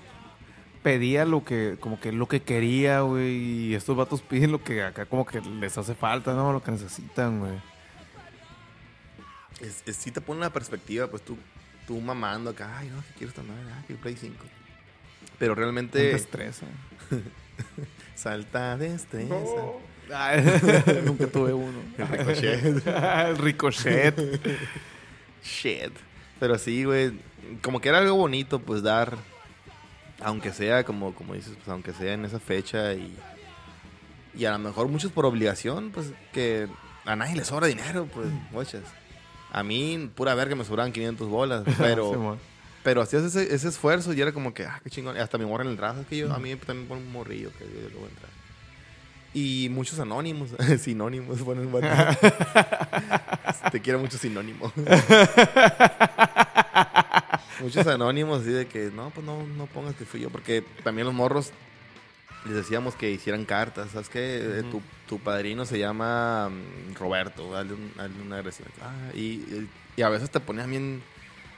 pedía 0.82 1.24
lo 1.24 1.44
que, 1.44 1.76
como 1.80 2.00
que 2.00 2.12
lo 2.12 2.26
que 2.28 2.42
quería, 2.42 3.00
güey, 3.00 3.34
y 3.36 3.74
estos 3.74 3.96
vatos 3.96 4.22
piden 4.22 4.52
lo 4.52 4.62
que 4.62 4.82
acá 4.82 5.06
como 5.06 5.26
que 5.26 5.40
les 5.40 5.76
hace 5.78 5.94
falta, 5.94 6.34
¿no? 6.34 6.52
Lo 6.52 6.62
que 6.62 6.70
necesitan, 6.72 7.40
güey. 7.40 7.52
Es, 9.60 9.82
es- 9.86 9.96
sí 9.96 10.10
te 10.10 10.20
pone 10.20 10.38
una 10.38 10.50
perspectiva, 10.52 11.06
pues 11.08 11.22
tú, 11.22 11.36
tú 11.86 12.00
mamando 12.00 12.50
acá, 12.50 12.78
ay, 12.78 12.88
no, 12.88 13.00
que 13.02 13.12
quiero 13.18 13.28
esta 13.30 13.42
madre, 13.42 13.62
ah, 13.74 13.82
que 13.86 13.94
Play 13.94 14.16
5. 14.18 14.36
Pero 15.38 15.54
Te 15.54 15.60
realmente 15.60 16.12
estresa. 16.14 16.66
salta 18.14 18.76
de 18.76 18.94
estresa. 18.94 19.34
Ay, 20.14 20.42
Nunca 21.04 21.26
tuve 21.26 21.52
uno. 21.52 21.78
El 21.98 22.08
ricochet. 22.08 22.86
El 23.26 23.38
ricochet. 23.38 24.16
Shit. 25.44 25.92
Pero 26.38 26.58
sí, 26.58 26.84
güey, 26.84 27.12
como 27.62 27.80
que 27.80 27.90
era 27.90 27.98
algo 27.98 28.14
bonito, 28.16 28.58
pues 28.60 28.82
dar, 28.82 29.16
aunque 30.22 30.52
sea, 30.52 30.84
como, 30.84 31.14
como 31.14 31.34
dices, 31.34 31.54
pues 31.56 31.68
aunque 31.68 31.92
sea 31.92 32.14
en 32.14 32.24
esa 32.24 32.38
fecha 32.40 32.94
y, 32.94 33.16
y 34.34 34.44
a 34.44 34.52
lo 34.52 34.58
mejor 34.58 34.88
muchos 34.88 35.12
por 35.12 35.26
obligación, 35.26 35.90
pues 35.90 36.12
que 36.32 36.68
a 37.04 37.16
nadie 37.16 37.36
le 37.36 37.44
sobra 37.44 37.66
dinero, 37.66 38.06
pues, 38.12 38.28
muchas. 38.50 38.82
A 39.52 39.62
mí, 39.62 40.10
pura 40.14 40.34
verga, 40.34 40.54
me 40.54 40.64
sobraban 40.64 40.92
500 40.92 41.28
bolas, 41.28 41.64
pero... 41.78 42.12
Simón. 42.12 42.38
Pero 42.82 43.02
hacías 43.02 43.22
ese, 43.24 43.54
ese 43.54 43.68
esfuerzo 43.68 44.14
y 44.14 44.20
era 44.22 44.32
como 44.32 44.54
que, 44.54 44.64
ah, 44.64 44.80
qué 44.82 44.88
chingón. 44.88 45.14
Hasta 45.18 45.36
me 45.36 45.44
morra 45.44 45.64
en 45.64 45.70
el 45.70 45.76
raza. 45.76 46.00
Es 46.00 46.06
que 46.06 46.16
yo, 46.16 46.32
a 46.32 46.38
mí 46.38 46.56
también 46.56 46.88
ponen 46.88 47.04
un 47.04 47.12
morrillo 47.12 47.52
que 47.58 47.66
yo 47.66 47.90
luego 47.90 48.08
entrar. 48.08 48.30
Y 49.32 49.68
muchos 49.70 50.00
anónimos, 50.00 50.50
sinónimos, 50.80 51.40
ponen 51.42 51.70
bueno. 51.70 51.88
Te 53.70 53.80
quiero 53.80 53.98
mucho 53.98 54.18
sinónimo. 54.18 54.72
Muchos 57.60 57.86
anónimos 57.86 58.42
así 58.42 58.50
de 58.50 58.66
que, 58.66 58.90
no, 58.90 59.10
pues 59.10 59.24
no, 59.24 59.46
no 59.46 59.66
pongas 59.66 59.94
que 59.94 60.04
fui 60.04 60.20
yo. 60.20 60.30
Porque 60.30 60.62
también 60.82 61.06
los 61.06 61.14
morros 61.14 61.52
les 62.46 62.54
decíamos 62.54 62.94
que 62.94 63.10
hicieran 63.10 63.44
cartas. 63.44 63.90
¿Sabes 63.90 64.08
qué? 64.08 64.38
Eh, 64.60 64.62
tu, 64.70 64.82
tu 65.08 65.18
padrino 65.18 65.64
se 65.66 65.78
llama 65.78 66.48
mm, 66.48 66.94
Roberto. 66.94 67.50
Dale, 67.52 67.74
un, 67.74 67.92
dale 67.96 68.14
una 68.20 68.36
agresión. 68.36 68.68
Ah, 68.82 69.10
y, 69.14 69.68
y 69.96 70.02
a 70.02 70.08
veces 70.08 70.30
te 70.30 70.40
ponían 70.40 70.70
bien 70.70 71.02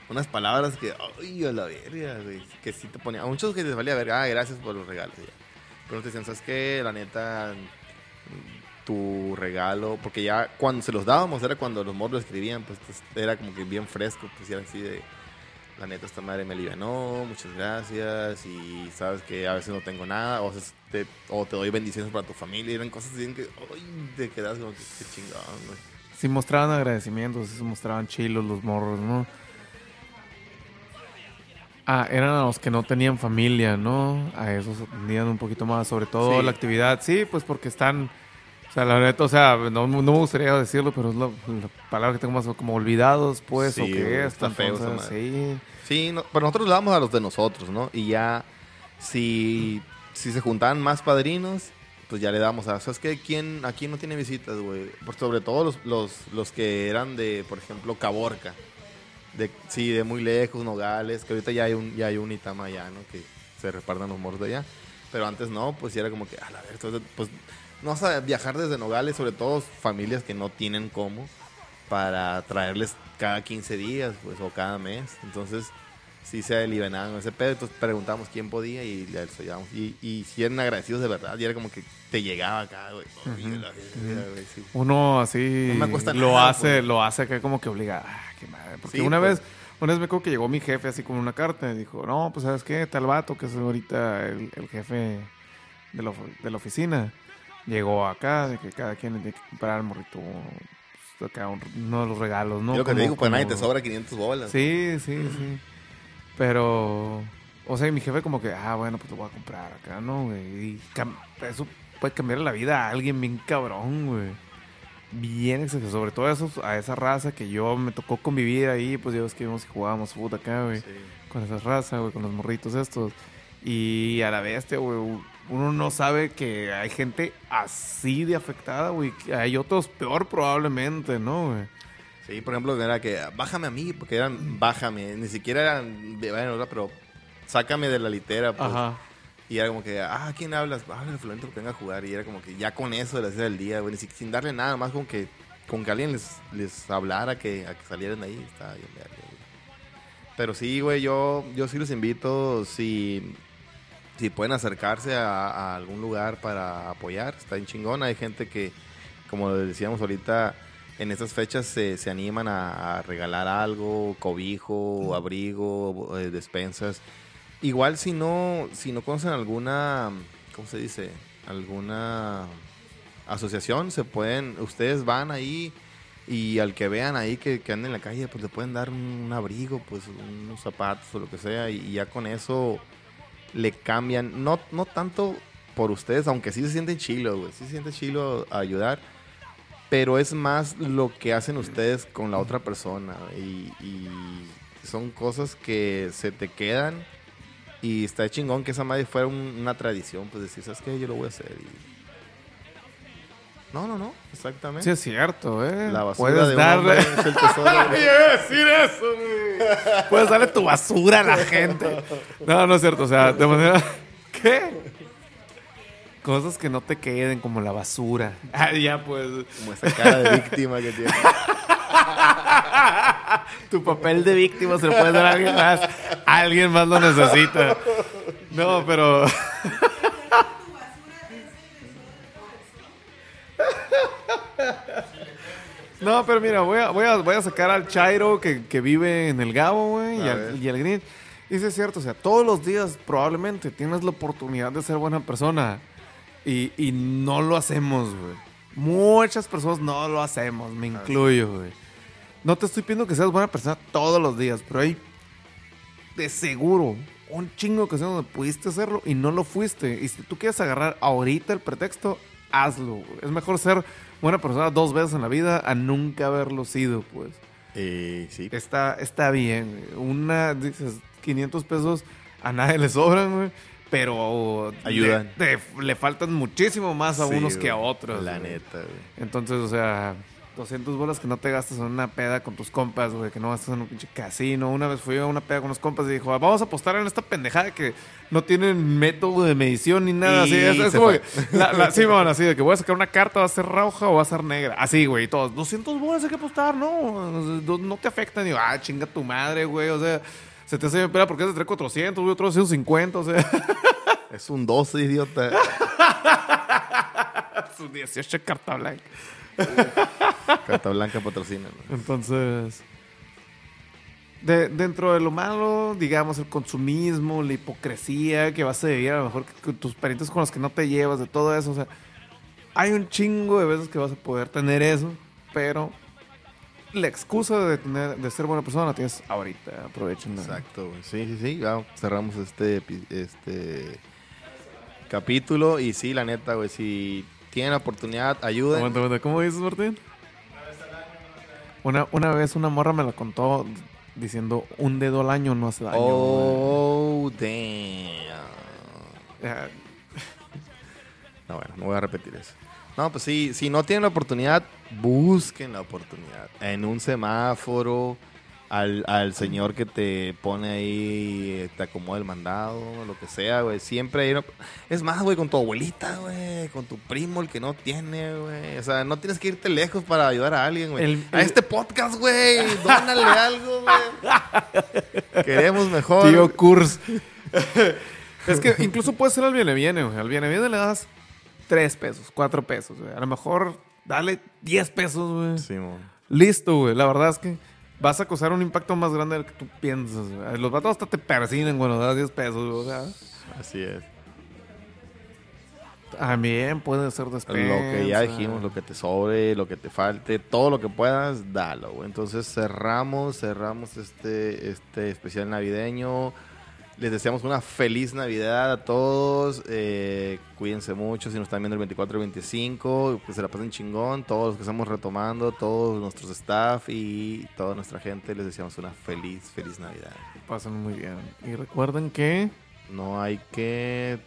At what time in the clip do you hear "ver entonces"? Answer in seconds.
66.61-67.01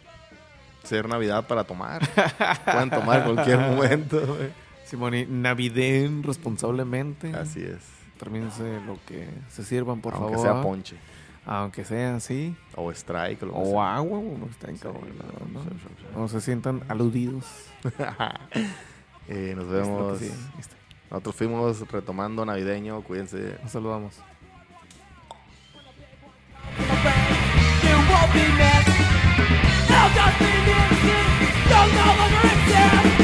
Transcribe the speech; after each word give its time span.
ser 0.83 1.07
Navidad 1.07 1.47
para 1.47 1.63
tomar. 1.63 2.01
Pueden 2.65 2.89
tomar 2.89 3.19
en 3.27 3.33
cualquier 3.33 3.59
momento. 3.59 4.19
güey. 4.27 4.49
Simoni, 4.85 5.25
naviden 5.25 6.21
responsablemente. 6.23 7.33
Así 7.33 7.61
es. 7.61 7.79
Termínense 8.19 8.81
lo 8.85 8.97
que 9.05 9.27
se 9.49 9.63
sirvan, 9.63 10.01
por 10.01 10.13
Aunque 10.15 10.35
favor. 10.35 10.53
sea 10.53 10.61
ponche. 10.61 10.95
Aunque 11.49 11.85
sea 11.85 12.17
así. 12.17 12.55
O 12.75 12.91
strike. 12.91 13.41
O, 13.43 13.45
lo 13.45 13.53
que 13.53 13.59
O 13.59 13.65
sea. 13.71 13.95
agua, 13.95 14.19
no 14.19 14.45
está 14.47 14.69
encabronado, 14.69 15.33
¿no? 15.53 15.63
Sí, 15.63 15.69
sí, 15.71 15.87
sí. 15.97 16.05
No 16.13 16.27
se 16.27 16.41
sientan 16.41 16.83
aludidos. 16.87 17.45
Eh, 19.29 19.51
nos 19.57 19.65
Es 19.65 19.71
lo 19.71 19.77
vemos. 19.97 20.19
sí, 20.19 20.31
listo. 20.55 20.75
Nosotros 21.11 21.35
fuimos 21.35 21.91
retomando 21.91 22.45
navideño. 22.45 23.01
Cuídense. 23.01 23.57
Nos 23.61 23.73
saludamos. 23.73 24.13
Be 32.77 33.16